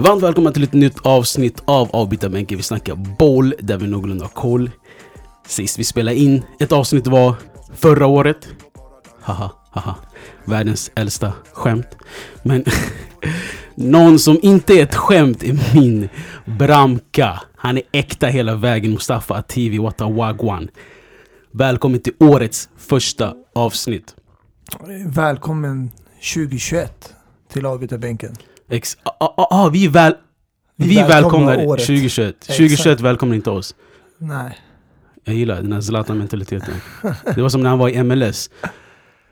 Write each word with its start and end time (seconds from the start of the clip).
Varmt 0.00 0.22
välkomna 0.22 0.52
till 0.52 0.62
ett 0.62 0.72
nytt 0.72 1.06
avsnitt 1.06 1.62
av 1.64 1.88
Avbytarbänken. 1.92 2.56
Vi 2.56 2.62
snackar 2.62 2.94
boll 2.94 3.54
där 3.60 3.76
vi 3.76 3.86
någorlunda 3.86 4.24
har 4.24 4.30
koll. 4.30 4.70
Sist 5.46 5.78
vi 5.78 5.84
spelade 5.84 6.16
in 6.16 6.42
ett 6.60 6.72
avsnitt 6.72 7.06
var 7.06 7.34
förra 7.74 8.06
året. 8.06 8.48
Haha, 9.20 9.50
haha. 9.70 9.94
Världens 10.44 10.90
äldsta 10.94 11.32
skämt. 11.52 11.96
Men 12.42 12.64
någon 13.74 14.18
som 14.18 14.38
inte 14.42 14.74
är 14.74 14.82
ett 14.82 14.94
skämt 14.94 15.42
är 15.42 15.74
min 15.74 16.08
Bramka. 16.44 17.40
Han 17.62 17.76
är 17.76 17.82
äkta 17.92 18.26
hela 18.26 18.56
vägen. 18.56 18.90
Mustafa 18.90 19.34
Ativi 19.34 19.78
Wata 19.78 20.08
Wagwan. 20.08 20.68
Välkommen 21.50 22.00
till 22.00 22.12
årets 22.18 22.68
första 22.76 23.34
avsnitt. 23.54 24.16
Välkommen 25.06 25.90
2021 26.34 27.14
till 27.52 27.66
avbytarbänken. 27.66 28.34
Ex 28.68 28.96
ah, 29.02 29.10
ah, 29.20 29.46
ah, 29.50 29.68
vi 29.68 29.84
är 29.84 29.88
väl... 29.90 30.14
Vi 30.76 30.88
Vi, 30.88 30.94
välkomnar 30.94 31.22
välkomnar 31.22 31.66
året. 31.66 31.86
2021. 31.86 32.28
Exakt. 32.28 32.56
2021 32.56 33.00
välkomnar 33.00 33.36
inte 33.36 33.50
oss. 33.50 33.74
Nej. 34.18 34.58
Jag 35.24 35.34
gillar 35.34 35.62
den 35.62 35.72
här 35.72 35.80
Zlatan-mentaliteten. 35.80 36.74
Det 37.34 37.42
var 37.42 37.48
som 37.48 37.62
när 37.62 37.70
han 37.70 37.78
var 37.78 37.88
i 37.88 38.02
MLS. 38.02 38.50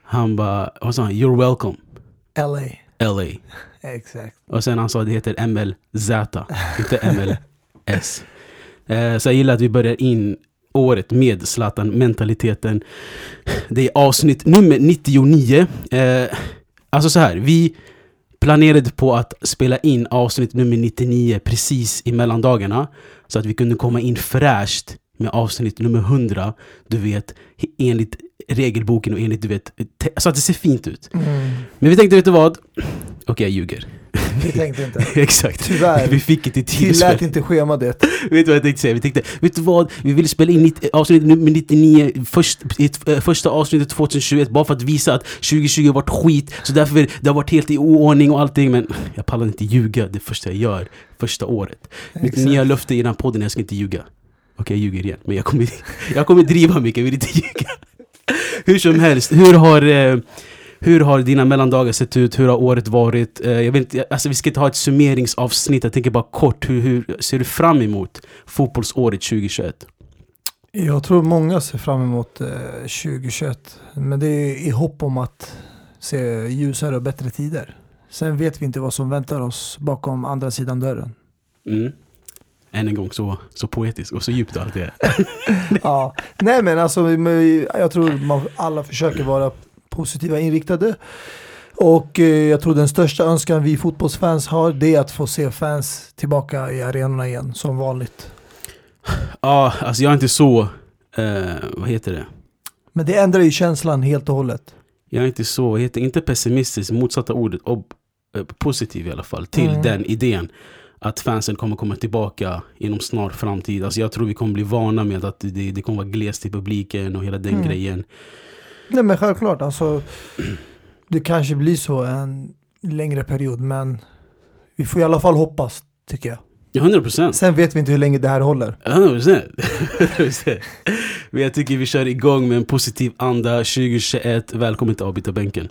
Han 0.03 0.37
bara, 0.37 0.71
vad 0.81 0.95
sa 0.95 1.03
han? 1.03 1.13
You're 1.13 1.39
welcome, 1.39 1.77
LA. 2.39 3.09
LA. 3.11 3.27
Exakt. 3.81 4.37
Och 4.47 4.65
sen 4.65 4.79
han 4.79 4.89
sa 4.89 5.05
det 5.05 5.11
heter 5.11 5.47
MLZ, 5.47 6.11
inte 6.79 6.97
MLS. 7.89 8.25
Eh, 8.87 9.19
så 9.19 9.29
jag 9.29 9.35
gillar 9.35 9.55
att 9.55 9.61
vi 9.61 9.69
börjar 9.69 10.03
in 10.03 10.37
året 10.75 11.11
med 11.11 11.49
Zlatan-mentaliteten. 11.49 12.81
Det 13.69 13.83
är 13.83 13.91
avsnitt 13.95 14.47
nummer 14.47 14.79
99. 14.79 15.67
Eh, 15.91 16.37
alltså 16.91 17.11
så 17.11 17.19
här, 17.19 17.37
vi 17.37 17.77
planerade 18.41 18.91
på 18.91 19.15
att 19.15 19.35
spela 19.43 19.79
in 19.79 20.07
avsnitt 20.07 20.55
nummer 20.55 20.77
99 20.77 21.41
precis 21.45 22.03
i 22.05 22.13
mellandagarna. 22.13 22.89
Så 23.27 23.39
att 23.39 23.47
vi 23.47 23.55
kunde 23.55 23.75
komma 23.75 24.01
in 24.01 24.17
fräscht 24.17 24.97
med 25.19 25.31
avsnitt 25.31 25.79
nummer 25.79 25.99
100. 25.99 26.53
Du 26.89 26.99
vet, 26.99 27.35
enligt 27.79 28.17
regelboken 28.49 29.15
och 29.15 29.21
enligt, 29.21 29.43
du 29.43 29.49
vet, 29.49 29.73
så 30.17 30.29
att 30.29 30.35
det 30.35 30.41
ser 30.41 30.55
fint 30.55 30.87
ut. 30.87 31.11
Mm. 31.15 31.25
Men 31.79 31.91
vi 31.91 31.97
tänkte, 31.97 32.17
vet 32.17 32.25
du 32.25 32.31
vad? 32.31 32.59
Okej, 33.27 33.45
jag 33.45 33.51
ljuger. 33.51 33.98
Vi 34.45 34.53
tänkte 34.53 34.83
inte. 34.83 35.07
Exakt. 35.21 35.65
Tyvärr. 35.65 36.09
Vi 36.09 36.21
fick 36.21 36.47
inte 36.47 36.63
tid 36.63 36.79
Tillät 36.79 36.97
spela. 36.97 37.19
inte 37.19 37.43
schemadet. 37.43 38.05
Vet 38.23 38.31
du 38.31 38.45
vad 38.45 38.57
jag 38.57 38.63
tänkte 38.63 38.83
säga? 38.83 38.95
Vi 38.95 39.01
tänkte, 39.01 39.23
vet 39.41 39.55
du 39.55 39.63
vad? 39.63 39.93
Vi 40.03 40.13
ville 40.13 40.29
spela 40.29 40.53
in 40.53 40.63
90, 40.63 40.91
avsnitt 40.93 41.23
nummer 41.23 41.51
99, 41.51 42.13
först, 42.31 42.59
ett, 42.79 43.09
eh, 43.09 43.21
första 43.21 43.51
avsnittet 43.51 43.89
2021, 43.89 44.51
bara 44.51 44.65
för 44.65 44.75
att 44.75 44.83
visa 44.83 45.15
att 45.15 45.25
2020 45.25 45.87
har 45.87 45.93
varit 45.95 46.11
skit. 46.11 46.55
Så 46.63 46.73
därför, 46.73 47.09
det 47.21 47.29
har 47.29 47.35
varit 47.35 47.51
helt 47.51 47.71
i 47.71 47.79
oordning 47.79 48.31
och 48.31 48.41
allting. 48.41 48.71
Men 48.71 48.87
jag 49.15 49.27
pallar 49.27 49.47
inte 49.47 49.65
ljuga 49.65 50.07
det 50.07 50.21
första 50.21 50.49
jag 50.49 50.59
gör, 50.59 50.89
första 51.21 51.47
året. 51.47 51.89
Mitt 52.23 52.37
nya 52.37 52.65
löfte 52.65 52.95
i 52.95 52.97
den 52.97 53.07
här 53.07 53.15
podden, 53.15 53.43
jag 53.43 53.51
ska 53.51 53.61
inte 53.61 53.77
ljuga. 53.77 54.05
Okej, 54.57 54.77
jag 54.77 54.83
ljuger 54.83 55.05
igen. 55.07 55.19
Men 55.25 55.37
jag 55.37 55.45
kommer, 55.45 55.69
jag 56.15 56.27
kommer 56.27 56.43
driva 56.43 56.81
mycket, 56.81 56.97
jag 56.97 57.05
vill 57.05 57.15
inte 57.15 57.39
ljuga. 57.39 57.71
Hur 58.65 58.79
som 58.79 59.01
helst, 59.01 59.33
hur 59.33 59.55
har, 59.55 59.83
eh, 59.83 60.19
hur 60.81 61.01
har 61.01 61.19
dina 61.19 61.45
mellandagar 61.45 61.93
sett 61.93 62.17
ut? 62.17 62.39
Hur 62.39 62.49
har 62.49 62.63
året 62.63 62.89
varit? 62.89 63.41
Eh, 63.45 63.51
jag 63.51 63.73
vet 63.73 63.81
inte, 63.81 64.05
alltså 64.11 64.29
vi 64.29 64.35
ska 64.35 64.51
inte 64.51 64.61
ha 64.61 64.69
ett 64.69 64.77
summeringsavsnitt, 64.77 65.85
jag 65.85 65.93
tänker 65.93 66.11
bara 66.11 66.27
kort. 66.31 66.69
Hur, 66.69 66.81
hur 66.81 67.17
ser 67.21 67.39
du 67.39 67.45
fram 67.45 67.83
emot 67.83 68.21
fotbollsåret 68.47 69.21
2021? 69.21 69.87
Jag 70.73 71.05
tror 71.05 71.23
många 71.23 71.61
ser 71.61 71.79
fram 71.79 72.03
emot 72.03 72.41
eh, 72.41 72.49
2021. 72.79 73.81
Men 73.95 74.21
det 74.21 74.27
är 74.27 74.67
i 74.67 74.71
hopp 74.71 75.03
om 75.03 75.19
att 75.19 75.57
se 75.99 76.49
ljusare 76.49 76.97
och 76.97 77.03
bättre 77.03 77.31
tider. 77.31 77.77
Sen 78.11 78.37
vet 78.37 78.63
vi 78.63 78.67
inte 78.67 78.81
vad 78.81 78.95
som 78.95 79.11
väntar 79.11 79.41
oss 79.41 79.79
bakom 79.81 80.25
andra 80.25 80.51
sidan 80.51 80.81
dörren. 80.81 81.15
Mm. 81.67 81.93
Än 82.71 82.89
en 82.89 82.95
gång 82.95 83.13
så, 83.13 83.39
så 83.55 83.67
poetiskt 83.67 84.13
och 84.13 84.23
så 84.23 84.31
djupt 84.31 84.57
allt 84.57 84.75
det 84.75 84.83
är. 84.83 84.93
ja. 85.83 86.15
Nej 86.41 86.63
men 86.63 86.79
alltså, 86.79 87.11
jag 87.79 87.91
tror 87.91 88.27
man 88.27 88.41
alla 88.57 88.85
försöker 88.85 89.25
vara 89.25 89.51
positiva 89.91 90.41
inriktade. 90.41 90.95
Och 91.77 92.21
eh, 92.21 92.27
jag 92.27 92.61
tror 92.61 92.75
den 92.75 92.89
största 92.89 93.25
önskan 93.25 93.63
vi 93.63 93.77
fotbollsfans 93.77 94.47
har 94.47 94.73
det 94.73 94.95
är 94.95 95.01
att 95.01 95.11
få 95.11 95.27
se 95.27 95.51
fans 95.51 96.13
tillbaka 96.17 96.73
i 96.73 96.83
arenorna 96.83 97.29
igen 97.29 97.55
som 97.55 97.77
vanligt. 97.77 98.31
Ja, 99.41 99.73
alltså 99.81 100.03
jag 100.03 100.11
är 100.11 100.15
inte 100.15 100.29
så, 100.29 100.61
eh, 101.17 101.55
vad 101.77 101.89
heter 101.89 102.13
det? 102.13 102.27
Men 102.93 103.07
det 103.07 103.15
ändrar 103.19 103.41
ju 103.41 103.51
känslan 103.51 104.03
helt 104.03 104.29
och 104.29 104.35
hållet. 104.35 104.75
Jag 105.11 105.23
är 105.25 105.27
inte 105.29 105.45
så, 105.45 105.71
vad 105.71 105.81
heter 105.81 106.01
inte 106.01 106.21
pessimistisk, 106.21 106.91
motsatta 106.91 107.33
ordet, 107.33 107.61
ob, 107.65 107.85
eh, 108.37 108.45
positiv 108.59 109.07
i 109.07 109.11
alla 109.13 109.23
fall, 109.23 109.47
till 109.47 109.69
Mm. 109.71 109.83
den 109.83 110.05
idén. 110.05 110.49
Att 111.01 111.21
fansen 111.21 111.57
kommer 111.57 111.77
komma 111.77 111.97
tillbaka 111.97 112.63
inom 112.79 113.01
snar 113.01 113.31
framtid. 113.31 113.85
Alltså 113.85 114.01
jag 114.01 114.13
tror 114.13 114.27
vi 114.27 114.35
kommer 114.35 114.53
bli 114.55 114.63
vana 114.63 115.05
med 115.05 115.25
att 115.25 115.41
det, 115.41 115.71
det 115.71 115.83
kommer 115.83 115.97
vara 115.97 116.09
glest 116.09 116.47
i 116.47 116.51
publiken 116.51 117.17
och 117.17 117.25
hela 117.25 117.39
den 117.39 117.55
Mm. 117.55 117.67
grejen. 117.67 118.05
Nej 118.89 119.03
men 119.03 119.17
självklart, 119.17 119.63
alltså 119.63 120.03
det 121.09 121.21
kanske 121.21 121.55
blir 121.55 121.77
så 121.77 122.03
en 122.05 122.55
längre 122.83 123.25
period 123.25 123.61
men 123.61 123.99
vi 124.77 124.85
får 124.85 125.01
i 125.01 125.05
alla 125.05 125.21
fall 125.21 125.35
hoppas 125.35 125.83
tycker 126.11 126.29
jag. 126.29 126.39
Ja, 126.73 126.83
100 126.83 127.01
procent. 127.01 127.37
Sen 127.37 127.55
vet 127.55 127.75
vi 127.77 127.79
inte 127.81 127.93
hur 127.93 127.99
länge 127.99 128.19
det 128.19 128.29
här 128.29 128.41
håller. 128.41 128.77
100 128.85 129.09
procent. 130.17 130.63
Men 131.31 131.43
jag 131.43 131.55
tycker 131.55 131.77
vi 131.77 131.87
kör 131.87 132.07
igång 132.07 132.49
med 132.49 132.57
en 132.57 132.65
positiv 132.65 133.13
anda 133.17 133.57
2021. 133.57 134.55
Välkommen 134.55 134.95
till 134.95 135.07
avbytarbänken. 135.07 135.69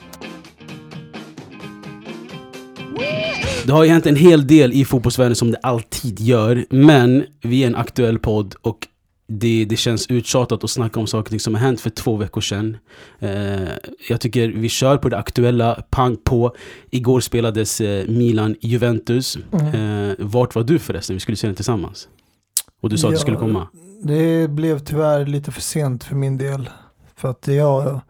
Det 3.66 3.74
har 3.74 3.84
ju 3.84 3.90
hänt 3.90 4.06
en 4.06 4.16
hel 4.16 4.48
del 4.48 4.74
i 4.74 4.86
fotbollsvärlden 4.86 5.36
som 5.36 5.52
det 5.52 5.58
alltid 5.64 6.20
gör. 6.20 6.66
Men 6.70 7.24
vi 7.42 7.64
är 7.64 7.68
en 7.68 7.76
aktuell 7.76 8.20
podd 8.20 8.56
och 8.62 8.88
det, 9.28 9.66
det 9.66 9.76
känns 9.78 10.08
uttjatat 10.08 10.64
att 10.64 10.70
snacka 10.70 11.00
om 11.00 11.08
saker 11.08 11.38
som 11.38 11.54
har 11.56 11.62
hänt 11.62 11.82
för 11.82 11.90
två 11.90 12.16
veckor 12.18 12.42
sedan. 12.42 12.78
Eh, 13.20 13.60
jag 14.10 14.22
tycker 14.22 14.48
vi 14.48 14.70
kör 14.70 14.98
på 14.98 15.10
det 15.10 15.18
aktuella, 15.18 15.84
pang 15.90 16.18
på. 16.24 16.56
Igår 16.92 17.20
spelades 17.20 17.82
eh, 17.82 18.08
Milan-Juventus. 18.08 19.38
Mm. 19.52 20.10
Eh, 20.10 20.16
vart 20.20 20.56
var 20.56 20.64
du 20.64 20.80
förresten? 20.80 21.16
Vi 21.16 21.20
skulle 21.20 21.38
se 21.38 21.48
den 21.48 21.56
tillsammans. 21.56 22.08
Och 22.82 22.90
du 22.90 22.98
sa 22.98 23.08
att 23.08 23.12
du 23.12 23.16
Ja, 23.16 23.22
skulle 23.22 23.38
komma. 23.38 23.68
Det 24.04 24.50
blev 24.50 24.80
tyvärr 24.80 25.26
lite 25.26 25.52
för 25.52 25.62
sent 25.62 26.04
för 26.04 26.16
min 26.16 26.38
del. 26.38 26.70
För 27.16 27.30
att 27.30 27.48
jag 27.48 28.02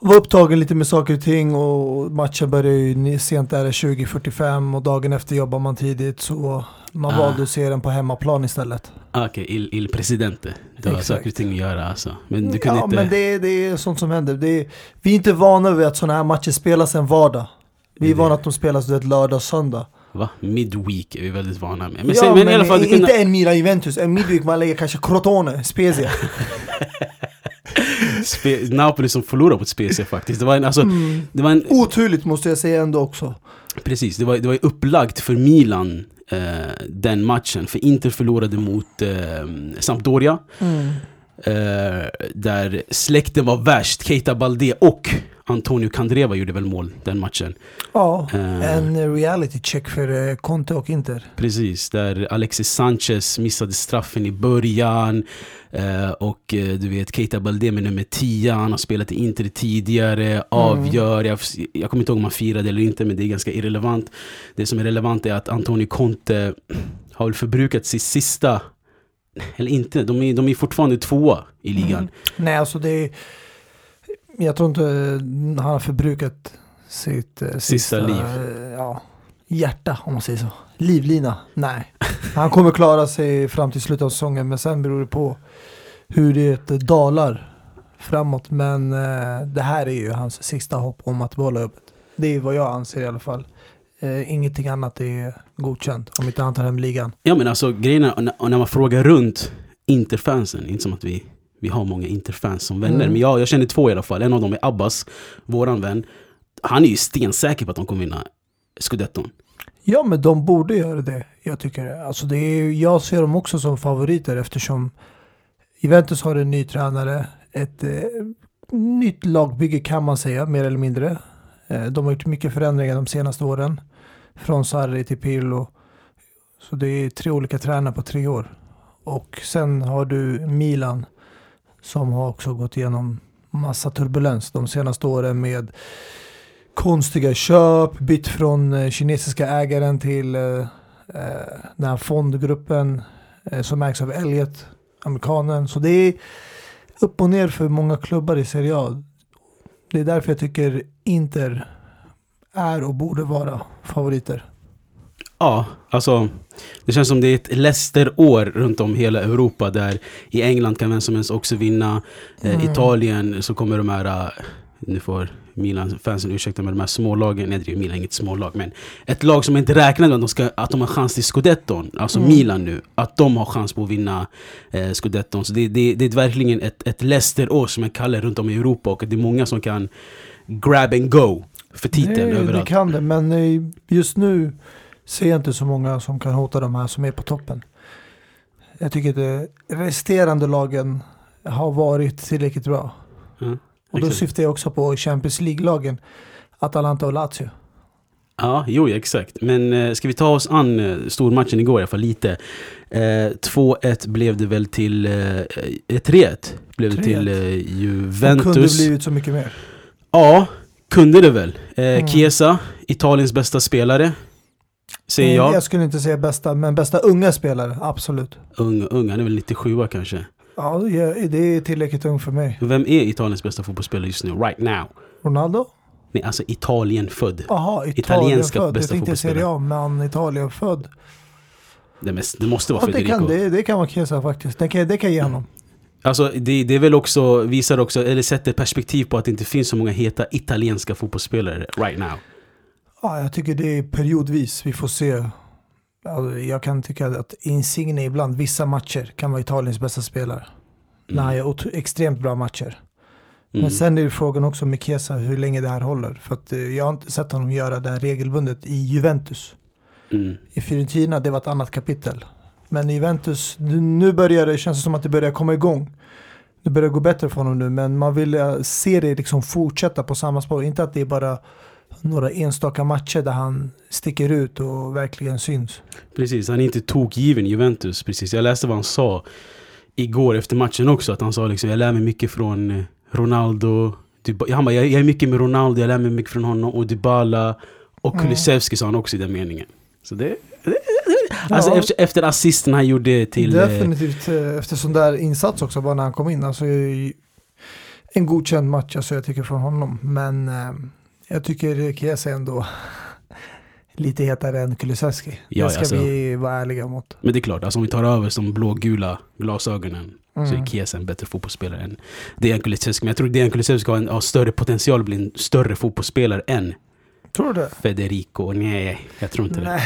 var 0.00 0.14
upptagen 0.16 0.60
lite 0.60 0.74
med 0.74 0.86
saker 0.86 1.14
och 1.14 1.22
ting 1.22 1.54
och 1.54 2.10
matchen 2.12 2.50
började 2.50 2.76
ju 2.78 3.18
sent 3.18 3.50
där 3.50 3.66
20.45 3.72 4.76
och 4.76 4.82
dagen 4.82 5.12
efter 5.12 5.36
jobbar 5.36 5.58
man 5.58 5.76
tidigt 5.76 6.20
så 6.20 6.64
man 6.92 7.14
Ah. 7.14 7.18
valde 7.18 7.42
att 7.42 7.48
se 7.48 7.68
den 7.68 7.80
på 7.80 7.90
hemmaplan 7.90 8.44
istället. 8.44 8.92
Ah, 9.18 9.26
Okej, 9.26 9.46
il, 9.48 9.68
il 9.72 9.88
presidente. 9.88 10.54
Det 10.82 10.88
har 10.90 11.00
saker 11.00 11.28
och 11.28 11.34
ting 11.34 11.50
att 11.50 11.56
göra 11.56 11.84
alltså. 11.86 12.16
Men 12.28 12.50
du 12.50 12.58
kunde 12.58 12.78
ja 12.78 12.84
inte... 12.84 12.96
men 12.96 13.08
det, 13.08 13.38
det 13.38 13.66
är 13.66 13.76
sånt 13.76 13.98
som 13.98 14.10
händer. 14.10 14.34
Det 14.34 14.48
är, 14.48 14.66
vi 15.02 15.10
är 15.10 15.14
inte 15.14 15.32
vana 15.32 15.70
vid 15.70 15.86
att 15.86 15.96
sådana 15.96 16.14
här 16.16 16.24
matcher 16.24 16.50
spelas 16.50 16.94
en 16.94 17.06
vardag. 17.06 17.46
Vi 18.00 18.06
är 18.06 18.10
är 18.10 18.14
vana 18.16 18.34
att 18.34 18.44
de 18.44 18.52
spelas 18.52 18.86
du 18.86 18.92
vet, 18.92 19.04
lördag 19.04 19.36
och 19.36 19.42
söndag. 19.42 19.86
Va? 20.12 20.28
Midweek 20.40 21.14
är 21.16 21.22
vi 21.22 21.30
väldigt 21.30 21.58
vana 21.60 21.88
med. 21.88 22.04
Men, 22.04 22.14
ja, 22.14 22.22
sen, 22.22 22.34
men, 22.34 22.48
i 22.48 22.54
alla 22.54 22.64
fall, 22.64 22.80
inte 22.84 22.96
kunde... 22.96 23.12
en 23.12 23.30
Milan 23.30 23.56
Juventus. 23.56 23.98
En 23.98 24.12
midweek 24.14 24.44
man 24.44 24.58
lägger 24.58 24.74
kanske 24.74 24.98
Crotone, 25.02 25.64
Spezia. 25.64 26.10
Spe, 28.24 28.58
Napoli 28.70 29.08
som 29.08 29.22
förlorade 29.22 29.58
mot 29.58 29.68
Spezia 29.68 30.04
faktiskt. 30.04 30.40
Det 30.40 30.46
var 30.46 30.56
en, 30.56 30.64
alltså, 30.64 30.80
Mm. 30.82 31.22
det 31.32 31.42
var 31.42 31.50
en, 31.50 31.64
Oturligt 31.68 32.24
måste 32.24 32.48
jag 32.48 32.58
säga 32.58 32.82
ändå 32.82 32.98
också. 33.00 33.34
precis, 33.84 34.16
det 34.16 34.24
var, 34.24 34.38
det 34.38 34.48
var 34.48 34.58
upplagt 34.62 35.20
för 35.20 35.32
Milan 35.32 36.04
den 36.88 37.24
matchen. 37.24 37.66
För 37.66 37.84
Inter 37.84 38.10
förlorade 38.10 38.56
mot 38.56 39.02
eh, 39.02 39.08
Sampdoria. 39.78 40.38
Mm. 40.58 40.88
Eh, 41.42 42.06
där 42.34 42.82
släkten 42.90 43.44
var 43.44 43.56
värst. 43.56 44.06
Keita 44.06 44.34
Balde 44.34 44.72
och 44.72 45.14
Antonio 45.50 45.88
Candreva 45.90 46.34
gjorde 46.34 46.52
väl 46.52 46.64
mål 46.64 46.92
den 47.04 47.18
matchen. 47.18 47.54
Ja, 47.92 48.28
Eh. 48.32 48.76
en 48.76 49.14
reality 49.14 49.60
check 49.62 49.88
för 49.88 50.28
eh, 50.30 50.34
Conte 50.36 50.74
och 50.74 50.90
Inter. 50.90 51.24
Precis, 51.36 51.90
där 51.90 52.28
Alexis 52.32 52.68
Sanchez 52.70 53.38
missade 53.38 53.72
straffen 53.72 54.26
i 54.26 54.32
början. 54.32 55.24
Eh, 55.70 56.10
och 56.10 56.54
eh, 56.54 56.78
du 56.78 56.88
vet, 56.88 57.16
Keita 57.16 57.40
Balde 57.40 57.72
med 57.72 57.82
nummer 57.82 58.04
10, 58.10 58.52
han 58.52 58.70
har 58.70 58.78
spelat 58.78 59.12
i 59.12 59.14
Inter 59.14 59.44
tidigare, 59.48 60.42
avgör. 60.48 61.24
Jag, 61.24 61.38
jag 61.72 61.90
kommer 61.90 62.02
inte 62.02 62.12
ihåg 62.12 62.16
om 62.18 62.24
han 62.24 62.30
firade 62.30 62.68
eller 62.68 62.82
inte, 62.82 63.04
men 63.04 63.16
det 63.16 63.24
är 63.24 63.28
ganska 63.28 63.52
irrelevant. 63.52 64.10
Det 64.56 64.66
som 64.66 64.78
är 64.78 64.84
relevant 64.84 65.26
är 65.26 65.34
att 65.34 65.48
Antonio 65.48 65.86
Conte 65.86 66.54
har 67.12 67.26
väl 67.26 67.34
förbrukat 67.34 67.86
sitt 67.86 68.02
sista, 68.02 68.62
eller 69.56 69.70
inte, 69.70 70.02
de 70.02 70.22
är, 70.22 70.34
de 70.34 70.48
är 70.48 70.54
fortfarande 70.54 70.96
tvåa 70.98 71.44
i 71.62 71.72
ligan. 71.72 71.98
Mm. 71.98 72.08
Nej, 72.36 72.56
alltså 72.56 72.78
det 72.78 72.90
är... 72.90 73.10
Jag 74.38 74.56
tror 74.56 74.68
inte 74.68 74.82
eh, 74.84 75.62
han 75.62 75.72
har 75.72 75.78
förbrukat 75.78 76.52
sitt 76.88 77.42
eh, 77.42 77.58
sista, 77.58 77.98
liv. 77.98 78.16
eh, 78.16 78.72
Ja, 78.72 79.02
hjärta 79.48 79.98
om 80.04 80.12
man 80.12 80.22
säger 80.22 80.38
så. 80.38 80.46
Livlina, 80.76 81.38
nej. 81.54 81.94
Han 82.34 82.50
kommer 82.50 82.70
klara 82.70 83.06
sig 83.06 83.48
fram 83.48 83.70
till 83.72 83.80
slutet 83.80 84.02
av 84.04 84.10
säsongen 84.10 84.48
men 84.48 84.58
sen 84.58 84.82
beror 84.82 85.00
det 85.00 85.06
på 85.06 85.36
hur 86.08 86.34
det 86.34 86.68
dalar 86.68 87.54
framåt. 87.98 88.50
Men 88.50 88.90
det 89.54 89.62
här 89.62 89.86
är 89.86 89.90
ju 89.92 90.10
hans 90.12 90.42
sista 90.42 90.76
hopp 90.76 91.00
om 91.04 91.22
att 91.22 91.36
behålla 91.36 91.60
jobbet. 91.60 91.82
Det 92.16 92.34
är 92.34 92.40
vad 92.40 92.54
jag 92.54 92.66
anser 92.74 93.00
i 93.00 93.06
alla 93.06 93.18
fall. 93.18 93.46
Eh, 94.00 94.32
ingenting 94.32 94.68
annat 94.68 95.00
är 95.00 95.34
godkänt 95.56 96.18
om 96.18 96.26
inte 96.26 96.42
han 96.42 96.54
tar 96.54 96.64
hem 96.64 96.78
ligan. 96.78 97.12
Ja 97.22 97.34
men 97.34 97.48
alltså 97.48 97.72
grejen 97.72 98.04
är, 98.04 98.20
när, 98.22 98.48
när 98.48 98.58
man 98.58 98.66
frågar 98.66 99.02
runt 99.04 99.52
Interfansen, 99.86 100.66
inte 100.66 100.82
som 100.82 100.92
att 100.92 101.04
vi, 101.04 101.24
vi 101.60 101.68
har 101.68 101.84
många 101.84 102.06
Interfans 102.06 102.62
som 102.62 102.80
vänner, 102.80 102.94
Mm. 102.96 103.12
men 103.12 103.20
jag, 103.20 103.40
jag 103.40 103.48
känner 103.48 103.66
två 103.66 103.88
i 103.88 103.92
alla 103.92 104.02
fall. 104.02 104.22
En 104.22 104.32
av 104.32 104.40
dem 104.40 104.52
är 104.52 104.58
Abbas, 104.62 105.06
våran 105.46 105.80
vän. 105.80 106.04
Han 106.62 106.84
är 106.84 106.88
ju 106.88 106.96
stensäker 106.96 107.64
på 107.64 107.70
att 107.70 107.76
de 107.76 107.86
kommer 107.86 108.00
vinna 108.00 108.24
scudetton. 108.80 109.30
Ja, 109.84 110.02
men 110.02 110.22
de 110.22 110.44
borde 110.44 110.76
göra 110.76 111.02
det. 111.02 111.26
Jag 111.42 111.58
tycker 111.58 112.00
alltså 112.04 112.26
det 112.26 112.36
är, 112.36 112.70
Jag 112.70 113.02
ser 113.02 113.20
dem 113.20 113.36
också 113.36 113.58
som 113.58 113.78
favoriter 113.78 114.36
eftersom 114.36 114.90
Juventus 115.80 116.22
har 116.22 116.36
en 116.36 116.50
ny 116.50 116.64
tränare. 116.64 117.26
Ett 117.52 117.84
eh, 117.84 117.90
nytt 118.72 119.26
lagbygge 119.26 119.80
kan 119.80 120.04
man 120.04 120.16
säga, 120.16 120.46
mer 120.46 120.64
eller 120.64 120.78
mindre. 120.78 121.18
Eh, 121.66 121.84
de 121.84 122.04
har 122.04 122.12
gjort 122.12 122.26
mycket 122.26 122.54
förändringar 122.54 122.94
de 122.94 123.06
senaste 123.06 123.44
åren. 123.44 123.80
Från 124.36 124.64
Sarri 124.64 125.04
till 125.04 125.16
Pirlo. 125.18 125.68
Så 126.70 126.76
det 126.76 126.86
är 126.88 127.10
tre 127.10 127.30
olika 127.30 127.58
tränare 127.58 127.94
på 127.94 128.02
tre 128.02 128.26
år. 128.26 128.58
Och 129.04 129.40
sen 129.44 129.82
har 129.82 130.04
du 130.04 130.46
Milan 130.46 131.06
som 131.82 132.12
har 132.12 132.28
också 132.28 132.54
gått 132.54 132.76
igenom 132.76 133.20
massa 133.50 133.90
turbulens 133.90 134.50
de 134.50 134.68
senaste 134.68 135.06
åren 135.06 135.40
med 135.40 135.72
konstiga 136.74 137.34
köp, 137.34 137.98
bytt 137.98 138.28
från 138.28 138.72
eh, 138.72 138.90
kinesiska 138.90 139.48
ägaren 139.48 139.98
till 139.98 140.34
eh, 140.34 140.58
eh, 141.14 141.58
den 141.76 141.88
här 141.88 141.96
fondgruppen 141.96 143.02
eh, 143.44 143.62
som 143.62 143.82
ägs 143.82 144.02
av 144.02 144.12
Elliot, 144.12 144.66
amerikanen. 145.04 145.68
Så 145.68 145.78
det 145.78 145.90
är 145.90 146.14
upp 147.00 147.20
och 147.20 147.30
ner 147.30 147.48
för 147.48 147.68
många 147.68 147.96
klubbar 147.96 148.36
i 148.36 148.44
Serie 148.44 148.76
A. 148.76 149.02
Det 149.90 150.00
är 150.00 150.04
därför 150.04 150.30
jag 150.30 150.38
tycker 150.38 150.82
Inter 151.04 151.74
är 152.54 152.84
och 152.84 152.94
borde 152.94 153.24
vara 153.24 153.60
favoriter. 153.82 154.44
Ja, 155.38 155.64
alltså 155.90 156.28
det 156.84 156.92
känns 156.92 157.08
som 157.08 157.20
det 157.20 157.28
är 157.28 157.34
ett 157.34 157.56
Leicester-år 157.56 158.44
runt 158.44 158.80
om 158.80 158.94
hela 158.94 159.20
Europa 159.20 159.70
där 159.70 159.98
i 160.30 160.42
England 160.42 160.78
kan 160.78 160.90
vem 160.90 161.00
som 161.00 161.14
helst 161.14 161.30
också 161.30 161.56
vinna. 161.56 162.02
Eh, 162.42 162.54
Mm. 162.54 162.70
Italien 162.70 163.42
så 163.42 163.54
kommer 163.54 163.78
de 163.78 163.88
här, 163.88 164.04
eh, 164.04 164.30
nu 164.80 165.00
får 165.00 165.28
Milan-fansen 165.54 166.32
ursäkta 166.32 166.62
med 166.62 166.72
de 166.72 166.80
här 166.80 166.86
smålagen, 166.86 167.48
nej 167.50 167.58
det 167.64 167.72
är 167.72 167.76
Milan 167.76 167.96
inget 167.96 168.12
smålag, 168.12 168.50
men 168.56 168.70
ett 169.06 169.22
lag 169.22 169.44
som 169.44 169.56
inte 169.56 169.74
räknar 169.74 170.08
med 170.08 170.14
att 170.14 170.20
de, 170.20 170.28
ska, 170.28 170.50
att 170.56 170.70
de 170.70 170.80
har 170.80 170.88
chans 170.88 171.14
till 171.14 171.24
scudetton, 171.24 171.90
alltså 171.98 172.18
Mm. 172.18 172.30
Milan 172.30 172.64
nu, 172.64 172.80
att 172.94 173.16
de 173.16 173.36
har 173.36 173.44
chans 173.44 173.72
på 173.72 173.84
att 173.84 173.90
vinna 173.90 174.26
eh, 174.70 174.90
scudetton. 174.92 175.44
Så 175.44 175.52
det, 175.52 175.68
det, 175.68 175.94
det 175.94 176.04
är 176.04 176.08
verkligen 176.10 176.60
ett, 176.62 176.86
ett 176.88 177.02
Leicester-år 177.02 177.66
som 177.66 177.82
jag 177.82 177.92
kallar 177.92 178.20
runt 178.20 178.38
om 178.38 178.50
i 178.50 178.54
Europa 178.56 178.90
och 178.90 179.04
det 179.06 179.16
är 179.16 179.20
många 179.20 179.46
som 179.46 179.60
kan 179.60 179.88
grab 180.46 180.94
and 180.94 181.10
go 181.10 181.44
för 181.74 181.88
titeln 181.88 182.14
det, 182.14 182.24
det 182.24 182.38
överallt. 182.38 182.68
kan 182.68 182.92
det, 182.92 183.00
men 183.00 183.32
eh, 183.32 183.62
just 183.88 184.16
nu 184.16 184.52
ser 185.08 185.36
inte 185.36 185.52
så 185.52 185.64
många 185.64 186.00
som 186.00 186.20
kan 186.20 186.34
hota 186.34 186.60
de 186.60 186.74
här 186.74 186.86
som 186.86 187.04
är 187.04 187.10
på 187.12 187.22
toppen. 187.22 187.62
Jag 188.78 188.92
tycker 188.92 189.10
att 189.10 189.16
de 189.16 189.48
resterande 189.76 190.46
lagen 190.46 191.02
har 191.44 191.72
varit 191.72 192.18
tillräckligt 192.18 192.64
bra. 192.64 192.90
Ja, 193.38 193.56
Och 193.90 194.00
då 194.00 194.10
syftar 194.10 194.42
jag 194.42 194.50
också 194.50 194.70
på 194.70 194.96
Champions 194.96 195.40
League-lagen. 195.40 196.00
Atalanta 196.58 197.06
och 197.06 197.12
Lazio. 197.12 197.50
Ja, 198.40 198.64
jo 198.68 198.88
exakt. 198.88 199.36
Men 199.42 199.72
eh, 199.72 199.92
ska 199.92 200.08
vi 200.08 200.14
ta 200.14 200.28
oss 200.28 200.46
an 200.50 200.80
eh, 200.80 200.96
stormatchen 201.08 201.60
igår 201.60 201.80
i 201.80 201.82
alla 201.82 201.86
fall 201.86 202.00
lite. 202.00 202.30
Eh, 202.90 203.00
2-1 203.00 204.08
blev 204.08 204.36
det 204.36 204.46
väl 204.46 204.66
till... 204.66 205.06
Eh, 205.06 205.12
eh, 205.38 205.44
3-1 205.88 206.36
blev 206.76 206.90
det 206.90 207.02
3-1. 207.02 207.02
till 207.02 207.28
eh, 207.28 207.34
Det 207.34 207.50
Juventus. 207.56 208.42
kunde 208.44 208.68
blivit 208.68 209.02
så 209.02 209.10
mycket 209.10 209.34
mer. 209.34 209.52
Ja, 210.10 210.46
kunde 210.90 211.20
det 211.20 211.30
väl. 211.30 211.58
Eh, 211.76 211.84
Mm. 211.84 212.06
Chiesa, 212.08 212.58
Italiens 212.88 213.32
bästa 213.32 213.60
spelare. 213.60 214.12
Säger 215.10 215.36
jag. 215.36 215.54
Jag 215.54 215.62
skulle 215.62 215.84
inte 215.84 216.00
säga 216.00 216.16
bästa, 216.16 216.54
men 216.54 216.74
bästa 216.74 216.98
unga 216.98 217.32
spelare, 217.32 217.76
absolut. 217.80 218.38
Ung, 218.56 218.82
ung, 218.90 219.10
han 219.10 219.20
är 219.20 219.24
väl 219.24 219.34
97 219.34 219.86
kanske. 219.86 220.26
Ja, 220.56 220.78
det- 220.78 221.28
det 221.28 221.38
är 221.56 221.60
tillräckligt 221.60 222.04
ung 222.04 222.18
för 222.20 222.32
mig. 222.32 222.58
Vem 222.60 222.82
är 222.82 223.00
Italiens 223.02 223.42
bästa 223.42 223.62
fotbollsspelare 223.62 224.06
just 224.06 224.24
nu? 224.24 224.30
Right 224.32 224.58
now? 224.58 224.84
Ronaldo? 225.22 225.66
Nej, 226.12 226.22
alltså 226.22 226.42
Italien 226.46 227.08
född. 227.10 227.44
Jaha, 227.48 227.86
Italienska 227.86 228.58
Italienfödd. 228.58 228.74
bästa 228.74 228.94
Jag 228.94 229.04
tänkte 229.04 229.16
Serie 229.16 229.34
fotbollsspelare. 229.42 229.84
A, 229.84 229.88
men 229.96 230.06
Italienfödd. 230.06 230.88
Det, 232.00 232.12
mest, 232.12 232.36
det 232.40 232.46
måste 232.46 232.72
vara 232.72 232.82
Ja, 232.82 232.86
det, 232.86 232.92
Federico. 232.92 233.18
kan, 233.18 233.26
det, 233.26 233.48
det 233.48 233.62
kan 233.62 233.78
vara 233.78 233.88
Chiesa 233.88 234.22
faktiskt. 234.22 234.58
Det 234.58 234.68
kan, 234.68 234.88
det 234.88 234.96
kan 234.96 235.10
jag 235.10 235.14
ge 235.14 235.22
honom. 235.22 235.46
Alltså 236.02 236.32
det, 236.34 236.64
det 236.64 236.78
väl 236.78 236.94
också, 236.94 237.42
visar 237.42 237.78
också, 237.78 238.04
eller 238.06 238.22
sätter 238.22 238.52
perspektiv 238.52 239.04
på 239.04 239.18
att 239.18 239.24
det 239.24 239.30
inte 239.30 239.44
finns 239.44 239.68
så 239.68 239.76
många 239.76 239.90
heta 239.90 240.26
italienska 240.30 240.94
fotbollsspelare 240.94 241.66
right 241.76 241.98
now. 241.98 242.10
Ja, 243.02 243.20
jag 243.20 243.32
tycker 243.32 243.54
det 243.54 243.78
är 243.78 243.82
periodvis 243.82 244.66
vi 244.66 244.72
får 244.72 244.88
se. 244.88 245.24
Alltså, 246.04 246.38
jag 246.38 246.62
kan 246.62 246.82
tycka 246.82 247.06
att 247.06 247.34
Insigne 247.40 248.04
ibland, 248.04 248.34
vissa 248.36 248.66
matcher, 248.66 249.12
kan 249.16 249.30
vara 249.30 249.40
Italiens 249.40 249.80
bästa 249.80 250.02
spelare. 250.02 250.46
När 251.08 251.22
han 251.22 251.36
gör 251.36 251.56
extremt 251.72 252.20
bra 252.20 252.34
matcher. 252.34 252.78
Mm. 253.54 253.62
Men 253.62 253.70
sen 253.70 253.98
är 253.98 254.04
det 254.04 254.10
frågan 254.10 254.44
också 254.44 254.66
med 254.66 254.82
Chiesa 254.82 255.14
hur 255.14 255.36
länge 255.36 255.60
det 255.60 255.68
här 255.68 255.80
håller. 255.80 256.14
För 256.14 256.34
att 256.34 256.52
eh, 256.52 256.58
jag 256.58 256.84
har 256.84 256.90
inte 256.92 257.12
sett 257.12 257.32
honom 257.32 257.50
göra 257.50 257.80
det 257.80 257.90
här 257.90 258.00
regelbundet 258.00 258.66
i 258.66 258.74
Juventus. 258.76 259.54
Mm. 260.12 260.36
I 260.52 260.60
Fiorentina, 260.60 261.20
det 261.20 261.30
var 261.30 261.38
ett 261.38 261.46
annat 261.46 261.70
kapitel. 261.70 262.24
Men 262.68 262.90
i 262.90 262.94
Juventus, 262.94 263.56
nu- 263.58 263.80
nu 263.80 264.12
börjar 264.12 264.46
det, 264.46 264.58
känns 264.58 264.78
det 264.78 264.82
som 264.82 264.94
att 264.94 265.02
det 265.02 265.08
börjar 265.08 265.30
komma 265.30 265.54
igång. 265.54 265.96
Det 266.62 266.70
börjar 266.70 266.88
gå 266.88 267.00
bättre 267.00 267.28
för 267.28 267.36
honom 267.36 267.58
nu, 267.58 267.70
men 267.70 267.98
man 267.98 268.14
vill 268.14 268.34
eh, 268.34 268.60
se 268.62 269.00
det 269.00 269.14
liksom 269.14 269.42
fortsätta 269.42 270.02
på 270.02 270.14
samma 270.14 270.42
spår. 270.42 270.64
Inte 270.64 270.82
att 270.82 270.94
det 270.94 271.00
är 271.00 271.04
bara 271.04 271.38
några 272.04 272.30
enstaka 272.30 272.84
matcher 272.84 273.22
där 273.22 273.32
han 273.32 273.70
sticker 273.90 274.28
ut 274.28 274.60
och 274.60 274.96
verkligen 274.96 275.38
syns. 275.38 275.80
Precis, 276.16 276.48
han 276.48 276.60
är 276.60 276.64
inte 276.64 276.80
tokgiven 276.80 277.46
i 277.46 277.48
Juventus. 277.48 278.02
Precis. 278.02 278.34
Jag 278.34 278.42
läste 278.42 278.66
vad 278.66 278.76
han 278.76 278.84
sa 278.84 279.24
igår 279.96 280.34
efter 280.36 280.56
matchen 280.56 280.88
också. 280.88 281.12
Att 281.12 281.20
han 281.20 281.32
sa 281.32 281.46
liksom, 281.46 281.70
jag 281.70 281.78
lär 281.78 281.92
mig 281.92 282.02
mycket 282.02 282.30
från 282.30 282.70
eh, 282.70 282.84
Ronaldo. 283.12 283.92
Han 284.50 284.64
bara, 284.64 284.74
jag, 284.74 284.86
jag 284.86 285.00
är 285.00 285.04
mycket 285.04 285.28
med 285.28 285.38
Ronaldo, 285.40 285.80
jag 285.80 285.88
lär 285.88 285.98
mig 285.98 286.10
mycket 286.10 286.32
från 286.32 286.44
honom. 286.44 286.70
Och 286.74 286.86
Dybala. 286.86 287.54
Och 288.00 288.14
Mm. 288.14 288.24
Kulusevski 288.26 288.76
sa 288.76 288.84
han 288.84 288.94
också 288.94 289.16
i 289.16 289.18
den 289.18 289.32
meningen. 289.32 289.66
Så 290.02 290.14
det... 290.14 290.36
det 290.64 290.74
alltså 291.50 291.70
Ja. 291.70 291.76
efter, 291.78 291.94
efter 291.98 292.22
assisten 292.22 292.74
han 292.74 292.86
gjorde 292.86 293.26
till... 293.26 293.56
eh, 293.56 293.66
Definitivt 293.68 294.28
eh, 294.28 294.56
efter 294.58 294.76
sån 294.76 294.92
där 294.92 295.16
insats 295.16 295.62
också 295.62 295.80
bara 295.80 295.94
när 295.94 296.02
han 296.02 296.12
kom 296.12 296.28
in. 296.30 296.44
Alltså, 296.44 296.64
en 298.14 298.26
godkänd 298.26 298.70
match 298.70 298.96
alltså, 298.96 299.14
jag 299.14 299.24
tycker 299.24 299.42
från 299.42 299.60
honom. 299.60 299.98
Men 300.02 300.48
eh, 300.48 300.70
jag 301.28 301.44
tycker 301.44 301.92
Chiesa 301.92 302.30
är 302.30 302.34
ändå 302.34 302.66
lite 303.92 304.24
hetare 304.24 304.60
än 304.60 304.76
Kulusevski. 304.76 305.38
Ja, 305.48 305.64
det 305.64 305.70
ska 305.70 305.80
alltså. 305.80 305.96
vi 305.96 306.36
vara 306.36 306.54
ärliga 306.54 306.86
mot. 306.86 307.16
Men 307.20 307.32
det 307.32 307.38
är 307.38 307.40
klart, 307.40 307.64
alltså 307.64 307.78
om 307.78 307.82
vi 307.82 307.88
tar 307.88 308.04
över 308.04 308.28
som 308.28 308.52
blågula 308.52 309.18
glasögonen 309.38 310.14
så 310.34 310.40
Mm. 310.40 310.62
är 310.62 310.66
Chiesa 310.66 310.96
en 310.96 311.06
bättre 311.06 311.26
fotbollsspelare 311.26 311.80
än 311.80 311.96
Dejan 312.36 312.60
Kulusevski. 312.60 313.04
Men 313.04 313.08
jag 313.08 313.16
tror 313.16 313.28
Dejan 313.28 313.50
Kulusevski 313.50 313.90
har, 313.90 313.98
en, 313.98 314.08
har 314.08 314.20
större 314.20 314.52
potential 314.52 315.00
att 315.00 315.06
bli 315.06 315.16
en 315.16 315.30
större 315.34 315.76
fotbollsspelare 315.76 316.42
än 316.46 316.74
Tror 317.36 317.52
du 317.54 317.60
det? 317.60 317.68
Federico. 317.82 318.52
Nej, 318.52 318.98
jag 319.18 319.30
tror 319.30 319.46
inte 319.48 319.60
det. 319.60 319.66
Nej, 319.66 319.82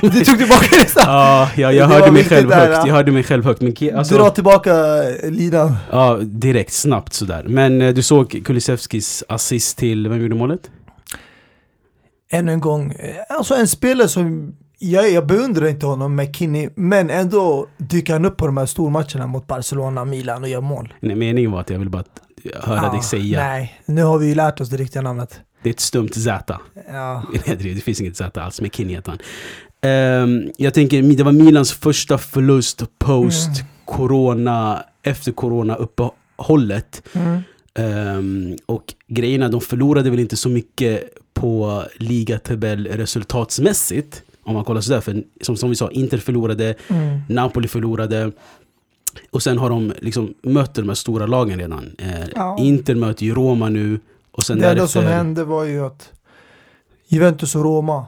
du 0.02 0.24
tog 0.24 0.38
tillbaka 0.38 0.66
det 0.82 0.88
snabbt. 0.88 1.06
Ja, 1.08 1.50
ja, 1.56 1.68
Det 1.68 1.74
jag 1.74 1.88
var 1.88 1.94
hörde 2.00 2.12
mig 2.12 2.24
själv 2.24 2.48
där, 2.48 2.56
högt. 2.56 2.72
ja. 2.72 2.86
Jag 2.86 2.94
hörde 2.94 3.12
mig 3.12 3.22
själv 3.22 3.44
högt. 3.44 3.60
Men 3.60 3.72
Ki- 3.74 3.90
Dra 3.92 3.98
alltså, 3.98 4.30
tillbaka 4.30 4.72
linan. 5.24 5.76
ja, 5.90 6.16
direkt, 6.22 6.72
snabbt 6.72 7.12
sådär. 7.12 7.44
Men 7.48 7.82
eh, 7.82 7.94
du 7.94 8.02
såg 8.02 8.42
Kulusevskis 8.44 9.24
assist 9.28 9.78
till, 9.78 10.08
vem 10.08 10.20
gjorde 10.22 10.34
målet? 10.34 10.70
Ännu 12.30 12.52
en 12.52 12.60
gång, 12.60 12.90
eh, 12.92 13.14
alltså 13.28 13.54
en 13.54 13.68
spelare 13.68 14.08
som, 14.08 14.54
jag, 14.78 15.10
jag 15.10 15.26
beundrar 15.26 15.66
inte 15.66 15.86
honom, 15.86 16.16
McKinney, 16.16 16.68
men 16.74 17.10
ändå 17.10 17.66
dyker 17.78 18.12
han 18.12 18.24
upp 18.24 18.36
på 18.36 18.46
de 18.46 18.56
här 18.56 18.66
stormatcherna 18.66 19.26
mot 19.26 19.46
Barcelona, 19.46 20.04
Milan 20.04 20.42
och 20.42 20.48
gör 20.48 20.60
mål. 20.60 20.94
Nej, 21.00 21.16
meningen 21.16 21.52
var 21.52 21.60
att 21.60 21.70
jag 21.70 21.78
ville 21.78 21.90
bara 21.90 22.04
höra 22.62 22.82
Ja, 22.86 22.92
dig 22.92 23.02
säga. 23.02 23.38
Nej, 23.38 23.80
nu 23.86 24.02
har 24.02 24.18
vi 24.18 24.26
ju 24.26 24.34
lärt 24.34 24.60
oss 24.60 24.68
det 24.68 24.76
riktiga 24.76 25.02
namnet. 25.02 25.40
Det 25.64 25.70
är 25.70 25.74
ett 25.74 25.80
stumt 25.80 26.08
Z. 26.14 26.60
Ja, 26.92 27.22
det 27.58 27.84
finns 27.84 28.00
inget 28.00 28.16
Z 28.16 28.42
alls. 28.42 28.60
McKinney 28.60 28.94
heter 28.96 29.10
han. 29.10 29.18
Ehm, 29.90 30.50
jag 30.58 30.74
tänker, 30.74 31.02
det 31.02 31.22
var 31.22 31.32
Milans 31.32 31.72
första 31.72 32.18
förlust 32.18 32.82
post 32.98 33.46
Mm. 33.48 33.66
corona, 33.84 34.84
efter 35.02 35.32
corona-uppehållet. 35.32 37.02
mm. 37.12 37.40
Ehm, 37.78 38.56
och 38.66 38.94
grejerna, 39.08 39.48
de 39.48 39.60
förlorade 39.60 40.10
väl 40.10 40.18
inte 40.20 40.36
så 40.36 40.48
mycket 40.48 41.04
på 41.34 41.82
ligatabell 41.96 42.86
resultatsmässigt. 42.86 44.22
Om 44.42 44.54
man 44.54 44.64
kollar 44.64 44.80
sådär, 44.80 45.00
för 45.00 45.22
som, 45.40 45.56
som 45.56 45.70
vi 45.70 45.76
sa, 45.76 45.90
Inter 45.90 46.18
förlorade, 46.18 46.74
Mm. 46.88 47.20
Napoli 47.28 47.68
förlorade. 47.68 48.32
Och 49.30 49.42
sen 49.42 49.58
har 49.58 49.70
de 49.70 49.92
liksom 50.00 50.34
mött 50.42 50.74
de 50.74 50.88
här 50.88 50.94
stora 50.94 51.26
lagen 51.26 51.58
redan. 51.58 51.90
Eh, 51.98 52.28
Ja. 52.34 52.56
Inter 52.60 52.94
möter 52.94 53.26
ju 53.26 53.34
Roma 53.34 53.68
nu. 53.68 54.00
Och 54.36 54.42
sen 54.42 54.58
Det 54.58 54.70
enda 54.70 54.86
som 54.86 55.04
hände 55.04 55.44
var 55.44 55.64
ju 55.64 55.86
att 55.86 56.12
Juventus 57.06 57.54
och 57.54 57.62
Roma 57.62 58.06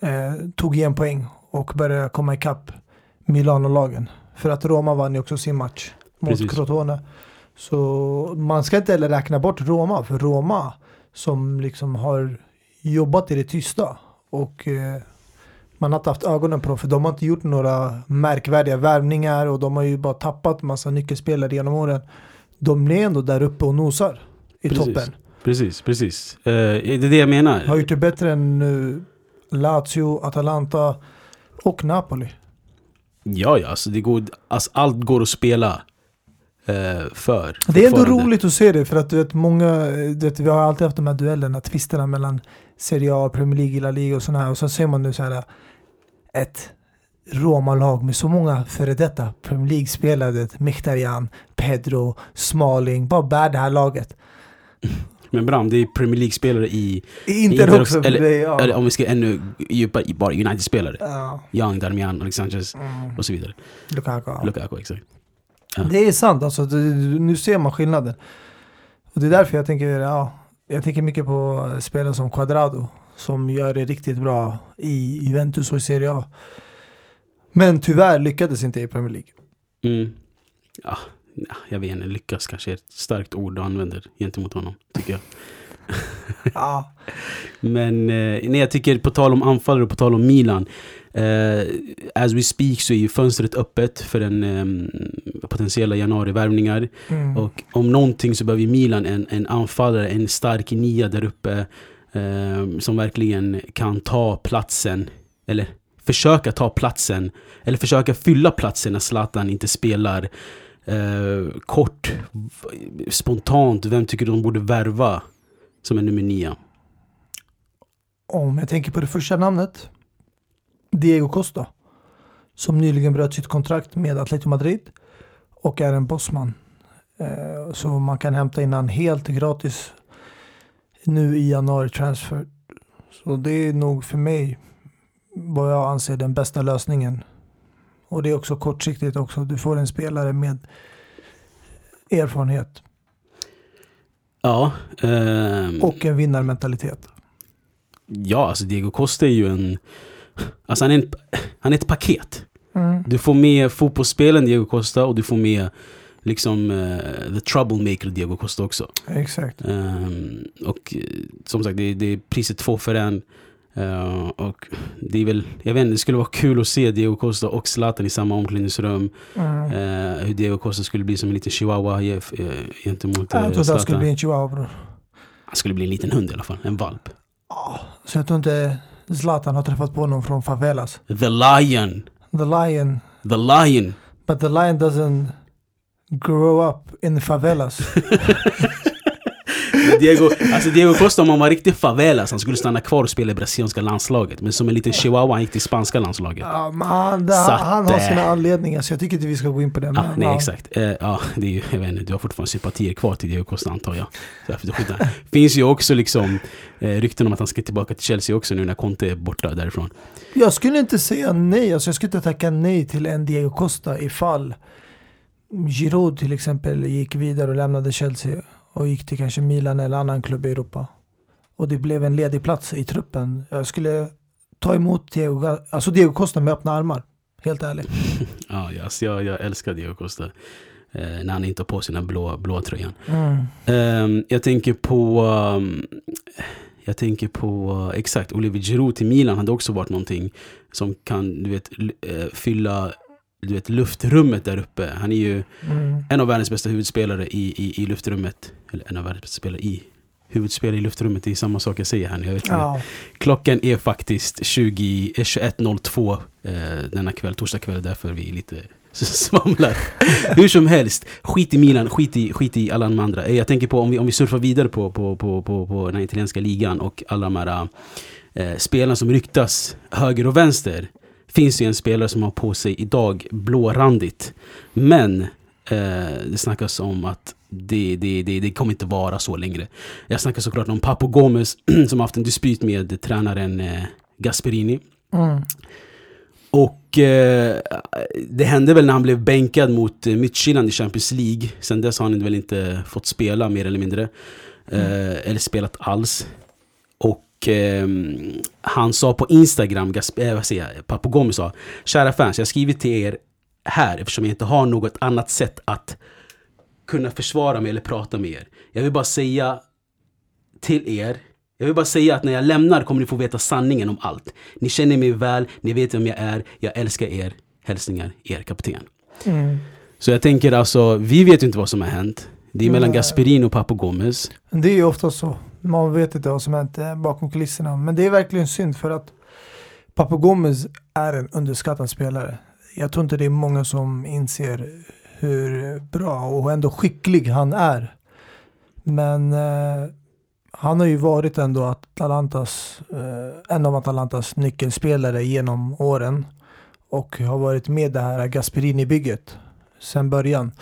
eh, 0.00 0.48
tog 0.56 0.76
igen 0.76 0.94
poäng 0.94 1.26
och 1.50 1.72
började 1.74 2.08
komma 2.08 2.34
ikapp 2.34 2.72
Milano-lagen. 3.26 4.08
För 4.36 4.50
att 4.50 4.64
Roma 4.64 4.94
vann 4.94 5.14
ju 5.14 5.20
också 5.20 5.36
sin 5.36 5.56
match 5.56 5.92
mot 6.20 6.30
Precis. 6.30 6.50
Crotone. 6.50 7.00
Så 7.56 7.76
man 8.36 8.64
ska 8.64 8.76
inte 8.76 8.92
heller 8.92 9.08
räkna 9.08 9.38
bort 9.38 9.60
Roma, 9.60 10.04
för 10.04 10.18
Roma 10.18 10.72
som 11.14 11.60
liksom 11.60 11.94
har 11.94 12.36
jobbat 12.80 13.30
i 13.30 13.34
det 13.34 13.44
tysta 13.44 13.96
och 14.30 14.68
eh, 14.68 15.02
man 15.78 15.92
har 15.92 15.98
inte 16.00 16.10
haft 16.10 16.24
ögonen 16.24 16.60
på 16.60 16.68
dem 16.68 16.78
för 16.78 16.88
de 16.88 17.04
har 17.04 17.12
inte 17.12 17.26
gjort 17.26 17.42
några 17.42 18.02
märkvärdiga 18.06 18.76
värvningar 18.76 19.46
och 19.46 19.58
de 19.58 19.76
har 19.76 19.82
ju 19.82 19.96
bara 19.96 20.14
tappat 20.14 20.62
massa 20.62 20.90
nyckelspelare 20.90 21.54
genom 21.54 21.74
åren. 21.74 22.00
De 22.58 22.90
är 22.90 23.06
ändå 23.06 23.22
där 23.22 23.42
uppe 23.42 23.64
och 23.64 23.74
nosar 23.74 24.20
i 24.60 24.68
Precis. 24.68 24.84
toppen. 24.84 25.14
Precis, 25.44 25.82
precis. 25.82 26.36
Eh, 26.44 26.52
det 26.52 26.94
är 26.94 27.10
det 27.10 27.16
jag 27.16 27.28
menar. 27.28 27.64
Har 27.64 27.76
gjort 27.76 27.88
det 27.88 27.96
bättre 27.96 28.32
än 28.32 28.62
eh, 28.62 29.58
Lazio, 29.58 30.20
Atalanta 30.22 30.96
och 31.62 31.84
Napoli. 31.84 32.28
Ja, 33.22 33.58
ja, 33.58 33.68
alltså 33.68 33.90
det 33.90 34.00
går, 34.00 34.22
alltså 34.48 34.70
allt 34.74 35.04
går 35.04 35.22
att 35.22 35.28
spela 35.28 35.82
eh, 36.66 36.74
för. 37.14 37.58
Det 37.68 37.84
är 37.84 37.86
ändå 37.86 38.04
roligt 38.04 38.44
att 38.44 38.52
se 38.52 38.72
det 38.72 38.84
för 38.84 38.96
att 38.96 39.10
du 39.10 39.16
vet, 39.16 39.34
många, 39.34 39.86
du 39.90 40.14
vet, 40.14 40.40
vi 40.40 40.48
har 40.48 40.62
alltid 40.62 40.84
haft 40.84 40.96
de 40.96 41.06
här 41.06 41.14
duellerna, 41.14 41.60
tvisterna 41.60 42.06
mellan 42.06 42.40
Serie 42.78 43.14
A, 43.14 43.28
Premier 43.28 43.56
League, 43.56 43.80
La 43.80 43.90
Liga 43.90 44.16
och 44.16 44.22
sådana 44.22 44.44
här 44.44 44.50
och 44.50 44.58
så 44.58 44.68
ser 44.68 44.86
man 44.86 45.02
nu 45.02 45.12
så 45.12 45.22
här 45.22 45.44
ett 46.34 46.70
Roma-lag 47.32 48.02
med 48.02 48.16
så 48.16 48.28
många 48.28 48.64
före 48.64 48.94
detta 48.94 49.34
Premier 49.42 49.68
League-spelare, 49.68 50.48
Mkhitaryan, 50.58 51.28
Pedro, 51.56 52.16
Smalling, 52.34 53.08
bara 53.08 53.22
bär 53.22 53.50
det 53.50 53.58
här 53.58 53.70
laget. 53.70 54.16
Men 55.34 55.46
Bram, 55.46 55.70
det 55.70 55.76
är 55.76 55.86
Premier 55.86 56.16
League-spelare 56.16 56.66
i, 56.68 57.02
Inter 57.26 57.62
Inter 57.62 57.80
också, 57.80 58.02
eller- 58.04 58.20
det, 58.20 58.36
ja. 58.36 58.60
eller 58.60 58.74
om 58.74 58.84
vi 58.84 58.90
ska 58.90 59.06
ännu 59.06 59.40
djupare, 59.70 60.02
i 60.06 60.14
bara 60.14 60.34
United-spelare. 60.34 60.96
ja. 61.00 61.40
Young, 61.52 61.78
Darmian, 61.78 62.22
Alexandres 62.22 62.74
Mm. 62.74 63.18
och 63.18 63.24
så 63.24 63.32
vidare. 63.32 63.52
Lukaku. 63.88 64.30
ja. 64.30 64.42
Lukaku, 64.44 64.76
exakt. 64.78 65.02
Ja. 65.76 65.82
Det 65.90 65.98
är 65.98 66.12
sant, 66.12 66.42
alltså, 66.42 66.64
det, 66.66 66.76
nu 67.20 67.36
ser 67.36 67.58
man 67.58 67.72
skillnaden. 67.72 68.14
Och 69.14 69.20
det 69.20 69.26
är 69.26 69.30
därför 69.30 69.56
jag 69.56 69.66
tänker, 69.66 69.86
ja, 70.00 70.38
jag 70.68 70.84
tänker 70.84 71.02
mycket 71.02 71.24
på 71.26 71.70
spelare 71.80 72.14
som 72.14 72.30
Quadrado 72.30 72.88
som 73.16 73.50
gör 73.50 73.74
det 73.74 73.84
riktigt 73.84 74.18
bra 74.18 74.58
i 74.78 75.18
Juventus 75.22 75.72
och 75.72 75.78
i 75.78 75.80
Serie 75.80 76.12
A. 76.12 76.24
Men 77.52 77.80
tyvärr 77.80 78.18
lyckades 78.18 78.62
inte 78.64 78.80
i 78.80 78.86
Premier 78.86 79.10
League. 79.12 79.30
Mm. 79.84 80.12
Ja, 80.84 80.98
ja, 81.34 81.54
jag 81.68 81.78
vet 81.78 81.90
inte, 81.90 82.06
lyckas 82.06 82.46
kanske 82.46 82.70
är 82.70 82.74
ett 82.74 82.92
starkt 82.92 83.34
ord 83.34 83.54
du 83.54 83.62
använder 83.62 84.02
gentemot 84.18 84.52
honom, 84.52 84.74
tycker 84.94 85.12
jag. 85.12 85.20
Ja, 86.54 86.92
Men 87.60 88.10
eh, 88.10 88.40
nej, 88.50 88.56
jag 88.56 88.70
tycker 88.70 88.98
på 88.98 89.10
tal 89.10 89.32
om 89.32 89.42
anfallare 89.42 89.82
och 89.84 89.90
på 89.90 89.96
tal 89.96 90.14
om 90.14 90.26
Milan. 90.26 90.66
Eh, 91.14 91.66
as 92.14 92.32
we 92.32 92.42
speak 92.42 92.80
så 92.80 92.92
är 92.92 92.96
ju 92.96 93.08
fönstret 93.08 93.54
öppet 93.54 94.00
för 94.00 94.20
en 94.20 94.44
eh, 94.44 95.48
potentiella 95.48 95.96
januarivärvningar. 95.96 96.88
mm. 97.08 97.36
Och 97.36 97.62
om 97.72 97.92
någonting 97.92 98.34
så 98.34 98.44
behöver 98.44 98.66
Milan 98.66 99.06
en, 99.06 99.26
en 99.30 99.46
anfallare, 99.46 100.08
en 100.08 100.28
stark 100.28 100.70
nia 100.70 101.08
där 101.08 101.24
uppe. 101.24 101.66
Eh, 102.12 102.78
som 102.78 102.96
verkligen 102.96 103.60
kan 103.72 104.00
ta 104.00 104.36
platsen, 104.36 105.10
eller 105.46 105.66
försöka 106.06 106.52
ta 106.52 106.70
platsen, 106.70 107.30
eller 107.64 107.78
försöka 107.78 108.14
fylla 108.14 108.50
platsen 108.50 108.92
när 108.92 109.00
Zlatan 109.00 109.50
inte 109.50 109.68
spelar. 109.68 110.28
Eh, 110.84 111.60
kort, 111.66 112.12
spontant, 113.10 113.86
vem 113.86 114.06
tycker 114.06 114.26
du 114.26 114.32
de 114.32 114.42
borde 114.42 114.60
värva 114.60 115.22
som 115.82 115.98
är 115.98 116.02
nummer 116.02 116.22
nia? 116.22 116.56
Om 118.26 118.58
jag 118.58 118.68
tänker 118.68 118.92
på 118.92 119.00
det 119.00 119.06
första 119.06 119.36
namnet, 119.36 119.90
Diego 120.90 121.28
Costa, 121.28 121.66
som 122.54 122.78
nyligen 122.78 123.12
bröt 123.12 123.34
sitt 123.34 123.46
kontrakt 123.46 123.96
med 123.96 124.18
Atletico 124.18 124.48
Madrid 124.48 124.90
och 125.50 125.80
är 125.80 125.92
en 125.92 126.06
bossman. 126.06 126.54
Eh, 127.18 127.72
så 127.72 127.88
man 127.88 128.18
kan 128.18 128.34
hämta 128.34 128.62
in 128.62 128.72
han 128.72 128.88
helt 128.88 129.28
gratis 129.28 129.92
nu 131.04 131.38
i 131.38 131.50
januari 131.50 131.88
transfer. 131.88 132.46
Så 133.24 133.36
det 133.36 133.50
är 133.50 133.72
nog 133.72 134.04
för 134.04 134.18
mig 134.18 134.58
vad 135.36 135.72
jag 135.72 135.90
anser 135.90 136.16
den 136.16 136.34
bästa 136.34 136.62
lösningen. 136.62 137.24
Och 138.14 138.22
det 138.22 138.30
är 138.30 138.34
också 138.34 138.56
kortsiktigt 138.56 139.16
också. 139.16 139.44
Du 139.44 139.58
får 139.58 139.76
en 139.78 139.86
spelare 139.86 140.32
med 140.32 140.58
erfarenhet 142.10 142.82
Ja, 144.42 144.72
ehm, 145.02 145.82
och 145.82 146.04
en 146.04 146.16
vinnarmentalitet. 146.16 147.08
ja, 148.06 148.48
alltså 148.48 148.64
Diego 148.64 148.90
Costa 148.90 149.26
är 149.26 149.30
ju 149.30 149.48
en... 149.48 149.78
Alltså 150.66 150.84
han 150.84 150.92
är, 150.92 150.94
en, 150.94 151.12
han 151.60 151.72
är 151.72 151.76
ett 151.76 151.86
paket. 151.86 152.44
Mm. 152.74 153.02
Du 153.06 153.18
får 153.18 153.34
med 153.34 153.72
fotbollsspelen 153.72 154.44
Diego 154.44 154.64
Costa 154.66 155.04
och 155.04 155.14
du 155.14 155.22
får 155.22 155.36
med 155.36 155.70
liksom 156.22 156.70
eh, 156.70 157.34
the 157.34 157.40
troublemaker 157.40 158.10
Diego 158.10 158.36
Costa 158.36 158.62
också. 158.64 158.90
Exakt. 159.06 159.60
Ehm, 159.60 160.44
och 160.66 160.94
eh, 160.96 161.02
som 161.44 161.64
sagt, 161.64 161.76
det, 161.76 161.94
det 161.94 162.06
är 162.06 162.20
priset 162.28 162.58
två 162.58 162.78
för 162.78 162.94
en. 162.94 163.22
Eh, 163.74 164.28
och 164.28 164.66
det 165.00 165.18
är 165.18 165.24
väl, 165.24 165.42
jag 165.62 165.74
vet 165.74 165.80
inte, 165.80 165.92
det 165.92 165.98
skulle 165.98 166.18
vara 166.18 166.28
kul 166.32 166.60
att 166.60 166.68
se 166.68 166.90
Diego 166.90 167.16
Costa 167.16 167.48
och 167.48 167.68
Zlatan 167.68 168.06
i 168.06 168.10
samma 168.10 168.34
omklädningsrum. 168.34 169.10
Mm. 169.34 169.64
Eh, 169.64 170.24
hur 170.26 170.34
Diego 170.34 170.58
Costa 170.58 170.82
skulle 170.82 171.04
bli 171.04 171.16
som 171.16 171.28
en 171.28 171.34
liten 171.34 171.52
chihuahua 171.52 172.02
eh, 172.02 172.20
gentemot 172.84 173.34
eh, 173.34 173.40
Jag 173.40 173.54
trodde 173.54 173.72
han 173.72 173.80
skulle 173.80 173.98
bli 173.98 174.08
en 174.08 174.16
chihuahua 174.16 174.48
bror. 174.48 174.68
Han 175.44 175.56
skulle 175.56 175.74
bli 175.74 175.84
en 175.84 175.90
liten 175.90 176.12
hund 176.12 176.30
i 176.30 176.34
alla 176.34 176.42
fall, 176.44 176.58
en 176.62 176.76
valp. 176.76 177.08
Ja, 177.48 177.80
Så 178.04 178.18
jag 178.18 178.26
tror 178.26 178.36
inte 178.36 178.76
Zlatan 179.20 179.56
har 179.56 179.62
träffat 179.62 179.94
på 179.94 180.06
någon 180.06 180.22
från 180.22 180.42
favelas. 180.42 181.00
The 181.06 181.28
Lion! 181.28 182.02
The 182.30 182.44
lion, 182.44 183.00
The 183.22 183.36
Lion! 183.36 183.94
but 184.26 184.40
the 184.40 184.48
lion 184.48 184.78
doesn't 184.78 185.26
grow 186.10 186.68
up 186.68 187.04
in 187.04 187.20
favelas. 187.20 187.80
Diego, 190.00 190.30
alltså 190.54 190.70
Diego 190.70 190.94
Costa 190.94 191.22
om 191.22 191.28
han 191.28 191.38
var 191.38 191.50
riktigt 191.50 191.76
favelas, 191.76 192.30
han 192.30 192.40
skulle 192.40 192.56
stanna 192.56 192.80
kvar 192.80 193.02
och 193.02 193.10
spela 193.10 193.32
i 193.32 193.34
brasilianska 193.34 193.80
landslaget. 193.80 194.40
Men 194.40 194.52
som 194.52 194.68
en 194.68 194.74
liten 194.74 194.92
chihuahua 194.92 195.34
han 195.34 195.40
gick 195.40 195.50
till 195.50 195.60
spanska 195.60 196.00
landslaget. 196.00 196.46
ja, 196.52 196.70
men 196.70 196.88
han, 196.88 197.26
det, 197.26 197.40
att, 197.40 197.60
han 197.60 197.86
har 197.86 197.98
sina 197.98 198.22
eh, 198.22 198.30
anledningar 198.30 198.80
så 198.80 198.92
jag 198.92 199.00
tycker 199.00 199.16
inte 199.16 199.26
vi 199.26 199.36
ska 199.36 199.48
gå 199.48 199.62
in 199.62 199.72
på 199.72 199.80
det. 199.80 199.92
Ja, 199.94 200.04
nej 200.16 200.28
ja. 200.28 200.36
exakt. 200.36 200.76
Eh, 200.76 200.82
ja, 200.82 201.20
det 201.34 201.46
är 201.46 201.50
ju, 201.50 201.62
jag 201.70 201.78
vet 201.78 201.88
inte, 201.88 202.04
du 202.04 202.12
har 202.12 202.18
fortfarande 202.18 202.50
sympatier 202.50 202.94
kvar 202.94 203.14
till 203.14 203.28
Diego 203.28 203.44
Costa 203.44 203.70
antar 203.70 203.94
jag. 203.94 204.06
Skit- 204.46 205.06
finns 205.32 205.56
ju 205.56 205.62
också 205.62 205.94
liksom 205.94 206.38
eh, 206.78 206.88
rykten 206.88 207.26
om 207.26 207.32
att 207.32 207.38
han 207.38 207.48
ska 207.48 207.62
tillbaka 207.62 207.94
till 207.94 208.04
Chelsea 208.04 208.36
också 208.36 208.54
nu 208.54 208.64
när 208.64 208.74
Conte 208.74 209.10
är 209.10 209.16
borta 209.16 209.54
därifrån. 209.54 209.90
Jag 210.34 210.52
skulle 210.52 210.78
inte 210.78 210.98
säga 210.98 211.32
nej, 211.32 211.74
alltså 211.74 211.88
jag 211.88 211.94
skulle 211.94 212.08
inte 212.08 212.20
tacka 212.20 212.50
nej 212.50 212.86
till 212.86 213.06
en 213.06 213.24
Diego 213.24 213.50
Costa 213.50 213.98
ifall 214.00 214.54
Giroud 215.68 216.18
till 216.18 216.32
exempel 216.32 216.84
gick 216.84 217.14
vidare 217.14 217.50
och 217.50 217.56
lämnade 217.56 217.92
Chelsea 217.92 218.42
och 218.74 218.88
gick 218.88 219.06
till 219.06 219.18
kanske 219.18 219.40
Milan 219.40 219.80
eller 219.80 219.96
annan 219.96 220.22
klubb 220.22 220.46
i 220.46 220.50
Europa. 220.50 220.86
Och 221.56 221.68
det 221.68 221.78
blev 221.78 222.04
en 222.04 222.16
ledig 222.16 222.42
plats 222.42 222.74
i 222.74 222.84
truppen. 222.84 223.44
Jag 223.50 223.66
skulle 223.66 224.08
ta 224.58 224.74
emot 224.74 225.12
Diego, 225.12 225.58
alltså 225.70 225.90
Diego 225.90 226.12
Costa 226.12 226.40
med 226.40 226.54
öppna 226.54 226.72
armar. 226.72 227.02
Helt 227.42 227.62
ärligt. 227.62 227.88
Ja, 228.48 228.70
alltså 228.84 229.04
jag, 229.04 229.24
jag 229.24 229.40
älskar 229.40 229.74
Diego 229.74 229.94
Costa. 229.94 230.24
Eh, 230.92 231.24
när 231.24 231.32
han 231.32 231.44
inte 231.44 231.62
har 231.62 231.64
på 231.64 231.80
sig 231.80 231.94
den 231.94 232.06
blå, 232.06 232.36
blå 232.36 232.60
tröjan. 232.62 232.92
Mm. 233.06 233.44
Ehm, 233.66 234.24
jag 234.28 234.42
tänker 234.42 234.72
på... 234.72 235.20
ehm, 235.20 235.86
jag 236.86 236.96
tänker 236.96 237.28
på, 237.28 237.92
exakt, 237.94 238.32
Olivier 238.32 238.62
Giroud 238.62 238.96
till 238.96 239.06
Milan 239.06 239.36
hade 239.36 239.52
också 239.52 239.72
varit 239.72 239.88
någonting 239.88 240.32
som 240.72 240.94
kan, 241.04 241.42
du 241.42 241.50
vet, 241.50 241.70
eh, 242.00 242.26
fylla 242.32 242.92
du 243.44 243.54
vet, 243.54 243.68
luftrummet 243.68 244.44
där 244.44 244.56
uppe. 244.58 244.90
Han 244.96 245.12
är 245.12 245.16
ju 245.16 245.42
Mm. 245.70 246.04
en 246.10 246.20
av 246.20 246.26
världens 246.26 246.50
bästa 246.50 246.68
huvudspelare 246.68 247.26
i, 247.26 247.54
i, 247.56 247.82
i 247.82 247.86
luftrummet. 247.86 248.52
Eller 248.72 248.84
en 248.88 248.96
av 248.96 249.04
världens 249.04 249.22
bästa 249.22 249.36
spelare 249.40 249.60
i 249.60 249.82
huvudspelare 250.28 250.76
i 250.76 250.80
luftrummet. 250.80 251.22
Det 251.22 251.30
är 251.30 251.34
samma 251.34 251.60
sak 251.60 251.78
jag 251.78 251.86
säger 251.86 252.08
här 252.08 252.18
nu. 252.18 252.40
Ja. 252.48 252.80
Klockan 253.18 253.60
är 253.62 253.76
faktiskt 253.76 254.44
20 254.46 255.12
eh, 255.16 255.20
21.02 255.22 256.18
eh, 256.42 256.52
denna 256.92 257.12
kväll, 257.12 257.34
torsdag 257.34 257.58
kväll. 257.58 257.82
Därför 257.82 258.12
vi 258.12 258.22
lite 258.32 258.56
svamlar. 258.92 259.76
Hur 260.36 260.48
som 260.48 260.66
helst, 260.66 261.06
skit 261.22 261.54
i 261.54 261.58
Milan, 261.58 261.90
skit 261.90 262.16
i, 262.16 262.32
skit 262.32 262.56
i 262.56 262.70
alla 262.70 262.88
de 262.88 262.98
andra. 262.98 263.24
Eh, 263.24 263.36
Jag 263.36 263.46
tänker 263.46 263.66
på 263.66 263.80
om 263.80 263.90
vi, 263.90 263.98
om 263.98 264.06
vi 264.06 264.12
surfar 264.12 264.38
vidare 264.38 264.68
på, 264.68 264.90
på, 264.92 265.16
på, 265.16 265.42
på, 265.42 265.66
på 265.66 265.90
den 265.90 266.00
italienska 266.00 266.40
ligan 266.40 266.80
och 266.80 267.02
alla 267.08 267.26
de 267.26 267.36
här 267.36 267.68
eh, 268.34 268.56
spelarna 268.56 268.96
som 268.96 269.10
ryktas 269.10 269.76
höger 269.90 270.26
och 270.26 270.36
vänster. 270.36 270.88
Finns 271.34 271.56
det 271.56 271.64
en 271.64 271.74
spelare 271.74 272.08
som 272.08 272.22
har 272.22 272.30
på 272.30 272.54
sig 272.54 272.74
idag 272.80 273.26
blårandigt. 273.30 274.34
Men 274.72 275.22
eh, 275.70 276.06
det 276.30 276.38
snackas 276.38 276.80
om 276.80 277.04
att 277.04 277.34
det, 277.48 277.96
det, 277.96 278.22
det, 278.22 278.40
det 278.40 278.50
kommer 278.50 278.72
inte 278.72 278.86
vara 278.86 279.18
så 279.18 279.36
längre. 279.36 279.66
Jag 280.06 280.20
snackar 280.20 280.42
såklart 280.42 280.68
om 280.68 280.80
Papo 280.80 281.06
Gomez 281.06 281.56
som 281.88 282.00
haft 282.00 282.16
en 282.16 282.22
dispyt 282.22 282.62
med 282.62 283.00
tränaren 283.00 283.60
eh, 283.60 283.82
Gasperini. 284.18 284.80
Mm. 285.12 285.42
Och 286.50 286.98
eh, 286.98 287.56
det 288.28 288.44
hände 288.44 288.74
väl 288.74 288.86
när 288.86 288.92
han 288.92 289.02
blev 289.02 289.18
bänkad 289.18 289.70
mot 289.70 290.06
eh, 290.06 290.16
Midtjylland 290.16 290.68
i 290.68 290.72
Champions 290.72 291.12
League. 291.12 291.48
Sen 291.60 291.80
dess 291.80 291.98
har 291.98 292.10
han 292.10 292.24
väl 292.24 292.34
inte 292.34 292.82
fått 292.86 293.06
spela 293.06 293.48
mer 293.48 293.64
eller 293.64 293.78
mindre. 293.78 294.02
Eh, 294.70 295.28
eller 295.30 295.38
spelat 295.38 295.76
alls. 295.78 296.26
Och 297.44 297.48
eh, 297.48 297.88
han 298.60 298.92
sa 298.92 299.14
på 299.14 299.26
Instagram, 299.28 299.92
Gas- 299.92 300.12
eh, 300.18 300.34
vad 300.34 300.46
säger 300.46 300.72
jag, 300.76 300.86
Papo 300.86 301.08
Gomez 301.08 301.36
sa 301.36 301.52
Kära 301.84 302.12
fans, 302.12 302.38
jag 302.38 302.42
har 302.42 302.46
skrivit 302.46 302.80
till 302.80 302.90
er 302.92 303.16
här 303.64 303.98
eftersom 303.98 304.24
jag 304.24 304.32
inte 304.32 304.44
har 304.44 304.66
något 304.66 304.96
annat 305.00 305.30
sätt 305.30 305.60
att 305.64 305.96
kunna 306.86 307.10
försvara 307.10 307.60
mig 307.60 307.70
eller 307.70 307.80
prata 307.80 308.18
med 308.18 308.30
er. 308.30 308.48
Jag 308.72 308.82
vill 308.82 308.92
bara 308.92 309.04
säga 309.04 309.60
till 310.60 310.88
er, 310.98 311.16
jag 311.58 311.66
vill 311.66 311.74
bara 311.74 311.84
säga 311.84 312.16
att 312.16 312.24
när 312.24 312.32
jag 312.32 312.44
lämnar 312.44 312.82
kommer 312.82 313.00
ni 313.00 313.06
få 313.06 313.16
veta 313.16 313.38
sanningen 313.38 313.88
om 313.88 313.96
allt. 314.00 314.34
Ni 314.60 314.68
känner 314.68 314.96
mig 314.96 315.12
väl, 315.12 315.46
ni 315.60 315.72
vet 315.72 315.94
vem 315.94 316.06
jag 316.06 316.16
är, 316.18 316.44
jag 316.58 316.72
älskar 316.78 317.06
er. 317.06 317.32
Hälsningar, 317.64 318.12
er 318.24 318.42
kapten. 318.42 318.82
Mm. 319.24 319.58
Så 319.98 320.10
jag 320.10 320.22
tänker 320.22 320.52
alltså, 320.52 320.96
vi 320.96 321.24
vet 321.24 321.42
ju 321.42 321.46
inte 321.46 321.58
vad 321.58 321.68
som 321.68 321.80
har 321.80 321.88
hänt. 321.88 322.28
Det 322.52 322.66
är 322.66 322.70
mellan 322.70 322.90
Nej. 322.90 322.96
Gasperini 322.96 323.44
och 323.44 323.52
Papo 323.52 323.74
Gomez. 323.74 324.30
Det 324.50 324.68
är 324.70 324.74
ju 324.74 324.84
ofta 324.84 325.10
så. 325.10 325.36
Man 325.64 325.92
vet 325.92 326.14
inte 326.14 326.30
vad 326.30 326.42
som 326.42 326.54
hänt 326.54 326.78
eh, 326.78 326.94
bakom 326.94 327.30
kulisserna. 327.30 327.76
Men 327.76 327.96
det 327.96 328.06
är 328.06 328.10
verkligen 328.10 328.46
synd 328.46 328.76
för 328.76 328.90
att 328.90 329.12
Papu 329.94 330.16
Gomez 330.16 330.66
är 330.94 331.12
en 331.12 331.28
underskattad 331.32 331.90
spelare. 331.90 332.38
Jag 332.76 332.92
tror 332.92 333.04
inte 333.04 333.16
det 333.16 333.24
är 333.24 333.30
många 333.30 333.64
som 333.64 334.06
inser 334.06 334.84
hur 335.18 335.80
bra 335.80 336.20
och 336.20 336.52
ändå 336.52 336.70
skicklig 336.70 337.28
han 337.28 337.52
är. 337.52 337.96
Men 338.82 339.32
eh, 339.32 339.90
han 340.50 340.80
har 340.80 340.86
ju 340.86 340.96
varit 340.96 341.38
ändå 341.38 341.64
Atalantas, 341.64 342.80
eh, 342.92 343.56
en 343.56 343.66
av 343.66 343.76
Atalantas 343.76 344.36
nyckelspelare 344.36 345.24
genom 345.24 345.80
åren. 345.80 346.26
Och 346.90 347.18
har 347.18 347.38
varit 347.38 347.68
med 347.68 347.92
det 347.92 348.00
här 348.00 348.26
Gasperini-bygget 348.26 349.38
sedan 349.80 350.10
början. 350.10 350.52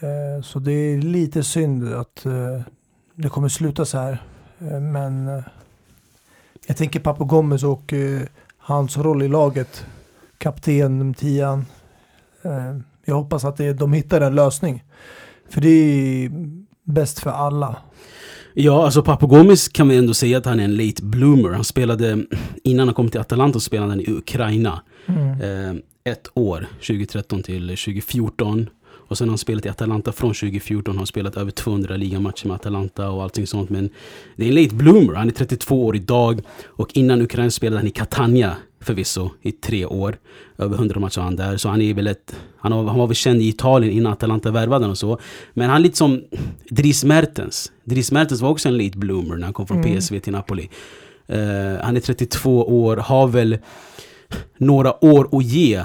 Eh, 0.00 0.42
så 0.42 0.58
det 0.58 0.72
är 0.72 0.98
lite 0.98 1.44
synd 1.44 1.94
att 1.94 2.26
eh, 2.26 2.60
det 3.22 3.28
kommer 3.28 3.48
sluta 3.48 3.84
så 3.84 3.98
här. 3.98 4.22
Eh, 4.60 4.80
Men 4.80 5.28
eh, 5.28 5.42
jag 6.66 6.76
tänker 6.76 7.00
Papo 7.00 7.24
Gomez 7.24 7.64
och 7.64 7.92
eh, 7.92 8.20
hans 8.58 8.96
roll 8.96 9.22
i 9.22 9.28
laget. 9.28 9.86
Kapten, 10.38 11.14
tian. 11.14 11.64
Jag 13.04 13.14
hoppas 13.14 13.44
att 13.44 13.56
det, 13.56 13.72
de 13.72 13.92
hittar 13.92 14.20
en 14.20 14.34
lösning. 14.34 14.84
För 15.50 15.60
det 15.60 15.68
är 15.68 16.30
bäst 16.82 17.18
för 17.18 17.30
alla. 17.30 17.76
Ja, 18.54 18.84
alltså 18.84 19.02
Papo 19.02 19.26
Gomez 19.26 19.68
kan 19.68 19.88
vi 19.88 19.96
ändå 19.96 20.14
säga 20.14 20.38
att 20.38 20.46
han 20.46 20.60
är 20.60 20.64
en 20.64 20.76
late 20.76 21.04
bloomer. 21.04 21.50
Han 21.50 21.64
spelade, 21.64 22.24
innan 22.64 22.88
han 22.88 22.94
kom 22.94 23.08
till 23.08 23.20
Atalanta 23.20 23.60
spelade 23.60 23.90
han 23.90 24.00
i 24.00 24.10
Ukraina. 24.10 24.82
Mm. 25.06 25.40
Eh, 25.40 25.82
ett 26.04 26.28
år, 26.34 26.66
2013 26.80 27.42
till 27.42 27.68
2014. 27.68 28.68
Och 29.08 29.18
sen 29.18 29.28
har 29.28 29.32
han 29.32 29.38
spelat 29.38 29.66
i 29.66 29.68
Atalanta 29.68 30.12
från 30.12 30.34
2014. 30.34 30.94
Han 30.94 30.98
har 30.98 31.06
spelat 31.06 31.36
över 31.36 31.50
200 31.50 31.96
ligamatcher 31.96 32.46
med 32.46 32.54
Atalanta 32.54 33.10
och 33.10 33.22
allting 33.22 33.46
sånt. 33.46 33.70
Men 33.70 33.90
det 34.36 34.44
är 34.44 34.48
en 34.48 34.62
late 34.62 34.74
bloomer. 34.74 35.14
Han 35.14 35.28
är 35.28 35.32
32 35.32 35.86
år 35.86 35.96
idag. 35.96 36.40
Och 36.66 36.96
innan 36.96 37.22
Ukraina 37.22 37.50
spelade 37.50 37.78
han 37.80 37.86
i 37.86 37.90
Catania 37.90 38.56
förvisso 38.80 39.30
i 39.42 39.52
tre 39.52 39.86
år. 39.86 40.18
Över 40.58 40.76
100 40.76 41.00
matcher 41.00 41.18
har 41.18 41.24
han 41.24 41.36
där. 41.36 41.56
Så 41.56 41.68
han 41.68 41.82
är 41.82 41.94
väl 41.94 42.06
ett... 42.06 42.36
Han, 42.58 42.72
har, 42.72 42.84
han 42.84 42.98
var 42.98 43.06
väl 43.06 43.16
känd 43.16 43.42
i 43.42 43.48
Italien 43.48 43.92
innan 43.92 44.12
Atalanta 44.12 44.50
värvade 44.50 44.74
honom 44.74 44.90
och 44.90 44.98
så. 44.98 45.18
Men 45.54 45.70
han 45.70 45.76
är 45.76 45.82
lite 45.82 45.96
som 45.96 46.24
Dries 46.70 47.04
Mertens. 47.04 47.72
Dries 47.84 48.12
Mertens 48.12 48.40
var 48.40 48.50
också 48.50 48.68
en 48.68 48.78
late 48.78 48.98
bloomer 48.98 49.36
när 49.36 49.44
han 49.44 49.52
kom 49.52 49.66
från 49.66 49.78
Mm. 49.84 49.96
PSV 50.00 50.20
till 50.20 50.32
Napoli. 50.32 50.70
Eh, 51.26 51.38
han 51.82 51.96
är 51.96 52.00
32 52.00 52.84
år, 52.84 52.96
har 52.96 53.28
väl 53.28 53.58
några 54.58 55.04
år 55.04 55.28
att 55.32 55.44
ge 55.44 55.82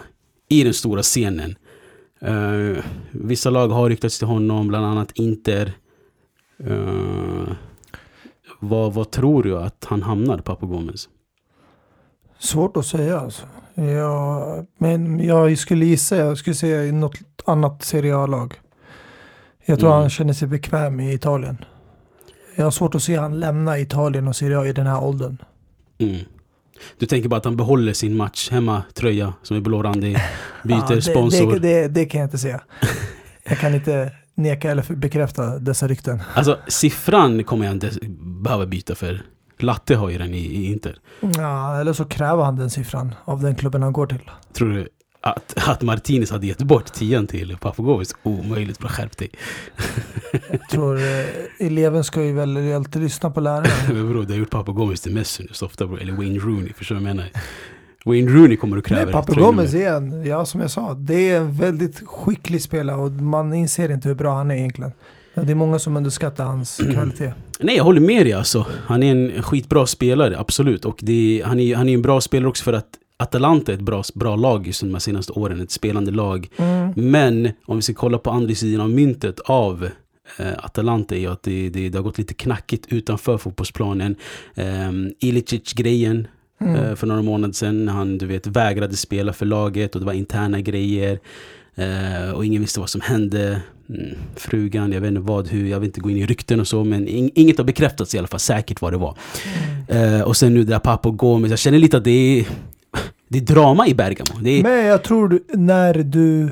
i 0.50 0.64
den 0.64 0.74
stora 0.74 1.02
scenen. 1.02 1.56
Eh, 2.24 2.84
vissa 3.12 3.50
lag 3.50 3.68
har 3.68 3.90
ryktats 3.90 4.18
till 4.18 4.28
honom, 4.28 4.68
bland 4.68 4.86
annat 4.86 5.12
Inter. 5.12 5.74
Eh, 6.60 7.54
vad, 8.60 8.94
vad 8.94 9.12
tror 9.12 9.44
du 9.44 9.58
att 9.58 9.86
han 9.90 10.02
hamnar, 10.04 10.38
Papo 10.38 10.66
Gomez? 10.68 11.10
Svårt 12.40 12.78
att 12.78 12.86
säga 12.86 13.20
alltså. 13.20 13.46
Ja, 13.76 14.64
men 14.78 15.20
jag 15.26 15.58
skulle 15.58 15.86
gissa, 15.86 16.16
jag 16.18 16.38
skulle 16.38 16.54
säga 16.56 16.86
i 16.86 16.92
något 16.92 17.18
annat 17.46 17.84
Serie 17.84 18.16
A-lag. 18.18 18.54
Jag 19.66 19.80
tror 19.80 19.90
Mm. 19.90 20.02
han 20.02 20.10
känner 20.10 20.34
sig 20.34 20.48
bekväm 20.48 21.00
i 21.00 21.14
Italien. 21.14 21.58
Jag 22.56 22.64
har 22.64 22.72
svårt 22.72 22.96
att 22.96 23.04
se 23.04 23.16
han 23.16 23.40
lämna 23.40 23.80
Italien 23.80 24.28
och 24.28 24.36
Serie 24.36 24.60
A 24.60 24.66
i 24.66 24.74
den 24.74 24.88
här 24.88 25.04
åldern. 25.04 25.38
Mm. 25.98 26.16
Du 26.98 27.06
tänker 27.06 27.30
bara 27.30 27.38
att 27.38 27.46
han 27.46 27.58
behåller 27.58 27.94
sin 27.94 28.18
match 28.18 28.50
hemma 28.52 28.84
tröja 28.94 29.34
som 29.44 29.58
är 29.58 29.62
blårandig, 29.62 30.18
byter 30.64 30.78
Ja, 30.90 30.96
det, 30.96 31.02
sponsor. 31.02 31.52
Det, 31.52 31.60
det, 31.60 31.88
det 31.88 32.06
kan 32.06 32.22
jag 32.22 32.28
inte 32.28 32.38
säga. 32.38 32.62
Jag 33.44 33.58
kan 33.58 33.74
inte 33.74 34.12
neka 34.36 34.72
eller 34.72 34.96
bekräfta 34.96 35.60
dessa 35.60 35.88
rykten. 35.88 36.22
Alltså 36.34 36.60
siffran 36.68 37.44
kommer 37.44 37.66
jag 37.66 37.72
inte 37.76 37.92
behöva 38.44 38.66
byta 38.66 38.96
för. 38.96 39.22
Latte 39.60 39.96
har 39.96 40.10
ju 40.10 40.18
den 40.18 40.34
i, 40.34 40.38
i 40.38 40.72
Inter. 40.72 40.98
Ja, 41.38 41.80
eller 41.80 41.94
så 41.94 42.06
kräver 42.06 42.44
han 42.44 42.56
den 42.56 42.70
siffran 42.70 43.16
av 43.26 43.42
den 43.42 43.56
klubben 43.56 43.84
han 43.84 43.94
går 43.94 44.08
till. 44.08 44.32
Tror 44.54 44.70
du 44.70 44.88
att, 45.24 45.54
att 45.70 45.82
Martinez 45.82 46.32
hade 46.32 46.48
gett 46.48 46.62
bort 46.62 46.94
tian 46.94 47.28
till 47.28 47.58
Papagovis? 47.62 48.16
Omöjligt, 48.24 48.80
bra 48.80 48.90
skärp 48.90 49.18
dig. 49.18 49.30
Jag 50.52 50.70
tror 50.70 50.98
eh, 50.98 51.26
eleven 51.68 52.04
ska 52.04 52.24
ju 52.24 52.34
väl 52.34 52.74
alltid 52.74 53.02
lyssna 53.02 53.32
på 53.32 53.40
läraren. 53.40 53.68
Men 53.94 54.10
bror, 54.10 54.24
det 54.24 54.34
har 54.34 54.40
gjort 54.40 54.50
Papagovis 54.50 55.02
till 55.02 55.14
Messi 55.14 55.44
nu 55.44 55.50
så 55.52 55.66
ofta 55.66 55.88
bror. 55.88 56.02
Eller 56.02 56.14
Wayne 56.14 56.40
Rooney, 56.40 56.74
förstår 56.74 56.96
du 56.96 57.02
vad 57.02 57.10
jag 57.10 57.16
menar? 57.16 57.30
Wayne 58.06 58.32
Rooney 58.32 58.58
kommer 58.58 58.78
att 58.78 58.86
kräva 58.86 59.04
Nej, 59.04 59.14
Papu 59.14 59.34
tröjan 59.34 59.56
Gomez 59.56 59.74
nu. 59.74 59.82
är 59.84 59.94
en, 59.94 60.26
ja 60.26 60.46
som 60.46 60.62
jag 60.62 60.72
sa, 60.72 60.94
det 60.94 61.30
är 61.30 61.38
en 61.38 61.54
väldigt 61.54 62.08
skicklig 62.08 62.62
spelare 62.62 62.98
och 62.98 63.12
man 63.12 63.54
inser 63.54 63.92
inte 63.92 64.08
hur 64.08 64.16
bra 64.16 64.36
han 64.36 64.52
är 64.52 64.56
egentligen. 64.56 64.92
Det 65.34 65.52
är 65.52 65.56
många 65.56 65.80
som 65.80 65.98
underskattar 65.98 66.46
hans 66.46 66.78
kvalitet. 66.94 67.34
Nej, 67.60 67.76
jag 67.76 67.84
håller 67.84 68.02
med 68.02 68.26
dig 68.26 68.34
alltså. 68.34 68.66
Han 68.86 69.04
är 69.04 69.12
en 69.12 69.44
skitbra 69.44 69.86
spelare, 69.86 70.40
absolut. 70.40 70.86
Och 70.86 71.00
det 71.02 71.44
han, 71.46 71.60
är, 71.60 71.76
han 71.76 71.90
är 71.90 71.94
en 71.94 72.02
bra 72.02 72.22
spelare 72.22 72.50
också 72.50 72.64
för 72.64 72.74
att 72.74 72.88
Atalanta 73.24 73.72
är 73.72 73.76
ett 73.76 73.82
bra, 73.82 74.04
bra 74.14 74.36
lag 74.36 74.68
just 74.68 74.82
de 74.82 74.94
här 74.94 75.00
senaste 75.00 75.34
åren. 75.34 75.62
Ett 75.62 75.72
spelande 75.72 76.12
lag. 76.12 76.50
Mm. 76.58 76.94
Men 76.96 77.50
om 77.66 77.76
vi 77.76 77.82
ska 77.82 77.94
kolla 77.94 78.18
på 78.18 78.32
andra 78.32 78.56
sidan 78.56 78.82
av 78.82 78.90
myntet 78.90 79.40
av 79.40 79.90
eh, 80.38 80.54
Atalanta 80.58 81.16
är 81.16 81.20
ju 81.20 81.32
att 81.32 81.44
det, 81.44 81.70
det, 81.70 81.90
det 81.90 81.98
har 81.98 82.04
gått 82.04 82.18
lite 82.18 82.34
knackigt 82.34 82.86
utanför 82.90 83.38
fotbollsplanen. 83.38 84.16
Um, 84.56 85.14
Ilicic-grejen 85.20 86.28
Mm. 86.62 86.76
eh, 86.76 86.96
för 86.96 87.08
några 87.08 87.22
månader 87.22 87.54
sedan 87.54 87.86
när 87.86 87.94
han 87.94 88.18
du 88.18 88.26
vet, 88.26 88.48
vägrade 88.48 88.96
spela 88.96 89.34
för 89.34 89.46
laget 89.46 89.96
och 89.96 90.02
det 90.02 90.06
var 90.06 90.14
interna 90.14 90.62
grejer. 90.62 91.20
Eh, 91.76 92.32
och 92.34 92.46
ingen 92.46 92.62
visste 92.62 92.80
vad 92.80 92.90
som 92.90 93.02
hände. 93.02 93.62
Mm, 93.90 94.16
frugan, 94.36 94.92
jag 94.92 95.02
vet 95.02 95.08
inte 95.10 95.22
vad, 95.22 95.48
hur, 95.48 95.68
jag 95.68 95.80
vill 95.80 95.88
inte 95.88 96.02
gå 96.02 96.10
in 96.10 96.18
i 96.18 96.26
rykten 96.26 96.60
och 96.60 96.68
så 96.68 96.84
men 96.84 97.08
in, 97.08 97.32
inget 97.36 97.58
har 97.58 97.66
bekräftats 97.66 98.16
i 98.16 98.18
alla 98.18 98.28
fall 98.28 98.40
säkert 98.40 98.82
vad 98.82 98.94
det 98.94 98.98
var. 98.98 99.18
Eh, 99.88 100.22
och 100.22 100.38
sen 100.38 100.54
nu 100.54 100.64
det 100.64 100.72
där 100.72 100.80
Papo 100.80 101.12
Gomez, 101.12 101.50
jag 101.50 101.60
känner 101.60 101.78
lite 101.80 101.98
att 101.98 102.04
det 102.04 102.40
är, 102.40 102.46
det 103.34 103.40
är 103.40 103.56
drama 103.56 103.88
i 103.88 103.96
Bergamo. 103.96 104.40
Det 104.42 104.50
är, 104.50 104.64
Men 104.64 104.86
jag 104.86 105.04
tror 105.04 105.30
du- 105.30 105.46
när 105.54 105.94
du 105.94 106.52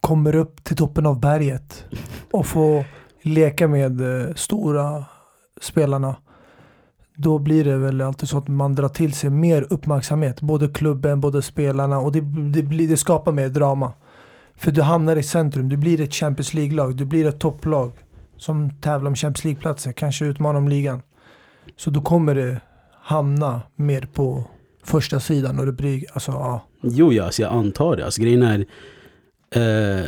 kommer 0.00 0.34
upp 0.36 0.64
till 0.64 0.76
toppen 0.76 1.06
av 1.06 1.20
berget 1.20 1.84
och 2.32 2.46
får 2.46 2.84
leka 3.22 3.68
med 3.68 4.00
eh, 4.00 4.34
stora 4.34 5.04
spelarna. 5.60 6.16
Då 7.16 7.38
blir 7.38 7.64
det 7.64 7.76
väl 7.76 8.00
alltid 8.00 8.28
så 8.28 8.38
att 8.38 8.48
man 8.48 8.74
drar 8.74 8.88
till 8.88 9.12
sig 9.12 9.30
mer 9.30 9.66
uppmärksamhet. 9.70 10.40
Både 10.40 10.68
klubben, 10.68 11.20
både 11.20 11.42
spelarna 11.42 11.98
och 11.98 12.12
det, 12.12 12.20
det, 12.52 12.62
blir, 12.62 12.88
det 12.88 12.96
skapar 12.96 13.32
mer 13.32 13.48
drama. 13.48 13.92
För 14.56 14.70
du 14.70 14.82
hamnar 14.82 15.16
i 15.16 15.22
centrum, 15.22 15.68
du 15.68 15.76
blir 15.76 16.00
ett 16.00 16.14
Champions 16.14 16.54
League-lag, 16.54 16.96
du 16.96 17.04
blir 17.04 17.26
ett 17.26 17.38
topplag 17.38 17.92
som 18.36 18.70
tävlar 18.70 19.08
om 19.10 19.14
Champions 19.16 19.44
League-platser, 19.44 19.92
kanske 19.92 20.24
utmanar 20.24 20.58
om 20.58 20.68
ligan. 20.68 21.02
Så 21.76 21.90
då 21.90 22.00
kommer 22.00 22.34
det 22.34 22.60
hamna 23.02 23.60
mer 23.76 24.08
på 24.14 24.44
första 24.84 25.20
sidan 25.20 25.58
och 25.68 25.74
blir, 25.74 26.04
alltså 26.12 26.32
ja. 26.32 26.64
Jo, 26.82 27.12
ja, 27.12 27.24
alltså 27.24 27.42
jag 27.42 27.52
antar 27.52 27.96
det. 27.96 28.04
Alltså, 28.04 28.22
grejen 28.22 28.42
är... 28.42 28.66
Eh, 29.50 30.06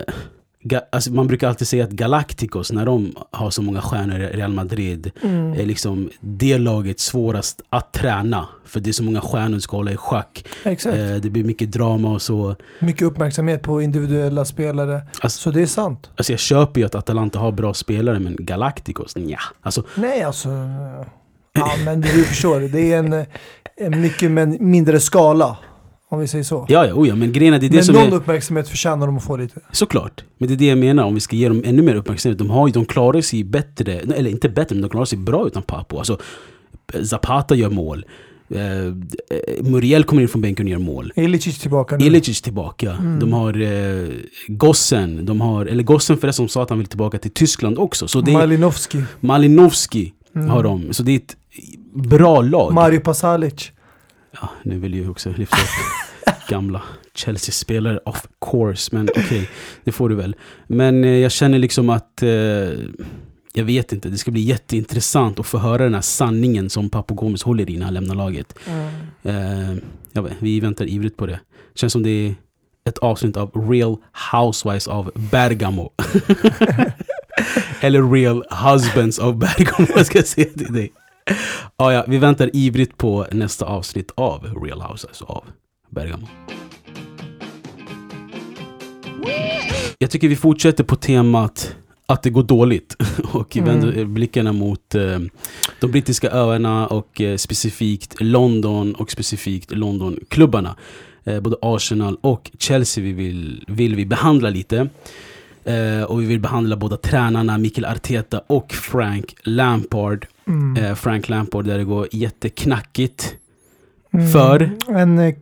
ga, 0.63 0.81
alltså, 0.93 1.13
man 1.13 1.27
brukar 1.27 1.49
alltid 1.49 1.69
säga 1.69 1.85
att 1.85 1.91
Galacticos, 1.91 2.73
när 2.73 2.87
de 2.87 3.15
har 3.31 3.51
så 3.51 3.63
många 3.63 3.81
stjärnor 3.81 4.21
i 4.21 4.27
Real 4.27 4.53
Madrid, 4.53 5.11
är 5.57 5.67
liksom 5.67 6.11
det 6.21 6.59
laget 6.59 7.01
svårast 7.01 7.63
att 7.71 7.93
träna. 7.93 8.49
För 8.65 8.81
det 8.81 8.91
är 8.91 8.93
så 8.93 9.03
många 9.03 9.21
stjärnor 9.21 9.55
du 9.55 9.61
ska 9.61 9.77
hålla 9.77 9.93
i 9.93 9.97
schack. 9.97 10.45
Eh, 10.65 10.75
det 11.23 11.31
blir 11.31 11.45
mycket 11.45 11.73
drama 11.73 12.13
och 12.13 12.23
så. 12.23 12.57
Mycket 12.79 13.03
uppmärksamhet 13.03 13.63
på 13.63 13.83
individuella 13.83 14.45
spelare. 14.45 15.03
Alltså, 15.21 15.41
Så 15.41 15.51
det 15.51 15.63
är 15.63 15.67
sant. 15.67 16.11
alltså 16.17 16.33
jag 16.33 16.41
köper 16.41 16.81
ju 16.81 16.87
att 16.87 16.95
Atalanta 16.95 17.39
har 17.39 17.53
bra 17.53 17.75
spelare, 17.75 18.19
men 18.19 18.37
Galacticos, 18.39 19.17
nja. 19.17 19.39
Alltså, 19.61 19.83
Nej, 19.95 20.23
alltså. 20.23 20.49
Ja, 21.55 21.73
men 21.85 22.01
du 22.01 22.09
förstår. 22.25 22.61
Det 22.61 22.93
är 22.93 22.99
en, 22.99 23.25
en 23.77 24.01
mycket 24.01 24.31
men 24.31 24.57
mindre 24.61 25.01
skala. 25.01 25.57
Om 26.09 26.21
vi 26.21 26.27
säger 26.29 26.45
så. 26.45 26.67
ja, 26.69 26.87
ja, 26.87 26.95
oh 26.95 27.09
ja, 27.09 27.15
men 27.15 27.33
grejen 27.33 27.55
är 27.55 27.59
det 27.59 27.67
är 27.67 27.71
det 27.71 27.77
men 27.77 27.85
som 27.85 27.95
någon 27.95 28.09
är... 28.13 28.17
uppmärksamhet 28.17 28.69
förtjänar 28.69 29.07
de 29.07 29.17
att 29.17 29.25
få 29.25 29.37
lite. 29.37 29.61
Såklart. 29.73 30.25
Men 30.39 30.49
det 30.49 30.55
är 30.55 30.57
det 30.57 30.67
jag 30.67 30.79
menar, 30.79 31.05
om 31.05 31.15
vi 31.15 31.21
ska 31.21 31.37
ge 31.37 31.49
dem 31.49 31.63
ännu 31.65 31.83
mer 31.83 31.95
uppmärksamhet. 31.95 32.39
De, 32.39 32.51
har 32.51 32.69
de 32.69 32.85
klarar 32.85 33.21
sig 33.21 33.45
bättre, 33.45 33.93
eller 33.95 34.31
inte 34.31 34.49
bättre, 34.49 34.75
men 34.75 34.83
de 34.83 34.89
klarar 34.91 35.05
sig 35.05 35.19
bra 35.19 35.47
utan 35.47 35.63
Papo. 35.63 35.99
Alltså, 35.99 36.19
Zapata 37.05 37.55
gör 37.55 37.71
mål. 37.71 38.05
Eh, 38.55 38.95
Muriel 39.63 40.05
kommer 40.05 40.23
in 40.23 40.29
från 40.29 40.43
bänken 40.43 40.67
och 40.67 40.71
gör 40.71 40.79
mål. 40.79 41.13
Ilicic 41.17 41.59
tillbaka 41.59 41.97
nu. 41.97 42.07
Ilicic 42.07 42.43
tillbaka. 42.43 42.91
Mm. 42.93 43.19
De 43.21 43.33
har 43.33 43.61
eh, 43.63 44.09
Gossen. 44.49 45.27
De 45.27 45.41
har, 45.41 45.67
eller 45.67 45.83
Gossen 45.83 46.17
förresten 46.19 46.49
sa 46.49 46.63
att 46.63 46.71
han 46.71 46.79
vill 46.79 46.89
tillbaka 46.89 47.19
till 47.19 47.31
Tyskland 47.31 47.79
också. 47.79 48.09
Så 48.09 48.21
det 48.21 48.31
är 48.31 48.35
Malinovski. 48.35 49.03
Malinovski 49.21 50.13
Mm. 50.37 50.49
har 50.51 50.63
de. 50.63 50.93
Så 50.93 51.03
det 51.03 51.13
är 51.13 51.17
ett 51.17 51.37
bra 51.93 52.43
lag. 52.43 52.73
Mario 52.73 53.01
Pasalic. 53.01 53.73
ja, 54.41 54.51
nu 54.63 54.79
vill 54.79 54.95
jag 54.95 55.11
också 55.11 55.33
lyfta 55.37 55.57
upp. 55.57 56.35
Gamla 56.49 56.83
Chelsea-spelare 57.15 57.99
of 58.05 58.27
course, 58.51 58.97
men 58.97 59.09
okej, 59.09 59.25
okay, 59.25 59.47
det 59.85 59.93
får 59.93 60.09
du 60.09 60.15
väl. 60.15 60.37
Men 60.67 61.05
eh, 61.05 61.11
jag 61.11 61.33
känner 61.33 61.59
liksom 61.59 61.91
att, 61.91 62.23
eh, 62.23 62.31
jag 63.53 63.65
vet 63.65 63.93
inte, 63.93 64.09
det 64.09 64.19
ska 64.19 64.31
bli 64.31 64.41
jätteintressant 64.41 65.41
att 65.41 65.47
få 65.47 65.59
höra 65.59 65.85
den 65.85 65.95
här 65.95 66.01
sanningen 66.01 66.71
som 66.71 66.91
Papo 66.91 67.15
Gomes 67.15 67.43
håller 67.43 67.71
i 67.71 67.77
när 67.77 67.85
han 67.85 67.95
lämnar 67.95 68.15
laget. 68.15 68.55
Mm. 68.67 69.81
Eh, 70.13 70.23
vet, 70.23 70.33
vi 70.39 70.61
väntar 70.61 70.85
ivrigt 70.85 71.17
på 71.17 71.27
det. 71.27 71.41
Känns 71.75 71.93
som 71.93 72.03
det 72.03 72.11
är 72.11 72.35
ett 72.85 72.99
avsnitt 72.99 73.37
av 73.37 73.71
Real 73.71 73.97
Housewives 74.33 74.89
av 74.89 75.11
Bergamo. 75.15 75.93
Eller 77.81 78.13
Real 78.13 78.45
Husbands 78.51 79.19
of 79.19 79.37
Bergamo, 79.37 79.89
jag 79.97 80.07
ska 80.07 80.23
säga 80.23 80.49
till 80.57 80.73
dig. 80.73 80.93
Ah, 81.77 81.93
ja, 81.93 82.05
vi 82.09 82.19
väntar 82.19 82.51
ivrigt 82.53 82.99
på 82.99 83.27
nästa 83.33 83.67
avsnitt 83.67 84.13
av 84.15 84.45
Real 84.65 84.81
Housewives 84.81 85.23
av 85.23 85.45
Bergamo. 85.91 86.29
Jag 89.99 90.11
tycker 90.11 90.29
vi 90.29 90.37
fortsätter 90.37 90.85
på 90.85 90.97
temat 90.97 91.77
att 92.07 92.23
det 92.23 92.31
går 92.31 92.43
dåligt 92.43 92.97
och 93.33 93.57
mm. 93.57 93.69
vänder 93.69 94.05
blickarna 94.05 94.53
mot 94.53 94.95
eh, 94.95 95.19
de 95.81 95.91
brittiska 95.91 96.31
öarna 96.31 96.87
och 96.87 97.21
eh, 97.21 97.37
specifikt 97.37 98.21
London 98.21 98.95
och 98.95 99.11
specifikt 99.11 99.71
Londonklubbarna. 99.71 100.77
Eh, 101.25 101.41
både 101.41 101.57
Arsenal 101.63 102.17
och 102.21 102.51
Chelsea 102.59 103.05
vi 103.05 103.13
vill, 103.13 103.65
vill 103.69 103.97
vi 103.97 104.07
behandla 104.07 104.51
lite. 104.51 104.89
Och 106.09 106.23
vi 106.23 106.27
vill 106.27 106.41
behandla 106.41 106.77
båda 106.77 106.97
tränarna, 106.97 107.59
Mikael 107.59 107.85
Arteta 107.85 108.43
och 108.47 108.73
Frank 108.73 109.37
Lampard. 109.43 110.27
Mm. 110.51 110.85
Eh, 110.85 110.95
Frank 110.95 111.29
Lampard 111.29 111.65
där 111.65 111.79
det 111.79 111.85
går 111.85 112.09
jätteknackigt 112.13 113.35
mm. 114.13 114.29
för. 114.29 114.71
En 114.89 115.19
eh, 115.19 115.35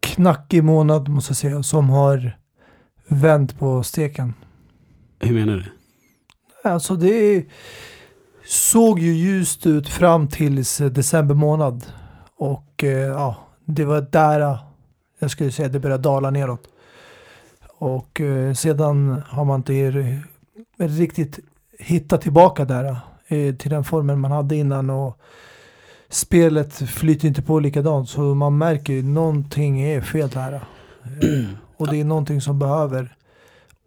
knackig 0.00 0.64
månad 0.64 1.08
måste 1.08 1.30
jag 1.30 1.36
säga 1.36 1.62
som 1.62 1.90
har 1.90 2.36
vänt 3.08 3.58
på 3.58 3.82
steken. 3.82 4.34
Hur 5.20 5.34
menar 5.34 5.56
du? 5.56 5.64
Alltså 6.70 6.96
det 6.96 7.44
såg 8.44 8.98
ju 8.98 9.12
ljust 9.12 9.66
ut 9.66 9.88
fram 9.88 10.28
tills 10.28 10.78
december 10.78 11.34
månad. 11.34 11.86
Och 12.36 12.84
eh, 12.84 12.90
ja, 12.90 13.36
det 13.64 13.84
var 13.84 14.00
där 14.00 14.58
jag 15.18 15.30
skulle 15.30 15.52
säga 15.52 15.68
det 15.68 15.80
började 15.80 16.02
dala 16.02 16.30
neråt. 16.30 16.68
Och 17.78 18.20
eh, 18.20 18.54
sedan 18.54 19.22
har 19.28 19.44
man 19.44 19.60
inte 19.60 20.22
riktigt 20.78 21.38
hittat 21.78 22.22
tillbaka 22.22 22.64
där 22.64 22.96
eh, 23.32 23.54
till 23.54 23.70
den 23.70 23.84
formen 23.84 24.20
man 24.20 24.30
hade 24.30 24.56
innan. 24.56 24.90
Och 24.90 25.18
spelet 26.08 26.74
flyter 26.74 27.28
inte 27.28 27.42
på 27.42 27.60
likadant 27.60 28.08
så 28.08 28.20
man 28.20 28.58
märker 28.58 28.92
ju 28.92 29.02
någonting 29.02 29.82
är 29.82 30.00
fel 30.00 30.28
där. 30.28 30.52
Eh, 30.52 30.60
och 31.76 31.88
det 31.88 32.00
är 32.00 32.04
någonting 32.04 32.40
som 32.40 32.58
behöver 32.58 33.16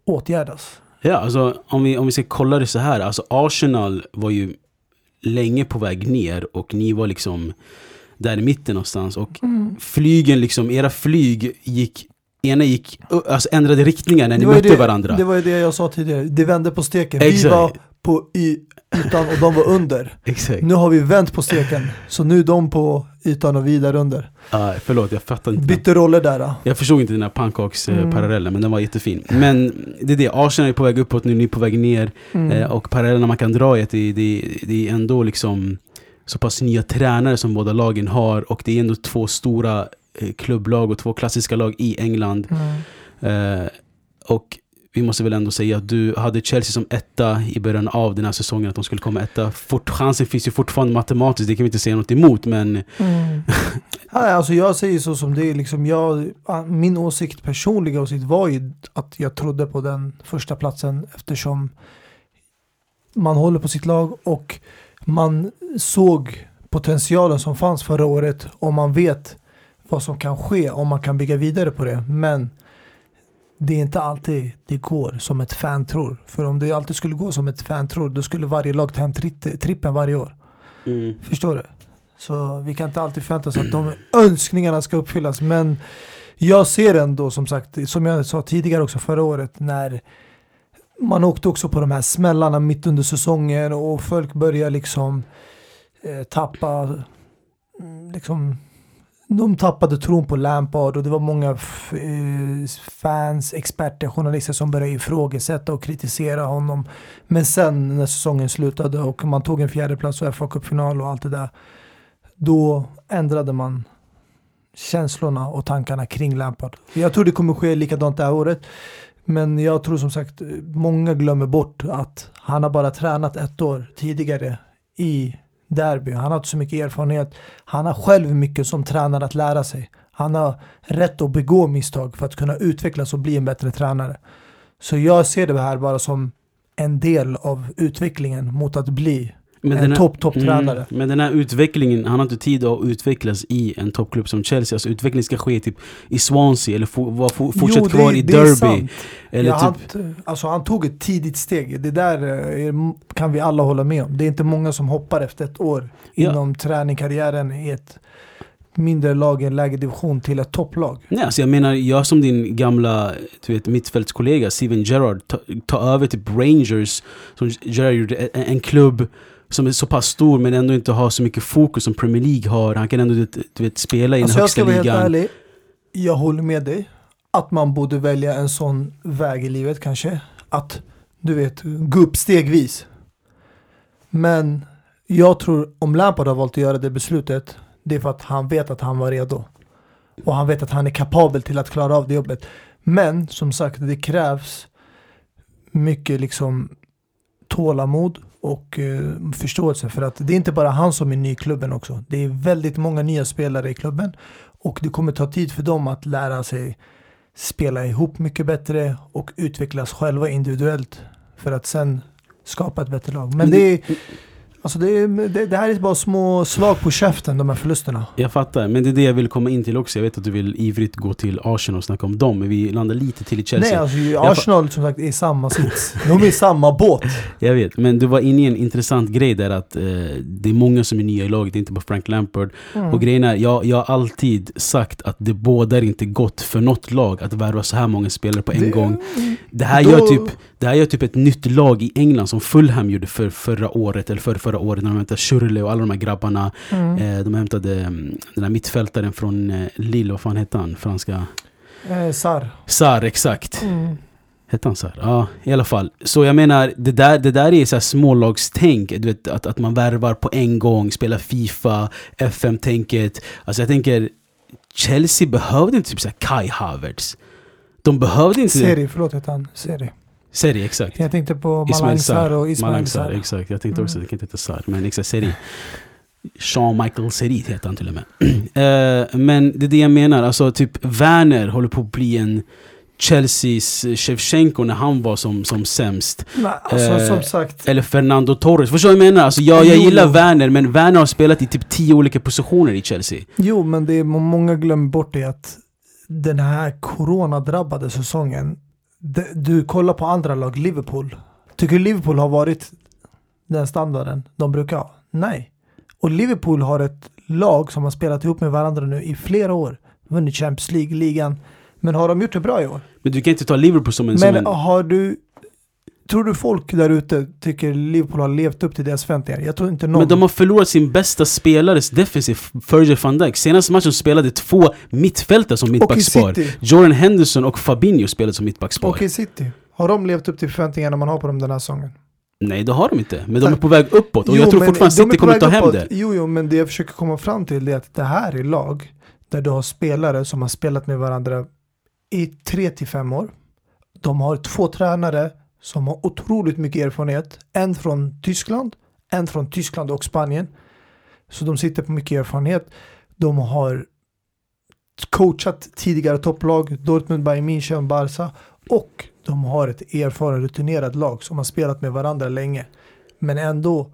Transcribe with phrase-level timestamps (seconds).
[0.04, 0.80] åtgärdas.
[1.00, 3.00] Ja, alltså om vi, om vi ska kolla det så här.
[3.00, 4.54] Alltså Arsenal var ju
[5.22, 7.52] länge på väg ner och ni var liksom
[8.18, 9.16] där i mitten någonstans.
[9.16, 9.76] Och mm.
[9.80, 12.06] flygen, liksom, era flyg gick
[12.42, 15.16] ena gick, alltså ändrade riktningar när ni mötte det, varandra.
[15.16, 17.22] Det var ju det jag sa tidigare, det vände på steken.
[17.22, 17.44] Exakt.
[17.44, 17.72] Vi var
[18.06, 20.14] på ytan och de var under.
[20.24, 20.62] Exakt.
[20.62, 23.94] Nu har vi vänt på steken, så nu är de på ytan och vi där
[23.94, 24.30] under.
[24.50, 25.66] Ah, förlåt, jag fattar inte.
[25.66, 26.38] Bytte roller där.
[26.38, 26.54] Då.
[26.62, 28.52] Jag förstod inte den här pannkaks-parallellen, mm.
[28.52, 29.24] men den var jättefin.
[29.28, 32.10] Men det är det, Arsenal är på väg uppåt nu, ni är på väg ner.
[32.32, 32.52] Mm.
[32.52, 35.78] Eh, och parallellerna man kan dra är att det, det, det är ändå liksom
[36.26, 39.88] så pass nya tränare som båda lagen har och det är ändå två stora
[40.18, 42.46] eh, klubblag och två klassiska lag i England.
[42.50, 43.60] Mm.
[43.60, 43.68] Eh,
[44.28, 44.58] och
[44.96, 48.24] vi måste väl ändå säga att du hade Chelsea som etta i början av den
[48.24, 49.50] här säsongen, att de skulle komma etta.
[49.50, 52.82] Fort, chansen finns ju fortfarande matematiskt, det kan vi inte säga något emot, men...
[52.98, 53.42] Mm.
[54.10, 56.32] alltså jag säger så som det är, liksom jag,
[56.66, 61.70] min åsikt, personliga åsikt var ju att jag trodde på den första platsen eftersom
[63.14, 64.60] man håller på sitt lag och
[65.04, 69.36] man såg potentialen som fanns förra året och man vet
[69.88, 72.04] vad som kan ske om man kan bygga vidare på det.
[72.08, 72.50] Men
[73.58, 76.16] det är inte alltid det går som ett fan tror.
[76.26, 79.00] För om det alltid skulle gå som ett fan tror, då skulle varje lag ta
[79.00, 80.36] hem tri trippen varje år.
[80.86, 81.14] Mm.
[81.22, 81.62] Förstår du?
[82.18, 85.40] Så vi kan inte alltid förvänta oss att de önskningarna ska uppfyllas.
[85.40, 85.76] Men
[86.36, 90.00] jag ser ändå som sagt, som jag sa tidigare också förra året, när
[91.00, 95.22] man åkte också på de här smällarna mitt under säsongen och folk började liksom
[96.02, 96.94] eh, tappa
[97.80, 98.56] mm, liksom
[99.28, 104.92] de tappade tron på Lampard och det var många eh, fans, experter, journalister som började
[104.92, 106.88] ifrågasätta och kritisera honom.
[107.26, 111.22] Men sen när säsongen slutade och man tog en fjärdeplats och fa cupfinal och allt
[111.22, 111.50] det där.
[112.34, 113.84] Då ändrade man
[114.74, 116.76] känslorna och tankarna kring Lampard.
[116.94, 118.60] Jag tror det kommer ske likadant det här året.
[119.24, 123.62] Men jag tror som sagt, eh, många glömmer bort att han har bara tränat ett
[123.62, 124.58] år tidigare
[124.96, 125.36] i
[125.68, 126.12] derby.
[126.12, 127.34] Han har inte så mycket erfarenhet.
[127.64, 129.90] Han har själv mycket som tränare att lära sig.
[130.12, 134.16] Han har rätt att begå misstag för att kunna utvecklas och bli en bättre tränare.
[134.80, 136.32] Så jag ser det här bara som
[136.76, 139.34] en del av utvecklingen mot att bli
[139.72, 140.76] en topp, topptränare.
[140.76, 144.44] Mm, men den här utvecklingen, han har inte tid att utvecklas i en toppklubb som
[144.44, 144.76] Chelsea.
[144.76, 145.76] Alltså utvecklingen ska ske typ
[146.08, 148.88] i Swansea eller for, for, fortsätt jo, kvar i Derby.
[149.30, 149.92] Eller ja, typ...
[149.92, 151.80] han, alltså han tog ett tidigt steg.
[151.80, 152.74] Det där är, eh,
[153.14, 154.16] kan vi alla hålla med om.
[154.16, 156.30] Det är inte många som hoppar efter ett år ja.
[156.30, 157.98] inom träningkarriären i ett
[158.78, 160.98] mindre lag i en lägre division till ett topplag.
[161.08, 163.12] Nej, alltså jag menar, jag som din gamla
[163.46, 167.02] du vet, mittfältskollega Steven Gerrard tar ta över typ Rangers,
[167.34, 169.08] som Gerrard gjorde, en, en klubb
[169.48, 172.50] som är så pass stor men ändå inte har så mycket fokus som Premier League
[172.50, 172.74] har.
[172.74, 173.14] Han kan ändå
[173.52, 174.76] du vet, spela i alltså den högsta ligan.
[174.76, 175.28] Jag ska vara helt ärlig,
[175.92, 176.90] jag håller med dig.
[177.30, 180.20] Att man borde välja en sån väg i livet kanske.
[180.48, 180.82] Att
[181.20, 182.86] du vet, gå upp stegvis.
[184.10, 184.64] Men
[185.06, 188.48] jag tror om Lampard har valt att göra det beslutet, det är för att han
[188.48, 189.44] vet att han var redo.
[190.24, 192.46] Och han vet att han är kapabel till att klara av det jobbet.
[192.82, 194.66] Men som sagt, det krävs
[195.70, 196.76] mycket liksom
[197.48, 201.34] tålamod och eh, förståelse för att det är inte bara han som är ny i
[201.34, 202.04] klubben också.
[202.08, 204.16] Det är väldigt många nya spelare i klubben
[204.58, 206.78] och det kommer ta tid för dem att lära sig
[207.36, 211.00] spela ihop mycket bättre och utvecklas själva individuellt
[211.36, 212.00] för att sen
[212.44, 213.34] skapa ett bättre lag.
[213.34, 213.80] Men det är
[214.66, 218.06] Alltså det, är, det, det, här är bara små slag på käften, de här förlusterna.
[218.16, 219.98] Jag fattar, men det är det jag vill komma in till också.
[219.98, 222.72] Jag vet att du vill ivrigt gå till Arsenal och snacka om dem, men vi
[222.72, 223.84] landar lite till i Chelsea.
[223.84, 225.94] Nej, alltså Arsenal som sagt är samma sits.
[226.08, 227.02] De är i samma båt.
[227.38, 229.82] Jag vet, men du var inne i en intressant grej där att eh,
[230.22, 232.50] det är många som är nya i laget, inte bara Frank Lampard.
[232.74, 232.94] Mm.
[232.94, 236.90] Och grejen är, jag, jag har alltid sagt att det bådar inte gott för något
[236.90, 239.02] lag att värva så här många spelare på en det, gång.
[239.50, 242.40] Det här, då, gör typ, det här gör typ ett nytt lag i England som
[242.40, 245.70] Fulham gjorde för förra året, eller för förra förra året när de hämtade Shirley och
[245.70, 246.52] alla de här grabbarna.
[246.70, 247.18] Mm.
[247.18, 250.76] Eh, de hämtade mm, den här mittfältaren från eh, Lille, vad fan hette han?
[250.76, 251.26] Franska?
[251.88, 252.48] Eh, Sar.
[252.66, 253.62] Sar, exakt.
[253.62, 253.98] Mm.
[254.48, 254.92] Hette han Sar?
[255.02, 255.90] Ja, i alla fall.
[256.04, 258.92] Så jag menar, det där, det där är så här smålagstänk.
[258.98, 261.88] Du vet, att, att man värvar på en gång, spelar Fifa,
[262.18, 263.20] FM-tänket.
[263.44, 264.08] Alltså jag tänker,
[264.74, 267.16] Chelsea behövde inte typ så Kai Havertz.
[267.82, 268.58] De behövde inte...
[268.58, 269.48] Seri, förlåt hette han.
[269.54, 269.90] Seri.
[270.32, 270.98] Seri, exakt.
[270.98, 273.10] Jag tänkte på Malang Sar och Ismail Sar.
[273.10, 274.02] Exakt, jag tänkte också, mm.
[274.04, 275.32] det kan inte heta Sar, men exakt Seri.
[276.54, 278.04] Jean Michael Seri heter han till och med.
[279.02, 282.42] uh, men det är det jag menar, alltså typ Werner håller på att bli en
[282.98, 286.26] Chelseas Shevchenko när han var som, som sämst.
[286.36, 287.68] Nej, alltså, uh, som sagt.
[287.68, 288.70] Eller Fernando Torres.
[288.70, 289.24] Förstår du vad jag menar?
[289.24, 290.10] Alltså, jag, jag gillar jo.
[290.12, 293.20] Werner, men Werner har spelat i typ tio olika positioner i Chelsea.
[293.36, 295.58] Jo, men det är, många glömmer bort det att
[296.08, 298.58] den här coronadrabbade säsongen
[299.34, 301.16] du kollar på andra lag, Liverpool.
[301.56, 302.72] Tycker Liverpool har varit
[303.46, 304.90] den standarden de brukar ha?
[305.10, 305.50] Nej.
[306.00, 309.78] Och Liverpool har ett lag som har spelat ihop med varandra nu i flera år.
[310.08, 311.36] Vunnit Champions League, ligan.
[311.80, 312.80] Men har de gjort det bra i år?
[313.02, 314.16] Men du kan inte ta Liverpool som en...
[314.20, 314.46] Men som en...
[314.46, 315.16] har du...
[316.08, 319.40] Tror du folk där ute tycker Liverpool har levt upp till deras förväntningar?
[319.40, 319.98] Jag tror inte någon.
[319.98, 322.38] Men de har förlorat sin bästa spelares defensiv,
[322.70, 323.36] Virgil van Dijk.
[323.36, 326.34] Senaste matchen spelade två mittfältare som mittbackspar.
[326.60, 328.88] Jordan Henderson och Fabinho spelade som mittbackspar.
[328.88, 329.50] Och i City.
[329.72, 331.90] Har de levt upp till förväntningarna man har på dem den här säsongen?
[332.40, 334.66] Nej det har de inte, men de är på väg uppåt och jo, jag tror
[334.66, 335.86] fortfarande City kommer ta hem det.
[335.90, 338.92] Jo, jo, men det jag försöker komma fram till är att det här är lag
[339.28, 341.44] där du har spelare som har spelat med varandra
[342.10, 343.28] i tre till fem år.
[344.00, 347.38] De har två tränare som har otroligt mycket erfarenhet.
[347.52, 348.76] En från Tyskland,
[349.12, 350.48] en från Tyskland och Spanien.
[351.30, 352.70] Så de sitter på mycket erfarenhet.
[353.16, 353.86] De har
[355.10, 358.30] coachat tidigare topplag, Dortmund, Bayern München, Barca
[358.70, 362.66] och de har ett erfaret rutinerat lag som har spelat med varandra länge.
[363.18, 363.90] Men ändå,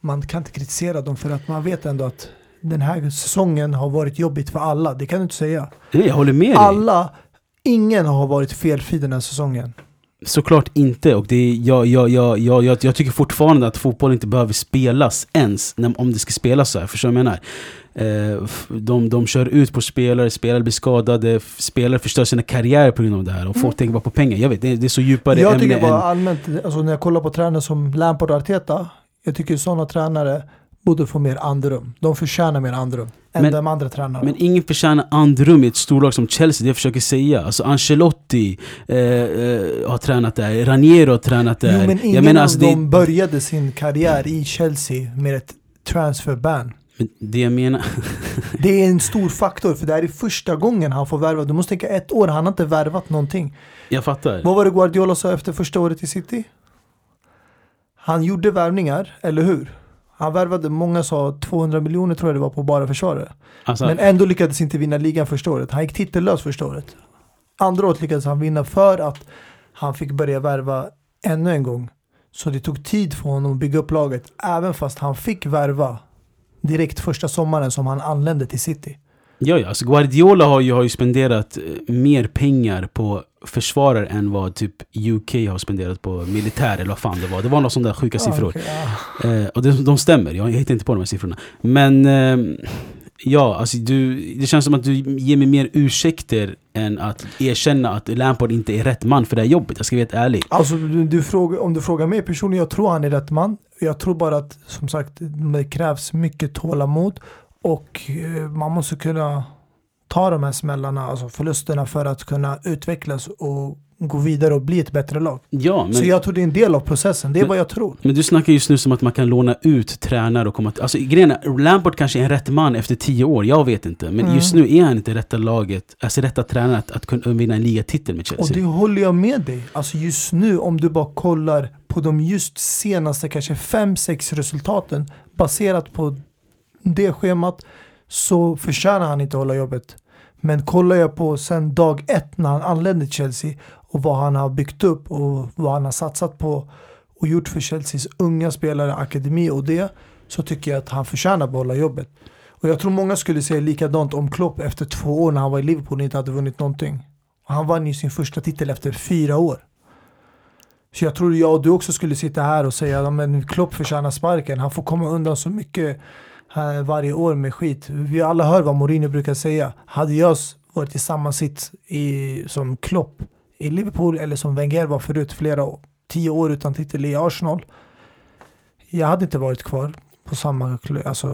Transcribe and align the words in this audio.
man 0.00 0.22
kan 0.22 0.40
inte 0.40 0.50
kritisera 0.50 1.00
dem 1.00 1.16
för 1.16 1.30
att 1.30 1.48
man 1.48 1.62
vet 1.62 1.86
ändå 1.86 2.04
att 2.04 2.28
den 2.60 2.80
här 2.80 3.10
säsongen 3.10 3.74
har 3.74 3.90
varit 3.90 4.18
jobbigt 4.18 4.50
för 4.50 4.58
alla. 4.58 4.94
Det 4.94 5.06
kan 5.06 5.18
du 5.18 5.22
inte 5.22 5.34
säga. 5.34 5.70
Nej, 5.92 6.06
jag 6.06 6.14
håller 6.14 6.32
med 6.32 6.48
dig. 6.48 6.56
Alla, 6.56 7.14
ingen 7.62 8.06
har 8.06 8.26
varit 8.26 8.52
felfri 8.52 8.98
den 8.98 9.12
här 9.12 9.20
säsongen. 9.20 9.74
Såklart 10.26 10.70
inte. 10.74 11.14
Och 11.14 11.26
det 11.26 11.36
är, 11.36 11.54
jag, 11.54 11.86
jag, 11.86 12.08
jag, 12.08 12.38
jag, 12.38 12.64
jag, 12.64 12.78
jag 12.80 12.94
tycker 12.94 13.12
fortfarande 13.12 13.66
att 13.66 13.76
fotboll 13.76 14.12
inte 14.12 14.26
behöver 14.26 14.52
spelas 14.52 15.28
ens 15.32 15.74
när, 15.76 16.00
om 16.00 16.12
det 16.12 16.18
ska 16.18 16.32
spelas 16.32 16.70
så 16.70 16.78
här. 16.78 16.86
Förstår 16.86 17.08
du 17.08 17.14
vad 17.14 17.18
jag 17.18 17.24
menar? 17.24 17.40
Eh, 17.94 18.42
de, 18.68 19.08
de 19.08 19.26
kör 19.26 19.46
ut 19.46 19.72
på 19.72 19.80
spelare, 19.80 20.30
spelare 20.30 20.62
blir 20.62 20.72
skadade, 20.72 21.40
spelare 21.58 21.98
förstör 21.98 22.24
sina 22.24 22.42
karriärer 22.42 22.90
på 22.90 23.02
grund 23.02 23.14
av 23.14 23.24
det 23.24 23.32
här. 23.32 23.48
Och 23.48 23.54
folk 23.54 23.64
mm. 23.64 23.76
tänker 23.76 23.92
bara 23.92 24.00
på 24.00 24.10
pengar. 24.10 24.38
Jag 24.38 24.48
vet, 24.48 24.62
det, 24.62 24.76
det 24.76 24.86
är 24.86 24.88
så 24.88 25.00
djupare 25.00 25.40
Jag 25.40 25.60
tycker 25.60 25.80
bara 25.80 25.96
än... 25.96 26.02
allmänt, 26.02 26.40
alltså 26.64 26.82
när 26.82 26.92
jag 26.92 27.00
kollar 27.00 27.20
på 27.20 27.30
tränare 27.30 27.62
som 27.62 27.94
Lampard 27.94 28.30
och 28.30 28.36
Arteta, 28.36 28.88
jag 29.24 29.36
tycker 29.36 29.56
sådana 29.56 29.86
tränare 29.86 30.42
borde 30.88 31.06
få 31.06 31.18
mer 31.18 31.36
andrum. 31.40 31.94
De 32.00 32.16
förtjänar 32.16 32.60
mer 32.60 32.72
andrum 32.72 33.08
än 33.32 33.42
men, 33.42 33.52
de 33.52 33.66
andra 33.66 33.88
tränarna. 33.88 34.24
Men 34.24 34.34
ingen 34.38 34.62
förtjänar 34.62 35.08
andrum 35.10 35.64
i 35.64 35.66
ett 35.66 35.76
storlag 35.76 36.14
som 36.14 36.28
Chelsea, 36.28 36.64
det 36.64 36.68
jag 36.68 36.76
försöker 36.76 37.00
säga. 37.00 37.42
Alltså 37.42 37.62
Ancelotti 37.64 38.58
eh, 38.88 38.98
eh, 38.98 39.90
har 39.90 39.98
tränat 39.98 40.36
där, 40.36 40.64
Raniero 40.64 41.10
har 41.10 41.18
tränat 41.18 41.60
där. 41.60 41.80
Jo, 41.80 41.86
men 41.86 41.98
ingen 42.02 42.14
jag 42.14 42.24
menar, 42.24 42.42
alltså, 42.42 42.58
av 42.58 42.62
dem 42.62 42.82
det... 42.82 42.88
började 42.88 43.40
sin 43.40 43.72
karriär 43.72 44.26
i 44.26 44.44
Chelsea 44.44 45.14
med 45.14 45.34
ett 45.34 45.54
transferban. 45.84 46.72
Men 46.96 47.08
det 47.18 47.40
jag 47.40 47.52
menar... 47.52 47.82
det 48.62 48.84
är 48.84 48.88
en 48.88 49.00
stor 49.00 49.28
faktor, 49.28 49.74
för 49.74 49.86
det 49.86 49.92
här 49.92 50.02
är 50.02 50.08
första 50.08 50.56
gången 50.56 50.92
han 50.92 51.06
får 51.06 51.18
värva. 51.18 51.44
Du 51.44 51.52
måste 51.52 51.68
tänka 51.68 51.88
ett 51.88 52.12
år, 52.12 52.28
han 52.28 52.46
har 52.46 52.52
inte 52.52 52.64
värvat 52.64 53.10
någonting. 53.10 53.56
Jag 53.88 54.04
fattar. 54.04 54.42
Vad 54.44 54.56
var 54.56 54.64
det 54.64 54.70
Guardiola 54.70 55.14
sa 55.14 55.32
efter 55.32 55.52
första 55.52 55.80
året 55.80 56.02
i 56.02 56.06
City? 56.06 56.44
Han 57.96 58.22
gjorde 58.22 58.50
värvningar, 58.50 59.16
eller 59.22 59.42
hur? 59.42 59.77
Han 60.18 60.32
värvade, 60.32 60.68
många 60.68 61.02
sa 61.02 61.38
200 61.40 61.80
miljoner 61.80 62.14
tror 62.14 62.28
jag 62.28 62.36
det 62.36 62.40
var 62.40 62.50
på 62.50 62.62
bara 62.62 62.86
försvaret. 62.86 63.28
Alltså, 63.64 63.86
Men 63.86 63.98
ändå 63.98 64.24
lyckades 64.24 64.60
inte 64.60 64.78
vinna 64.78 64.96
ligan 64.98 65.26
första 65.26 65.50
året. 65.50 65.70
Han 65.70 65.82
gick 65.82 65.92
titellös 65.92 66.42
första 66.42 66.66
året. 66.66 66.96
Andra 67.58 67.86
året 67.86 68.00
lyckades 68.00 68.24
han 68.24 68.40
vinna 68.40 68.64
för 68.64 68.98
att 68.98 69.18
han 69.72 69.94
fick 69.94 70.12
börja 70.12 70.40
värva 70.40 70.86
ännu 71.24 71.50
en 71.50 71.62
gång. 71.62 71.90
Så 72.32 72.50
det 72.50 72.60
tog 72.60 72.84
tid 72.84 73.14
för 73.14 73.28
honom 73.28 73.52
att 73.52 73.58
bygga 73.58 73.78
upp 73.78 73.90
laget, 73.90 74.22
även 74.44 74.74
fast 74.74 74.98
han 74.98 75.14
fick 75.14 75.46
värva 75.46 75.98
direkt 76.60 77.00
första 77.00 77.28
sommaren 77.28 77.70
som 77.70 77.86
han 77.86 78.00
anlände 78.00 78.46
till 78.46 78.60
City. 78.60 78.98
Ja, 79.38 79.58
ja. 79.58 79.68
Alltså 79.68 79.84
Guardiola 79.84 80.44
har 80.44 80.60
ju, 80.60 80.72
har 80.72 80.82
ju 80.82 80.88
spenderat 80.88 81.56
eh, 81.56 81.94
mer 81.94 82.24
pengar 82.24 82.88
på 82.92 83.22
försvarare 83.46 84.06
än 84.06 84.30
vad 84.30 84.54
typ 84.54 84.74
UK 84.96 85.34
har 85.34 85.58
spenderat 85.58 86.02
på 86.02 86.10
militär 86.10 86.74
eller 86.74 86.88
vad 86.88 86.98
fan 86.98 87.20
det 87.20 87.26
var. 87.26 87.42
Det 87.42 87.48
var 87.48 87.58
några 87.58 87.70
sådana 87.70 87.88
där 87.88 87.94
sjuka 87.94 88.18
siffror. 88.18 88.48
Okay, 88.48 88.62
ja. 89.22 89.34
eh, 89.34 89.46
och 89.46 89.62
det, 89.62 89.82
de 89.82 89.98
stämmer, 89.98 90.34
jag 90.34 90.50
hittar 90.50 90.74
inte 90.74 90.84
på 90.84 90.94
de 90.94 90.98
här 90.98 91.06
siffrorna. 91.06 91.36
Men 91.60 92.06
eh, 92.06 92.56
ja, 93.24 93.56
alltså 93.56 93.76
du, 93.76 94.16
det 94.34 94.46
känns 94.46 94.64
som 94.64 94.74
att 94.74 94.84
du 94.84 94.94
ger 94.94 95.36
mig 95.36 95.46
mer 95.46 95.70
ursäkter 95.72 96.56
än 96.74 96.98
att 96.98 97.26
erkänna 97.38 97.90
att 97.90 98.08
Lampard 98.08 98.52
inte 98.52 98.72
är 98.72 98.84
rätt 98.84 99.04
man 99.04 99.26
för 99.26 99.36
det 99.36 99.42
här 99.42 99.48
jobbet. 99.48 99.78
Jag 99.78 99.86
ska 99.86 99.96
vara 99.96 100.00
helt 100.00 100.14
ärlig. 100.14 100.42
Alltså 100.48 100.74
du, 100.74 101.04
du 101.04 101.22
frågar, 101.22 101.58
om 101.58 101.74
du 101.74 101.80
frågar 101.80 102.06
mig 102.06 102.22
personligen, 102.22 102.62
jag 102.62 102.70
tror 102.70 102.90
han 102.90 103.04
är 103.04 103.10
rätt 103.10 103.30
man. 103.30 103.56
Jag 103.80 103.98
tror 103.98 104.14
bara 104.14 104.36
att 104.36 104.58
som 104.66 104.88
sagt 104.88 105.12
det 105.52 105.64
krävs 105.64 106.12
mycket 106.12 106.54
tålamod 106.54 107.20
och 107.64 108.00
eh, 108.10 108.50
man 108.50 108.72
måste 108.72 108.96
kunna 108.96 109.44
ta 110.08 110.30
de 110.30 110.42
här 110.42 110.52
smällarna, 110.52 111.06
alltså 111.06 111.28
förlusterna 111.28 111.86
för 111.86 112.04
att 112.04 112.24
kunna 112.24 112.58
utvecklas 112.64 113.26
och 113.26 113.78
gå 114.00 114.18
vidare 114.18 114.54
och 114.54 114.62
bli 114.62 114.80
ett 114.80 114.92
bättre 114.92 115.20
lag. 115.20 115.40
Ja, 115.50 115.84
men, 115.84 115.94
så 115.94 116.04
jag 116.04 116.22
tror 116.22 116.34
det 116.34 116.40
är 116.40 116.42
en 116.42 116.52
del 116.52 116.74
av 116.74 116.80
processen, 116.80 117.32
det 117.32 117.38
är 117.38 117.42
men, 117.42 117.48
vad 117.48 117.58
jag 117.58 117.68
tror. 117.68 117.96
Men 118.02 118.14
du 118.14 118.22
snackar 118.22 118.52
just 118.52 118.70
nu 118.70 118.78
som 118.78 118.92
att 118.92 119.00
man 119.00 119.12
kan 119.12 119.26
låna 119.26 119.56
ut 119.62 120.00
tränare 120.00 120.48
och 120.48 120.54
komma 120.54 120.70
till... 120.70 120.82
Alltså 120.82 120.98
grejen 120.98 121.30
är, 121.30 121.58
Lampard 121.58 121.96
kanske 121.96 122.18
är 122.18 122.22
en 122.22 122.28
rätt 122.28 122.48
man 122.48 122.76
efter 122.76 122.94
tio 122.94 123.24
år, 123.24 123.44
jag 123.44 123.64
vet 123.64 123.86
inte. 123.86 124.10
Men 124.10 124.20
mm. 124.20 124.34
just 124.34 124.54
nu 124.54 124.76
är 124.76 124.82
han 124.82 124.96
inte 124.96 125.14
rätta 125.14 125.36
laget, 125.36 125.84
alltså 126.00 126.20
rätta 126.20 126.42
tränare 126.42 126.78
att, 126.78 126.90
att 126.90 127.06
kunna 127.06 127.32
vinna 127.32 127.54
en 127.54 127.62
ligatitel 127.62 128.16
med 128.16 128.26
Chelsea. 128.26 128.44
Och 128.44 128.52
det 128.52 128.62
håller 128.62 129.02
jag 129.02 129.14
med 129.14 129.40
dig. 129.40 129.62
Alltså 129.72 129.96
just 129.96 130.32
nu, 130.32 130.58
om 130.58 130.76
du 130.76 130.88
bara 130.88 131.14
kollar 131.14 131.68
på 131.88 132.00
de 132.00 132.20
just 132.20 132.58
senaste 132.58 133.28
kanske 133.28 133.54
5-6 133.54 134.34
resultaten 134.34 135.06
baserat 135.36 135.92
på 135.92 136.16
det 136.82 137.12
schemat 137.12 137.64
så 138.08 138.56
förtjänar 138.56 139.06
han 139.06 139.20
inte 139.20 139.36
att 139.36 139.40
hålla 139.40 139.54
jobbet. 139.54 139.96
Men 140.40 140.66
kollar 140.66 140.96
jag 140.96 141.16
på 141.16 141.36
sen 141.36 141.74
dag 141.74 142.04
ett 142.08 142.38
när 142.38 142.48
han 142.48 142.62
anlände 142.62 143.04
till 143.04 143.14
Chelsea 143.14 143.54
och 143.70 144.02
vad 144.02 144.16
han 144.16 144.36
har 144.36 144.48
byggt 144.48 144.84
upp 144.84 145.10
och 145.10 145.48
vad 145.54 145.72
han 145.72 145.84
har 145.84 145.92
satsat 145.92 146.38
på 146.38 146.70
och 147.20 147.28
gjort 147.28 147.48
för 147.48 147.60
Chelseas 147.60 148.06
unga 148.16 148.50
spelare, 148.50 148.94
akademi 148.94 149.50
och 149.50 149.64
det 149.64 149.92
så 150.28 150.42
tycker 150.42 150.70
jag 150.70 150.78
att 150.78 150.88
han 150.88 151.04
förtjänar 151.04 151.46
att 151.46 151.52
behålla 151.52 151.74
jobbet. 151.74 152.08
Och 152.48 152.68
jag 152.68 152.78
tror 152.78 152.90
många 152.90 153.16
skulle 153.16 153.42
säga 153.42 153.60
likadant 153.60 154.14
om 154.14 154.30
Klopp 154.30 154.60
efter 154.60 154.84
två 154.84 155.22
år 155.22 155.32
när 155.32 155.40
han 155.40 155.50
var 155.50 155.58
i 155.58 155.62
Liverpool 155.62 155.98
och 155.98 156.04
inte 156.04 156.16
hade 156.16 156.30
vunnit 156.30 156.58
någonting. 156.58 157.06
Och 157.48 157.54
han 157.54 157.66
vann 157.66 157.86
ju 157.86 157.94
sin 157.94 158.10
första 158.10 158.40
titel 158.40 158.70
efter 158.70 158.92
fyra 158.92 159.36
år. 159.36 159.64
Så 160.94 161.04
jag 161.04 161.14
tror 161.14 161.34
jag 161.34 161.54
och 161.54 161.62
du 161.62 161.70
också 161.70 161.92
skulle 161.92 162.16
sitta 162.16 162.42
här 162.42 162.66
och 162.66 162.74
säga 162.74 163.08
att 163.08 163.48
Klopp 163.48 163.74
förtjänar 163.74 164.10
sparken. 164.10 164.58
Han 164.58 164.70
får 164.70 164.82
komma 164.82 165.08
undan 165.08 165.36
så 165.36 165.50
mycket 165.50 166.00
varje 166.84 167.12
år 167.12 167.34
med 167.34 167.54
skit. 167.54 167.90
Vi 167.90 168.22
alla 168.22 168.44
hör 168.44 168.62
vad 168.62 168.74
Mourinho 168.74 169.08
brukar 169.08 169.34
säga. 169.34 169.72
Hade 169.86 170.14
jag 170.14 170.36
varit 170.72 170.94
i 170.94 170.98
samma 170.98 171.32
sitt 171.32 171.72
i, 171.86 172.44
som 172.46 172.76
Klopp 172.76 173.22
i 173.58 173.70
Liverpool 173.70 174.18
eller 174.18 174.36
som 174.36 174.54
Wenger 174.54 174.86
var 174.86 174.98
förut 174.98 175.32
flera 175.32 175.64
år, 175.64 175.80
tio 176.08 176.30
år 176.30 176.52
utan 176.52 176.74
titel 176.74 177.04
i 177.04 177.16
Arsenal. 177.16 177.64
Jag 178.90 179.06
hade 179.06 179.24
inte 179.24 179.38
varit 179.38 179.62
kvar 179.62 179.92
på 180.24 180.36
samma 180.36 180.78
alltså, 181.04 181.28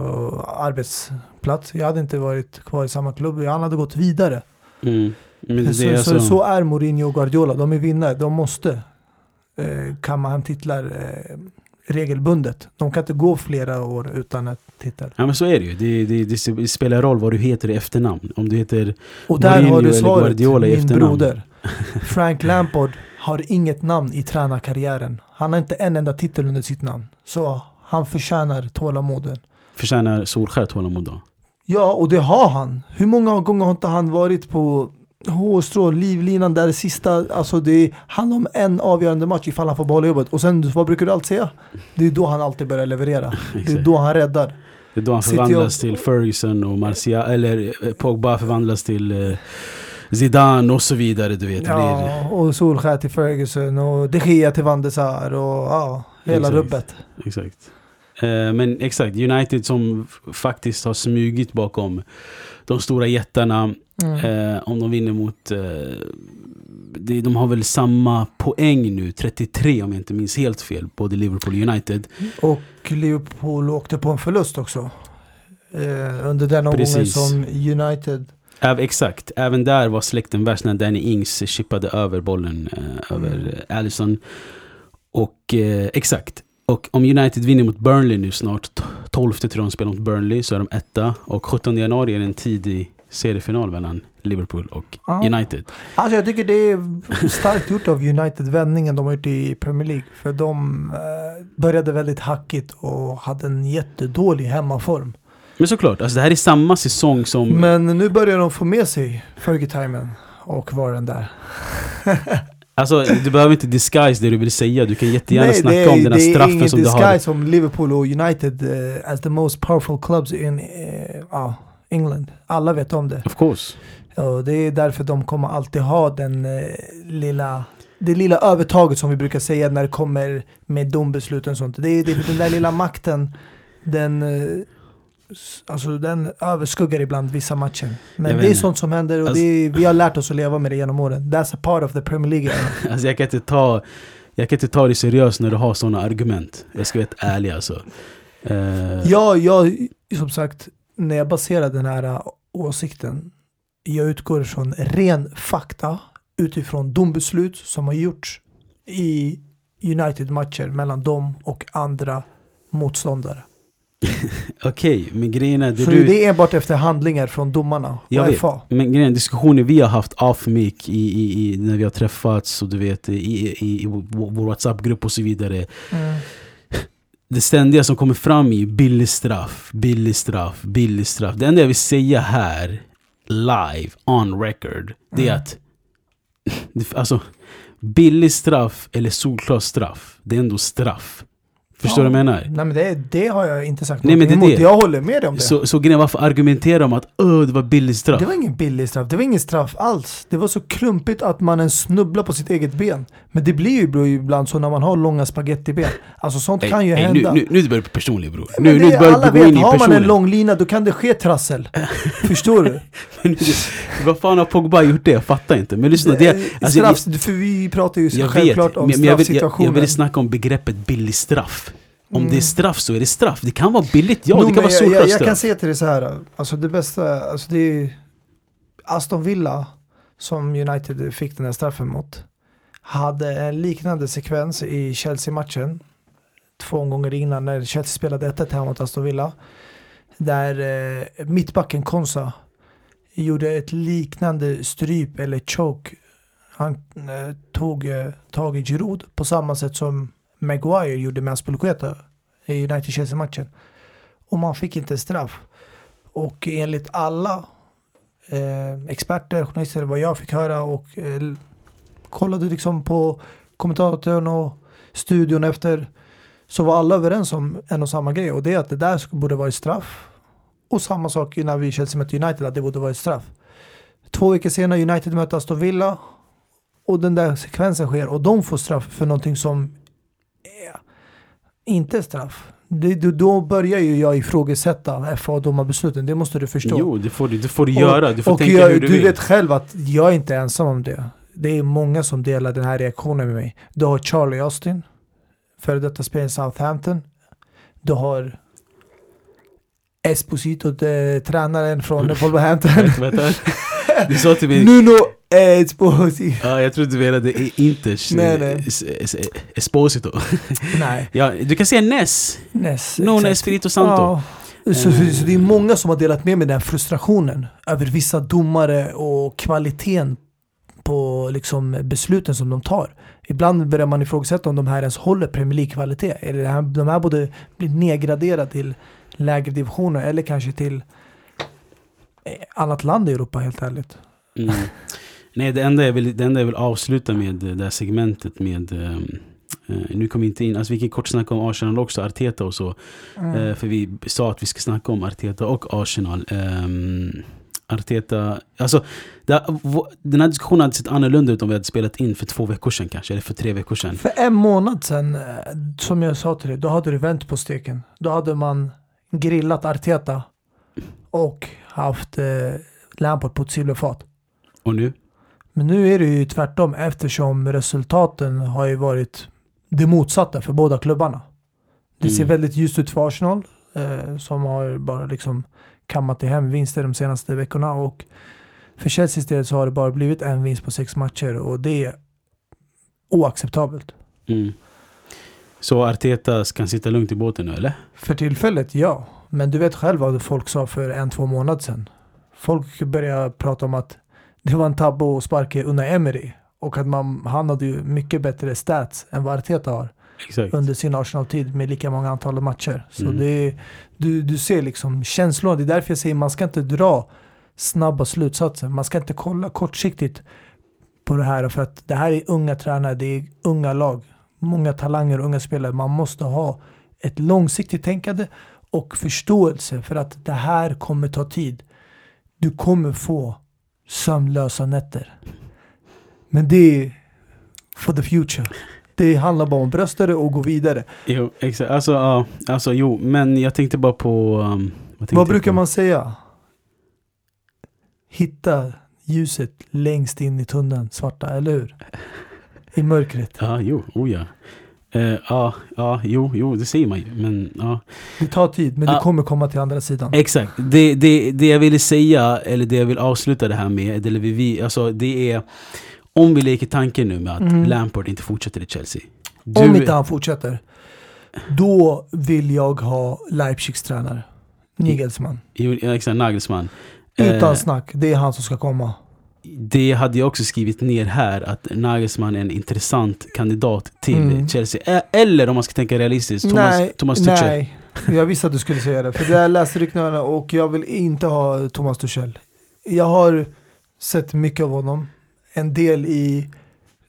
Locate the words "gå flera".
13.13-13.85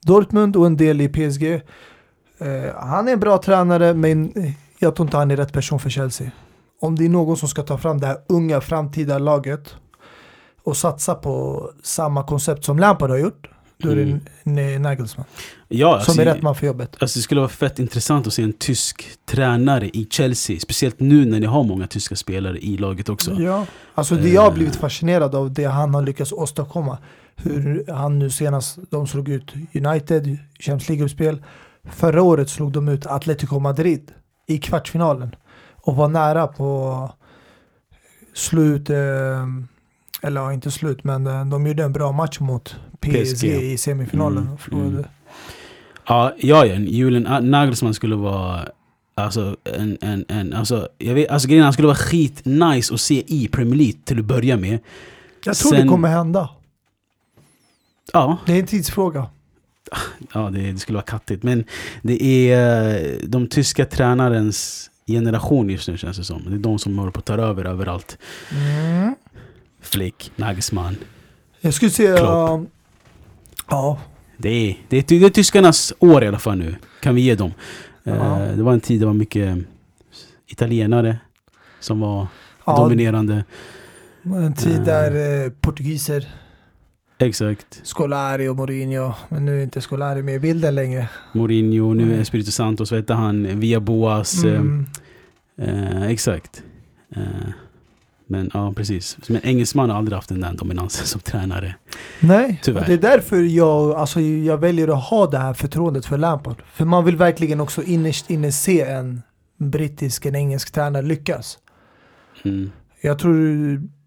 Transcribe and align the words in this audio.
Dortmund 0.06 0.56
och 0.56 0.66
en 0.66 0.78
del 0.78 1.02
i 1.02 1.08
PSG. 1.10 1.44
Eh, 1.44 2.76
han 2.76 3.08
är 3.08 3.14
en 3.14 3.20
bra 3.20 3.38
tränare 3.38 3.94
men 3.94 4.34
jag 4.80 4.96
tror 4.96 5.08
inte 5.08 5.18
han 5.18 5.32
är 5.32 5.36
rätt 5.38 5.54
person 5.54 5.80
för 5.80 5.90
Chelsea. 5.90 6.32
Om 6.82 6.96
det 6.96 7.06
är 7.06 7.10
någon 7.10 7.38
som 7.38 7.50
ska 7.50 7.64
ta 7.64 7.78
fram 7.78 8.00
det 8.00 8.08
här 8.08 8.18
unga 8.30 8.62
framtida 8.62 9.18
laget 9.18 9.76
och 10.66 10.78
satsa 10.78 11.16
på 11.16 11.64
samma 11.84 12.24
koncept 12.24 12.66
som 12.66 12.80
Lampard 12.80 13.10
har 13.10 13.18
gjort, 13.18 13.48
då 13.78 13.90
är 13.90 13.96
det 13.96 14.20
Mm. 14.46 14.82
Nagelsmann. 14.82 15.26
Ja, 15.68 16.00
Som 16.02 16.20
är 16.20 16.26
rätt 16.26 16.42
man 16.42 16.56
för 16.56 16.68
jobbet. 16.68 16.96
Alltså 17.00 17.20
det 17.20 17.24
skulle 17.24 17.42
vara 17.42 17.50
fett 17.50 17.80
intressant 17.80 18.28
att 18.28 18.34
se 18.34 18.44
en 18.44 18.54
tysk 18.54 19.06
tränare 19.26 19.90
i 19.90 20.08
Chelsea. 20.12 20.60
Speciellt 20.60 21.00
nu 21.00 21.26
när 21.26 21.40
ni 21.40 21.46
har 21.46 21.64
många 21.64 21.88
tyska 21.88 22.16
spelare 22.16 22.58
i 22.60 22.78
laget 22.78 23.10
också. 23.10 23.34
Ja. 23.34 23.66
Alltså 23.96 24.16
det 24.16 24.30
jag 24.30 24.42
har 24.42 24.48
Eh. 24.50 24.54
blivit 24.54 24.76
fascinerad 24.76 25.36
av 25.36 25.54
det 25.54 25.66
han 25.66 25.94
har 25.94 26.02
lyckats 26.02 26.32
åstadkomma. 26.32 26.98
Hur 27.36 27.86
han 27.92 28.20
nu 28.20 28.30
senast, 28.30 28.78
de 28.90 29.08
slog 29.08 29.30
ut 29.30 29.54
United, 29.74 30.38
Champions 30.60 30.90
League-uppspel. 30.90 31.44
Förra 31.92 32.22
året 32.22 32.50
slog 32.50 32.72
de 32.72 32.88
ut 32.88 33.06
Atletico 33.06 33.60
Madrid 33.60 34.12
i 34.48 34.58
kvartsfinalen. 34.58 35.36
Och 35.76 35.96
var 35.96 36.08
nära 36.08 36.48
på 36.48 37.10
slut, 38.34 38.90
eh, 38.90 38.98
eller 40.26 40.42
ja, 40.42 40.54
inte 40.54 40.72
slut, 40.72 41.04
men 41.04 41.28
eh, 41.28 41.46
de 41.46 41.68
gjorde 41.68 41.84
en 41.84 41.94
bra 41.94 42.12
match 42.12 42.40
mot 42.40 42.76
PSG, 43.00 43.34
PSG. 43.36 43.44
i 43.46 43.78
semifinalen. 43.78 44.58
Mm, 44.72 44.88
mm. 44.88 45.04
Ja, 46.08 46.34
ja, 46.38 46.66
Julian 46.66 47.50
Nagelsmann 47.52 47.94
skulle 47.94 48.16
vara 48.16 48.68
Alltså, 49.18 49.56
en, 49.64 49.98
en, 50.02 50.26
en, 50.28 50.54
alltså, 50.54 50.88
jag 50.98 51.14
vet, 51.14 51.30
alltså 51.30 51.48
grejen 51.48 51.64
han 51.64 51.74
skulle 51.74 51.88
vara 51.88 51.98
skit 51.98 52.42
nice 52.46 52.94
att 52.94 53.02
se 53.02 53.24
i 53.28 53.48
Premier 53.48 53.76
League 53.76 54.00
till 54.06 54.20
att 54.20 54.26
börja 54.26 54.58
med. 54.58 54.80
Jag 55.46 55.56
tror 55.58 55.72
Sen- 55.72 55.82
det 55.82 55.88
kommer 55.88 56.10
hända. 56.10 56.50
Ja, 58.14 58.38
Det 58.46 58.54
är 58.54 58.60
en 58.60 58.66
tidsfråga. 58.66 59.30
Ja, 60.34 60.50
det, 60.50 60.72
det 60.72 60.80
skulle 60.80 60.96
vara 60.96 61.06
kattigt. 61.06 61.44
Men 61.44 61.64
det 62.02 62.24
är 62.52 62.96
eh, 62.96 63.18
de 63.24 63.48
tyska 63.48 63.86
tränarens 63.86 64.90
generation 65.08 65.70
just 65.70 65.88
nu 65.88 65.98
känns 65.98 66.18
det 66.18 66.24
som. 66.24 66.44
Det 66.48 66.56
är 66.56 66.60
de 66.60 66.80
som 66.80 67.00
håller 67.00 67.12
på 67.12 67.20
att 67.20 67.26
ta 67.26 67.34
över 67.34 67.66
överallt. 67.66 68.18
Mm. 68.52 69.16
Flick, 69.86 70.32
Nagelsmann. 70.36 70.96
Jag 71.62 71.74
skulle 71.74 71.92
säga... 71.92 72.18
Klopp. 72.18 72.70
Ja, 73.70 74.00
Det 74.38 74.50
är, 74.50 74.78
det, 74.90 74.98
är, 74.98 75.20
det 75.20 75.26
är 75.26 75.30
tyskarnas 75.30 75.94
år 76.00 76.24
i 76.24 76.28
alla 76.28 76.40
fall 76.40 76.58
nu. 76.58 76.76
Kan 77.02 77.16
vi 77.16 77.22
ge 77.22 77.36
dem. 77.36 77.52
Eh, 78.04 78.16
Ja. 78.16 78.40
det 78.56 78.64
var 78.64 78.74
en 78.74 78.80
tid 78.82 79.00
det 79.00 79.06
var 79.06 79.14
mycket 79.14 79.58
italienare 80.48 81.18
som 81.80 82.00
var 82.00 82.28
ja 82.66 82.78
dominerande. 82.78 83.44
en 84.24 84.54
tid 84.54 84.78
Eh. 84.80 84.84
där 84.84 85.44
eh, 85.46 85.52
portugiser, 85.62 86.28
Exakt. 87.18 87.82
Scolari 87.84 88.48
och 88.48 88.56
Mourinho, 88.56 89.14
men 89.30 89.46
nu 89.46 89.60
är 89.60 89.64
inte 89.64 89.82
Scolari 89.82 90.22
med 90.24 90.36
i 90.36 90.40
bilden 90.40 90.76
längre. 90.76 91.10
Mourinho, 91.34 91.94
nu 91.94 92.16
är. 92.16 92.22
Espirito 92.22 92.52
Santos, 92.52 92.92
vad 92.92 93.00
heter 93.00 93.14
han? 93.14 93.60
Via 93.60 93.80
Boas. 93.80 94.44
eh, 94.44 94.52
Mm. 94.60 94.86
Eh, 95.58 96.04
exakt. 96.04 96.64
Eh, 97.16 97.22
men 98.28 98.52
ja, 98.54 98.74
precis. 98.74 99.18
Men 99.28 99.42
engelsman 99.44 99.90
har 99.90 99.98
aldrig 99.98 100.16
haft 100.16 100.30
den 100.30 100.42
där 100.42 100.54
dominansen 100.54 101.06
som 101.06 101.22
tränare. 101.22 101.76
Nej, 102.20 102.60
Tyvärr. 102.64 102.86
det 102.86 102.94
är 102.94 102.98
därför 102.98 103.42
jag, 103.42 103.92
alltså, 103.92 104.22
jag 104.22 104.58
väljer 104.58 104.88
att 104.88 105.04
ha 105.04 105.28
det 105.28 105.38
här 105.38 105.54
förtroendet 105.54 106.06
för 106.06 106.18
Lampard. 106.18 106.64
För 106.74 106.86
man 106.86 107.06
vill 107.06 107.18
verkligen 107.18 107.62
också 107.62 107.84
innerst 107.84 108.30
inne 108.30 108.52
se 108.52 108.82
en 108.82 109.22
brittisk, 109.58 110.26
en 110.26 110.36
engelsk 110.36 110.72
tränare 110.72 111.02
lyckas. 111.02 111.58
Mm. 112.44 112.72
Jag 113.02 113.20
tror 113.20 113.36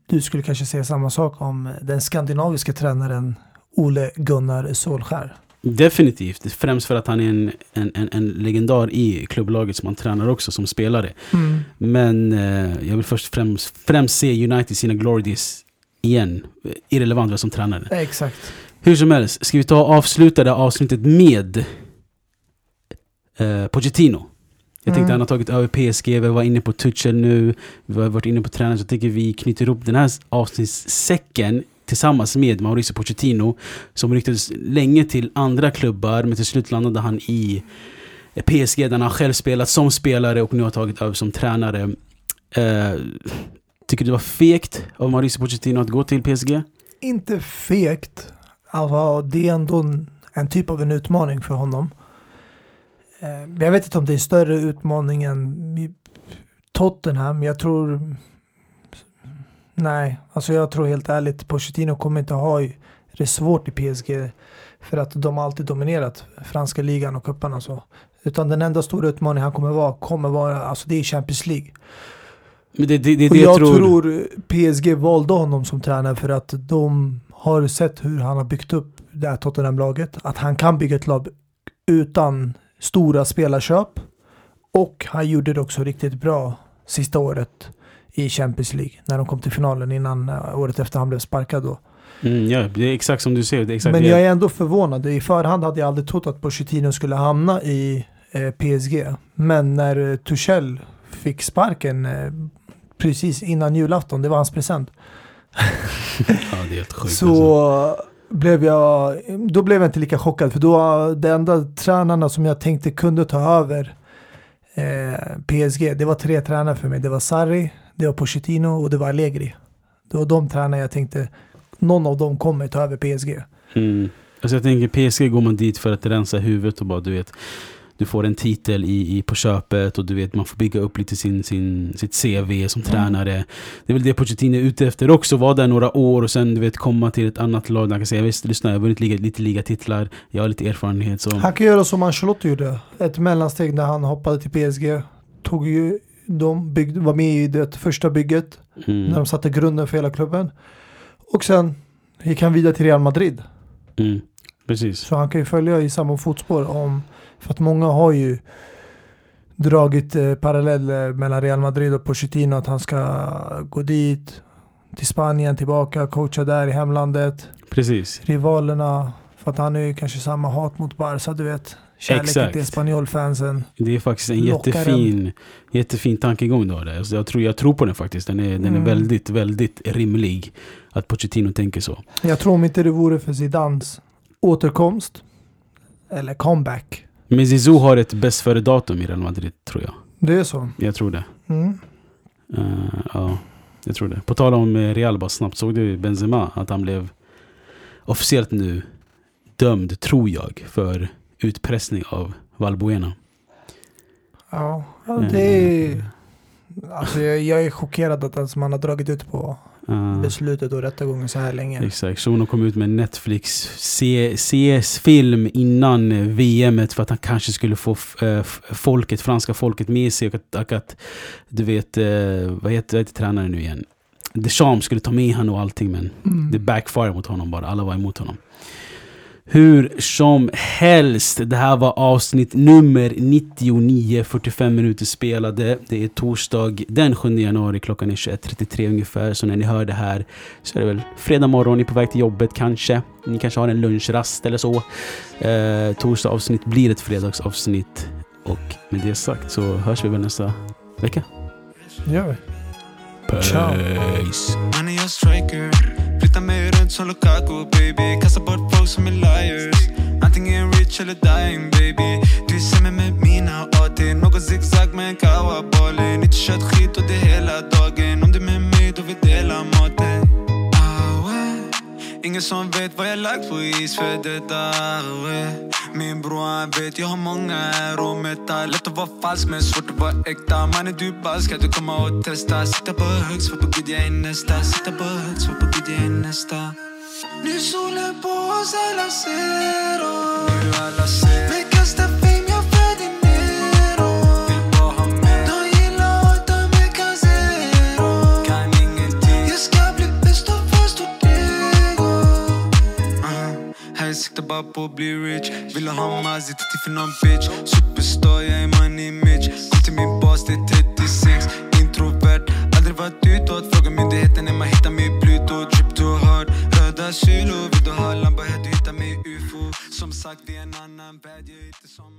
du 0.07 0.21
skulle 0.21 0.43
kanske 0.43 0.67
säga 0.67 0.85
samma 0.85 1.11
sak 1.11 1.41
om 1.41 1.75
den 1.83 2.01
skandinaviska 2.01 2.73
tränaren 2.73 3.35
Ole 3.77 4.11
Gunnar 4.17 4.73
Solskär. 4.73 5.37
Definitivt. 5.61 6.53
Främst 6.53 6.87
för 6.87 6.95
att 6.95 7.07
han 7.07 7.21
är 7.21 7.29
en, 7.29 7.53
en, 7.73 7.91
en, 7.95 8.09
en 8.13 8.29
legendar 8.29 8.91
i 8.91 9.27
klubblaget 9.31 9.77
som 9.77 9.87
han 9.87 9.95
tränar 9.95 10.29
också 10.29 10.51
som 10.53 10.67
spelare. 10.67 11.13
Men 11.79 12.33
eh, 12.33 12.89
jag 12.89 12.97
vill 12.97 13.05
först 13.05 13.35
främst, 13.35 13.79
främst 13.87 14.19
se 14.19 14.45
United 14.45 14.77
sina 14.77 14.95
glory 14.95 15.23
days 15.23 15.65
igen. 16.03 16.47
Irrelevant 16.89 17.31
vem 17.31 17.39
som 17.39 17.51
tränare. 17.51 17.89
Exakt. 17.91 18.53
Hur 18.81 18.97
som 18.97 19.11
helst, 19.11 19.47
ska 19.47 19.59
vi 19.59 19.65
ta 19.65 19.83
och 19.83 19.91
avsluta 19.95 20.45
det 20.45 20.51
här 20.51 20.57
avsnittet 20.57 21.01
med 21.01 21.65
eh, 23.39 23.67
Pochettino. 23.67 24.27
Jag 24.85 24.95
tänkte 24.95 25.01
Mm. 25.01 25.11
han 25.11 25.21
har 25.21 25.27
tagit 25.27 25.51
över 25.51 25.67
PSG, 25.69 26.09
vi 26.09 26.29
var 26.29 26.43
inne 26.43 26.61
på 26.61 26.73
Tuchel 26.73 27.15
nu, 27.15 27.55
vi 27.87 28.01
har 28.03 28.09
varit 28.09 28.27
inne 28.27 28.43
på 28.43 28.49
tränare, 28.49 28.79
så 28.79 28.83
jag 28.83 28.89
tycker 28.89 29.09
vi 29.09 29.33
knyter 29.33 29.65
ihop 29.65 29.87
den 29.87 29.95
här 29.95 30.11
avsnittssäcken 30.29 31.65
tillsammans 31.89 32.37
med 32.37 32.61
Mauricio 32.61 32.95
Pochettino 32.95 33.57
som 33.95 34.15
ryktades 34.15 34.51
länge 34.55 35.05
till 35.05 35.31
andra 35.35 35.71
klubbar 35.71 36.23
men 36.23 36.37
till 36.37 36.47
slut 36.47 36.71
landade 36.71 37.01
han 37.01 37.19
i 37.19 37.63
PSG 38.47 38.91
där 38.91 38.99
han 38.99 39.11
själv 39.11 39.33
spelat 39.33 39.69
som 39.69 39.91
spelare 39.91 40.43
och 40.43 40.55
nu 40.55 40.63
har 40.63 40.71
tagit 40.71 41.03
över 41.03 41.13
som 41.13 41.33
tränare. 41.33 41.83
Uh, 42.59 43.01
tycker 43.87 44.05
du 44.05 44.09
det 44.09 44.13
var 44.13 44.19
fegt 44.19 44.85
av 44.97 45.11
Mauricio 45.11 45.41
Pochettino 45.41 45.81
att 45.81 45.89
gå 45.89 46.05
till 46.05 46.23
PSG? 46.23 46.63
Inte 47.01 47.41
fegt. 47.41 48.33
Alltså, 48.71 49.23
det 49.23 49.49
är 49.49 49.55
ändå 49.55 49.81
en, 49.81 50.11
en 50.33 50.49
typ 50.49 50.71
av 50.71 50.83
en 50.83 50.93
utmaning 50.93 51.41
för 51.41 51.55
honom. 51.55 51.91
Uh, 53.23 53.65
Jag 53.65 53.73
vet 53.73 53.85
inte 53.85 53.99
om 53.99 54.05
det 54.05 54.15
är 54.15 54.19
större 54.19 54.55
utmaning 54.57 55.23
än 55.23 55.95
Tottenham. 56.73 57.43
Jag 57.43 57.59
tror... 57.59 58.17
Nej, 59.81 60.19
alltså 60.33 60.53
jag 60.53 60.71
tror 60.71 60.87
helt 60.87 61.09
ärligt 61.09 61.49
Pochettino 61.49 61.97
kommer 61.97 62.21
inte 62.21 62.35
ha 62.35 62.61
det 63.17 63.27
svårt 63.27 63.69
i 63.69 63.71
PSG. 63.71 64.31
För 64.81 64.97
att 64.97 65.13
de 65.15 65.37
har 65.37 65.45
alltid 65.45 65.67
dominerat 65.67 66.25
franska 66.45 66.83
ligan 66.83 67.17
och 67.17 67.25
cuparna 67.25 67.57
och 67.57 67.63
så. 67.63 67.83
Utan 68.23 68.49
den 68.49 68.63
enda 68.63 68.83
stora 68.83 69.09
utmaningen 69.09 69.43
han 69.43 69.53
kommer 69.53 69.71
vara, 69.71 69.93
kommer 69.93 70.29
vara, 70.29 70.63
alltså 70.63 70.89
det 70.89 70.95
är 70.95 71.03
Champions 71.03 71.47
League. 71.47 71.71
Men 72.73 72.89
det, 72.89 72.99
det, 72.99 73.17
det, 73.17 73.31
Och 73.31 73.37
jag 73.37 73.57
tror... 73.57 73.77
tror 73.77 74.27
PSG 74.49 74.95
valde 74.95 75.35
honom 75.35 75.65
som 75.65 75.81
tränare 75.81 76.17
för 76.17 76.29
att 76.29 76.55
de 76.57 77.21
har 77.33 77.67
sett 77.67 78.05
hur 78.05 78.19
han 78.19 78.37
har 78.37 78.45
byggt 78.45 78.73
upp 78.73 78.97
det 79.13 79.29
här 79.29 79.37
Tottenham-laget. 79.37 80.19
Att 80.23 80.39
han 80.39 80.57
kan 80.57 80.79
bygga 80.79 80.97
ett 80.97 81.07
lag 81.07 81.29
utan 81.87 82.55
stora 82.81 83.25
spelarköp. 83.25 84.01
Och 84.73 85.07
han 85.09 85.29
gjorde 85.29 85.53
det 85.53 85.61
också 85.61 85.85
riktigt 85.85 86.15
bra 86.15 86.55
sista 86.87 87.19
året 87.19 87.71
i 88.19 88.29
Champions 88.29 88.75
League. 88.75 88.93
När 89.05 89.17
de 89.17 89.27
kom 89.27 89.41
till 89.41 89.53
finalen 89.53 89.93
innan 89.93 90.29
eh, 90.29 90.59
året 90.59 90.79
efter 90.79 90.99
han 90.99 91.09
blev 91.09 91.19
sparkad 91.19 91.63
då. 91.63 91.79
Mm, 92.21 92.49
ja, 92.49 92.69
det 92.75 92.85
är 92.85 92.95
exakt 92.95 93.23
som 93.23 93.35
du 93.35 93.45
säger. 93.45 93.93
Men 93.93 94.05
jag 94.05 94.21
är 94.21 94.31
ändå 94.31 94.49
förvånad. 94.49 95.07
I 95.07 95.21
förhand 95.21 95.65
hade 95.65 95.81
jag 95.81 95.87
aldrig 95.87 96.09
trott 96.09 96.27
att 96.27 96.41
Pochettino 96.41 96.93
skulle 96.93 97.17
hamna 97.17 97.63
i 97.63 98.07
eh, 98.31 98.51
PSG. 98.51 99.07
Men 99.35 99.75
när 99.75 100.11
eh, 100.11 100.17
Tuchel 100.17 100.81
fick 101.11 101.43
sparken 101.43 102.07
eh, 102.07 102.33
precis 102.99 103.43
innan 103.43 103.75
julafton, 103.75 104.23
det 104.23 104.29
var 104.29 104.37
hans 104.37 104.51
present. 104.51 104.91
ja, 106.29 106.35
det 106.69 106.75
är 106.75 106.77
helt 106.77 106.93
sjukt. 106.93 107.15
så 107.15 107.61
alltså. 107.61 108.05
blev 108.29 108.65
jag, 108.65 109.17
då 109.49 109.63
blev 109.63 109.83
jag 109.83 109.89
inte 109.89 110.01
lika 110.01 110.19
chockad. 110.19 110.53
För 110.53 110.61
då, 110.61 111.15
det 111.15 111.31
enda 111.31 111.65
tränarna 111.77 112.29
som 112.29 112.45
jag 112.45 112.61
tänkte 112.61 112.91
kunde 112.91 113.25
ta 113.25 113.41
över 113.41 113.97
eh, 114.75 115.39
PSG, 115.47 115.99
det 115.99 116.05
var 116.05 116.15
tre 116.15 116.41
tränare 116.41 116.77
för 116.77 116.89
mig. 116.89 117.01
Det 117.01 117.09
var 117.09 117.21
Sarri, 117.21 117.73
det 117.99 118.07
var 118.07 118.13
Pochettino 118.13 118.69
och 118.69 118.91
det 118.91 118.97
var 118.97 119.09
Allegri. 119.09 119.55
Det 120.11 120.17
var 120.17 120.27
de 120.27 120.49
tränare 120.49 120.81
jag 120.81 120.91
tänkte, 120.91 121.29
någon 121.79 122.07
av 122.07 122.17
dem 122.17 122.37
kommer 122.37 122.69
ta 122.69 122.81
över 122.81 122.97
PSG. 122.97 123.43
Mm. 123.75 124.11
Alltså 124.41 124.57
jag 124.57 124.63
tänker 124.63 125.11
PSG 125.11 125.33
går 125.33 125.41
man 125.41 125.57
dit 125.57 125.79
för 125.79 125.93
att 125.93 126.07
rensa 126.07 126.39
huvudet 126.39 126.81
och 126.81 126.87
bara 126.87 127.01
du 127.01 127.11
vet 127.11 127.33
Du 127.97 128.05
får 128.05 128.27
en 128.27 128.35
titel 128.35 128.85
i, 128.85 129.19
i, 129.19 129.23
på 129.23 129.35
köpet 129.35 129.99
och 129.99 130.05
du 130.05 130.15
vet 130.15 130.35
man 130.35 130.45
får 130.45 130.57
bygga 130.57 130.81
upp 130.81 130.99
lite 130.99 131.17
sin, 131.17 131.45
sin, 131.45 131.93
sitt 131.97 132.23
CV 132.23 132.69
som 132.69 132.83
tränare 132.83 133.45
Det 133.87 133.93
är 133.93 133.95
väl 133.95 134.03
det 134.03 134.15
Pochettino 134.15 134.57
är 134.57 134.61
ute 134.61 134.87
efter 134.87 135.11
också, 135.11 135.37
vara 135.37 135.55
där 135.55 135.67
några 135.67 135.97
år 135.97 136.23
och 136.23 136.31
sen 136.31 136.55
du 136.55 136.61
vet 136.61 136.77
komma 136.77 137.11
till 137.11 137.29
ett 137.29 137.39
annat 137.39 137.71
lag 137.71 137.89
där 137.89 137.95
han 137.95 138.01
kan 138.01 138.07
säga 138.07 138.23
visst 138.23 138.45
lyssna 138.45 138.71
jag 138.71 138.75
har 138.75 138.83
vunnit 138.83 139.01
liga, 139.01 139.17
lite 139.17 139.43
ligatitlar 139.43 140.09
Jag 140.31 140.43
har 140.43 140.49
lite 140.49 140.69
erfarenhet 140.69 141.21
så 141.21 141.37
Han 141.37 141.53
kan 141.53 141.67
göra 141.67 141.85
som 141.85 142.03
Ancelotti 142.03 142.49
gjorde. 142.49 142.79
Ett 142.99 143.19
mellansteg 143.19 143.75
när 143.75 143.85
han 143.85 144.05
hoppade 144.05 144.41
till 144.41 144.51
PSG. 144.51 145.03
Tog 145.43 145.69
ju, 145.69 145.99
de 146.29 146.75
byggde, 146.75 147.01
var 147.01 147.15
med 147.15 147.35
i 147.35 147.49
det 147.49 147.77
första 147.77 148.11
bygget. 148.11 148.59
mm. 148.87 149.05
När 149.07 149.17
de 149.17 149.27
satte 149.27 149.51
grunden 149.51 149.87
för 149.87 149.97
hela 149.97 150.11
klubben. 150.11 150.51
Och 151.33 151.45
sen 151.45 151.75
gick 152.23 152.43
han 152.43 152.53
vidare 152.53 152.75
till 152.75 152.87
Real 152.87 153.01
Madrid. 153.01 153.43
Mm. 153.97 154.21
Precis 154.67 154.99
Så 154.99 155.17
han 155.17 155.29
kan 155.29 155.41
ju 155.41 155.45
följa 155.45 155.81
i 155.81 155.91
samma 155.91 156.17
fotspår. 156.17 156.71
Om, 156.71 157.03
för 157.39 157.51
att 157.51 157.61
många 157.61 157.87
har 157.87 158.13
ju 158.13 158.39
dragit 159.57 160.17
eh, 160.17 160.35
paralleller 160.35 161.13
mellan 161.13 161.41
Real 161.41 161.61
Madrid 161.61 161.95
och 161.95 162.05
Pochettino. 162.05 162.57
Att 162.57 162.67
han 162.67 162.81
ska 162.81 163.61
gå 163.63 163.83
dit, 163.83 164.43
till 164.97 165.07
Spanien, 165.07 165.57
tillbaka, 165.57 166.07
coacha 166.07 166.45
där 166.45 166.67
i 166.67 166.71
hemlandet. 166.71 167.49
Precis 167.71 168.21
Rivalerna, 168.25 169.13
för 169.37 169.51
att 169.51 169.59
han 169.59 169.77
är 169.77 169.81
ju 169.81 169.95
kanske 169.95 170.19
samma 170.19 170.49
hat 170.49 170.79
mot 170.79 170.97
Barca, 170.97 171.33
du 171.33 171.45
vet. 171.45 171.77
Kärleken 171.99 172.25
Exakt. 172.29 172.53
till 172.53 172.67
Spanjolfansen. 172.67 173.65
Det 173.77 173.95
är 173.97 174.01
faktiskt 174.01 174.31
en 174.31 174.41
jättefin, 174.45 175.33
jättefin 175.73 176.17
tankegång 176.17 176.69
du 176.69 176.75
har 176.75 176.85
där. 176.85 176.99
Alltså 176.99 177.17
jag, 177.17 177.27
tror, 177.27 177.43
jag 177.43 177.57
tror 177.57 177.75
på 177.75 177.85
den 177.85 177.95
faktiskt. 177.95 178.27
Den 178.27 178.41
är, 178.41 178.51
den 178.51 178.65
är 178.65 178.69
Mm. 178.69 178.85
väldigt, 178.85 179.31
väldigt 179.31 179.81
rimlig. 179.85 180.53
Att 180.91 181.09
Pochettino 181.09 181.53
tänker 181.53 181.81
så. 181.81 182.03
Jag 182.23 182.39
tror 182.39 182.53
om 182.55 182.65
inte 182.65 182.83
det 182.83 182.91
vore 182.91 183.19
för 183.19 183.33
Zidans 183.33 184.01
återkomst, 184.41 185.23
eller 186.11 186.35
comeback. 186.35 187.05
Men 187.29 187.47
Zizou 187.47 187.79
har 187.79 187.97
ett 187.97 188.13
bäst 188.15 188.41
före 188.41 188.61
datum 188.61 189.03
i 189.03 189.07
Real 189.07 189.19
Madrid, 189.19 189.53
tror 189.65 189.83
jag. 189.85 189.95
Det 190.19 190.35
är 190.35 190.45
så. 190.45 190.69
Jag 190.77 190.95
tror 190.95 191.11
det. 191.11 191.25
Mm. 191.49 191.79
Eh, 192.57 193.01
ja, 193.15 193.39
jag 193.85 193.97
tror 193.97 194.09
det. 194.09 194.21
På 194.27 194.35
tal 194.35 194.55
om 194.55 194.77
eh, 194.77 194.95
Real 194.95 195.19
bara 195.19 195.29
snabbt. 195.29 195.57
Såg 195.57 195.75
du 195.75 195.97
Benzema? 195.97 196.51
Att 196.55 196.71
han 196.71 196.83
blev 196.83 197.09
officiellt 198.05 198.51
nu 198.51 198.83
dömd, 199.57 200.01
tror 200.01 200.29
jag, 200.29 200.65
för 200.69 201.09
utpressning 201.41 202.03
av 202.09 202.33
Valbuena. 202.57 203.13
Ja, 204.51 204.85
ja, 205.07 205.19
det 205.31 205.41
är... 205.41 206.05
Alltså 206.93 207.21
jag, 207.21 207.43
jag 207.43 207.65
är 207.65 207.71
chockad 207.71 208.25
att 208.25 208.37
alltså 208.37 208.59
man 208.59 208.73
har 208.73 208.79
dragit 208.79 209.09
ut 209.09 209.31
på 209.31 209.57
Eh, 209.89 210.21
beslutet 210.21 210.73
och 210.73 210.83
rättegången 210.83 211.29
så 211.29 211.39
här 211.39 211.53
länge. 211.53 211.87
Exakt, 211.87 212.21
Shuno 212.21 212.47
kom 212.47 212.63
ut 212.67 212.75
med 212.75 212.91
Netflix 212.91 213.71
CS-film 214.37 215.51
innan 215.55 216.35
VM 216.37 216.89
för 216.89 217.03
att 217.03 217.09
han 217.09 217.19
kanske 217.19 217.53
skulle 217.53 217.77
få 217.77 217.97
eh, 218.23 218.43
folket, 218.73 219.21
franska 219.21 219.55
folket 219.55 219.89
med 219.89 220.13
sig 220.13 220.29
och 220.29 220.35
att, 220.35 220.55
och 220.55 220.73
att 220.73 220.97
du 221.49 221.63
vet, 221.65 221.97
eh, 221.97 222.05
vad 222.05 222.13
heter, 222.13 222.59
vad 222.63 222.73
heter 222.73 223.05
tränaren 223.05 223.51
nu 223.51 223.61
igen? 223.61 223.85
Deschamps 224.33 224.87
skulle 224.87 225.01
ta 225.01 225.11
med 225.11 225.35
honom 225.35 225.55
och 225.55 225.61
allting 225.61 225.91
men 225.91 226.11
Mm. 226.27 226.51
det 226.51 226.59
backfire 226.59 227.13
mot 227.13 227.27
honom 227.27 227.51
bara, 227.51 227.67
alla 227.67 227.85
var 227.85 227.95
emot 227.95 228.19
honom. 228.19 228.37
Hur 229.51 229.93
som 229.99 230.51
helst, 230.53 231.41
det 231.45 231.57
här 231.57 231.77
var 231.77 231.99
avsnitt 231.99 232.55
nummer 232.55 233.13
99, 233.17 234.25
45 234.25 234.75
minuter 234.75 235.05
spelade. 235.05 235.79
Det 235.89 236.05
är 236.05 236.09
torsdag 236.09 236.85
den 236.89 237.17
7 237.17 237.39
januari, 237.39 237.81
klockan 237.81 238.11
är 238.11 238.15
21.33 238.15 238.89
ungefär. 238.89 239.35
Så 239.35 239.47
när 239.47 239.57
ni 239.57 239.65
hör 239.65 239.85
det 239.85 239.93
här 239.93 240.25
så 240.63 240.79
är 240.79 240.81
det 240.81 240.89
väl 240.89 241.03
fredag 241.17 241.47
morgon, 241.47 241.77
ni 241.77 241.83
är 241.83 241.87
på 241.87 241.95
väg 241.95 242.11
till 242.11 242.21
jobbet 242.21 242.55
kanske. 242.55 243.03
Ni 243.27 243.39
kanske 243.39 243.61
har 243.61 243.69
en 243.69 243.81
lunchrast 243.81 244.47
eller 244.47 244.59
så. 244.59 244.75
Eh, 245.39 245.93
torsdag 245.99 246.29
avsnitt 246.29 246.65
blir 246.65 246.91
ett 246.91 247.01
fredagsavsnitt. 247.01 248.09
Och 248.45 248.75
med 248.91 249.01
det 249.01 249.15
sagt 249.15 249.51
så 249.51 249.63
hörs 249.77 250.05
vi 250.05 250.09
väl 250.09 250.21
nästa 250.21 250.53
vecka. 251.01 251.23
Det 252.05 252.15
gör 252.15 252.29
vi. 252.29 252.37
Ciao. 253.43 253.71
Är 256.89 256.91
som 256.91 257.09
Lukaku 257.09 257.65
baby. 257.71 258.21
Kastar 258.21 258.41
bort 258.41 258.75
folk 258.75 258.89
som 258.89 259.07
är 259.07 259.11
liars. 259.11 259.77
Antingen 260.23 260.73
rich 260.73 261.01
eller 261.01 261.15
dying 261.15 261.71
baby. 261.71 262.23
Du 262.49 262.61
ser 262.61 262.83
mig 262.83 262.93
med 262.93 263.13
mina 263.13 263.63
AT 263.63 264.01
Någon 264.23 264.41
zigzag 264.41 264.95
med 264.95 265.09
en 265.09 265.17
kawaboll 265.17 265.95
Nytt 266.21 266.35
kött, 266.35 266.63
skit 266.63 266.97
och 266.97 267.03
det 267.03 267.19
dagen 267.71 268.23
Om 268.23 268.33
du 268.33 268.39
är 268.39 268.45
med 268.45 268.61
mig 268.61 268.93
då 268.97 269.03
vi 269.03 269.15
delar 269.23 269.65
maten. 269.65 270.18
Ingen 272.29 272.43
som 272.43 272.71
vet 272.71 272.99
vad 272.99 273.11
jag 273.11 273.19
lagt 273.19 273.49
på 273.51 273.63
is 273.63 273.97
för 273.97 274.23
det 274.23 274.49
där. 274.49 275.05
Eh. 275.35 275.53
Min 275.95 276.23
bror 276.23 276.47
han 276.47 276.71
vet 276.71 276.99
jag 276.99 277.07
har 277.07 277.17
många 277.17 277.57
här 277.57 278.01
och 278.01 278.17
metall 278.17 278.71
Lätt 278.71 278.87
att 278.87 278.97
vara 278.97 279.09
falsk 279.23 279.49
men 279.49 279.63
svårt 279.63 279.91
att 279.91 280.01
vara 280.01 280.13
äkta. 280.27 280.67
Mannen 280.67 280.95
du 280.99 281.13
bara 281.23 281.41
ska 281.41 281.57
du 281.57 281.69
komma 281.69 281.97
och 281.97 282.25
testa? 282.25 282.67
Sitta 282.67 282.93
på 282.93 283.05
högt, 283.05 283.43
svår 283.43 283.57
på 283.57 283.67
gud 283.67 283.89
jag 283.89 284.07
är 284.07 284.11
nästa. 284.11 284.65
Sitta 284.65 284.93
på 284.93 285.05
högt, 285.05 285.43
svår 285.43 285.55
på 285.55 285.67
gud 285.67 285.97
jag 285.97 286.05
är 286.05 286.11
nästa. 286.11 286.75
Nu 287.45 287.59
solen 287.59 288.23
på 288.23 288.29
oss 288.29 288.75
alla 288.75 289.11
ser 289.11 290.01
oss. 290.03 290.51
Nu 290.65 290.73
alla 290.85 291.07
ser. 291.07 291.68
siktar 304.39 304.49
bara 304.49 304.63
på 304.63 304.85
att 304.85 304.97
bli 304.97 305.15
rich. 305.15 305.51
Vill 305.75 305.89
ha 305.89 306.23
Mazzi, 306.23 306.55
tid 306.55 306.81
för 306.85 306.91
någon 306.91 307.13
bitch? 307.23 307.49
Superstar, 307.65 308.43
jag 308.43 308.63
är 308.63 308.67
money 308.67 309.11
Mitch. 309.11 309.49
Kom 309.71 309.81
till 309.85 309.93
min 309.93 310.21
bas, 310.21 310.47
det 310.47 310.53
är 310.53 310.67
36 310.67 311.47
Introvert, 311.81 312.45
aldrig 312.77 312.97
varit 312.97 313.27
utåt. 313.27 313.75
Fråga 313.75 313.91
myndigheten 313.91 314.45
när 314.45 314.53
man 314.53 314.69
hittar 314.69 314.91
min 314.91 315.21
Pluto 315.21 315.71
Trip 315.71 315.95
to 315.97 316.05
hard, 316.05 316.49
röda 316.79 317.13
kilo. 317.13 317.57
Vill 317.73 317.85
du 317.85 317.91
ha 317.91 318.15
lampa, 318.15 318.43
här 318.43 318.63
du 318.65 318.69
hittar 318.69 318.93
mig 318.93 319.13
ufo 319.27 319.73
Som 320.01 320.13
sagt, 320.13 320.41
det 320.47 320.57
är 320.57 320.63
en 320.63 320.75
annan 320.75 321.15
värld, 321.25 321.45
jag 321.47 321.59
är 321.59 321.67
inte 321.67 321.89
som 321.89 322.18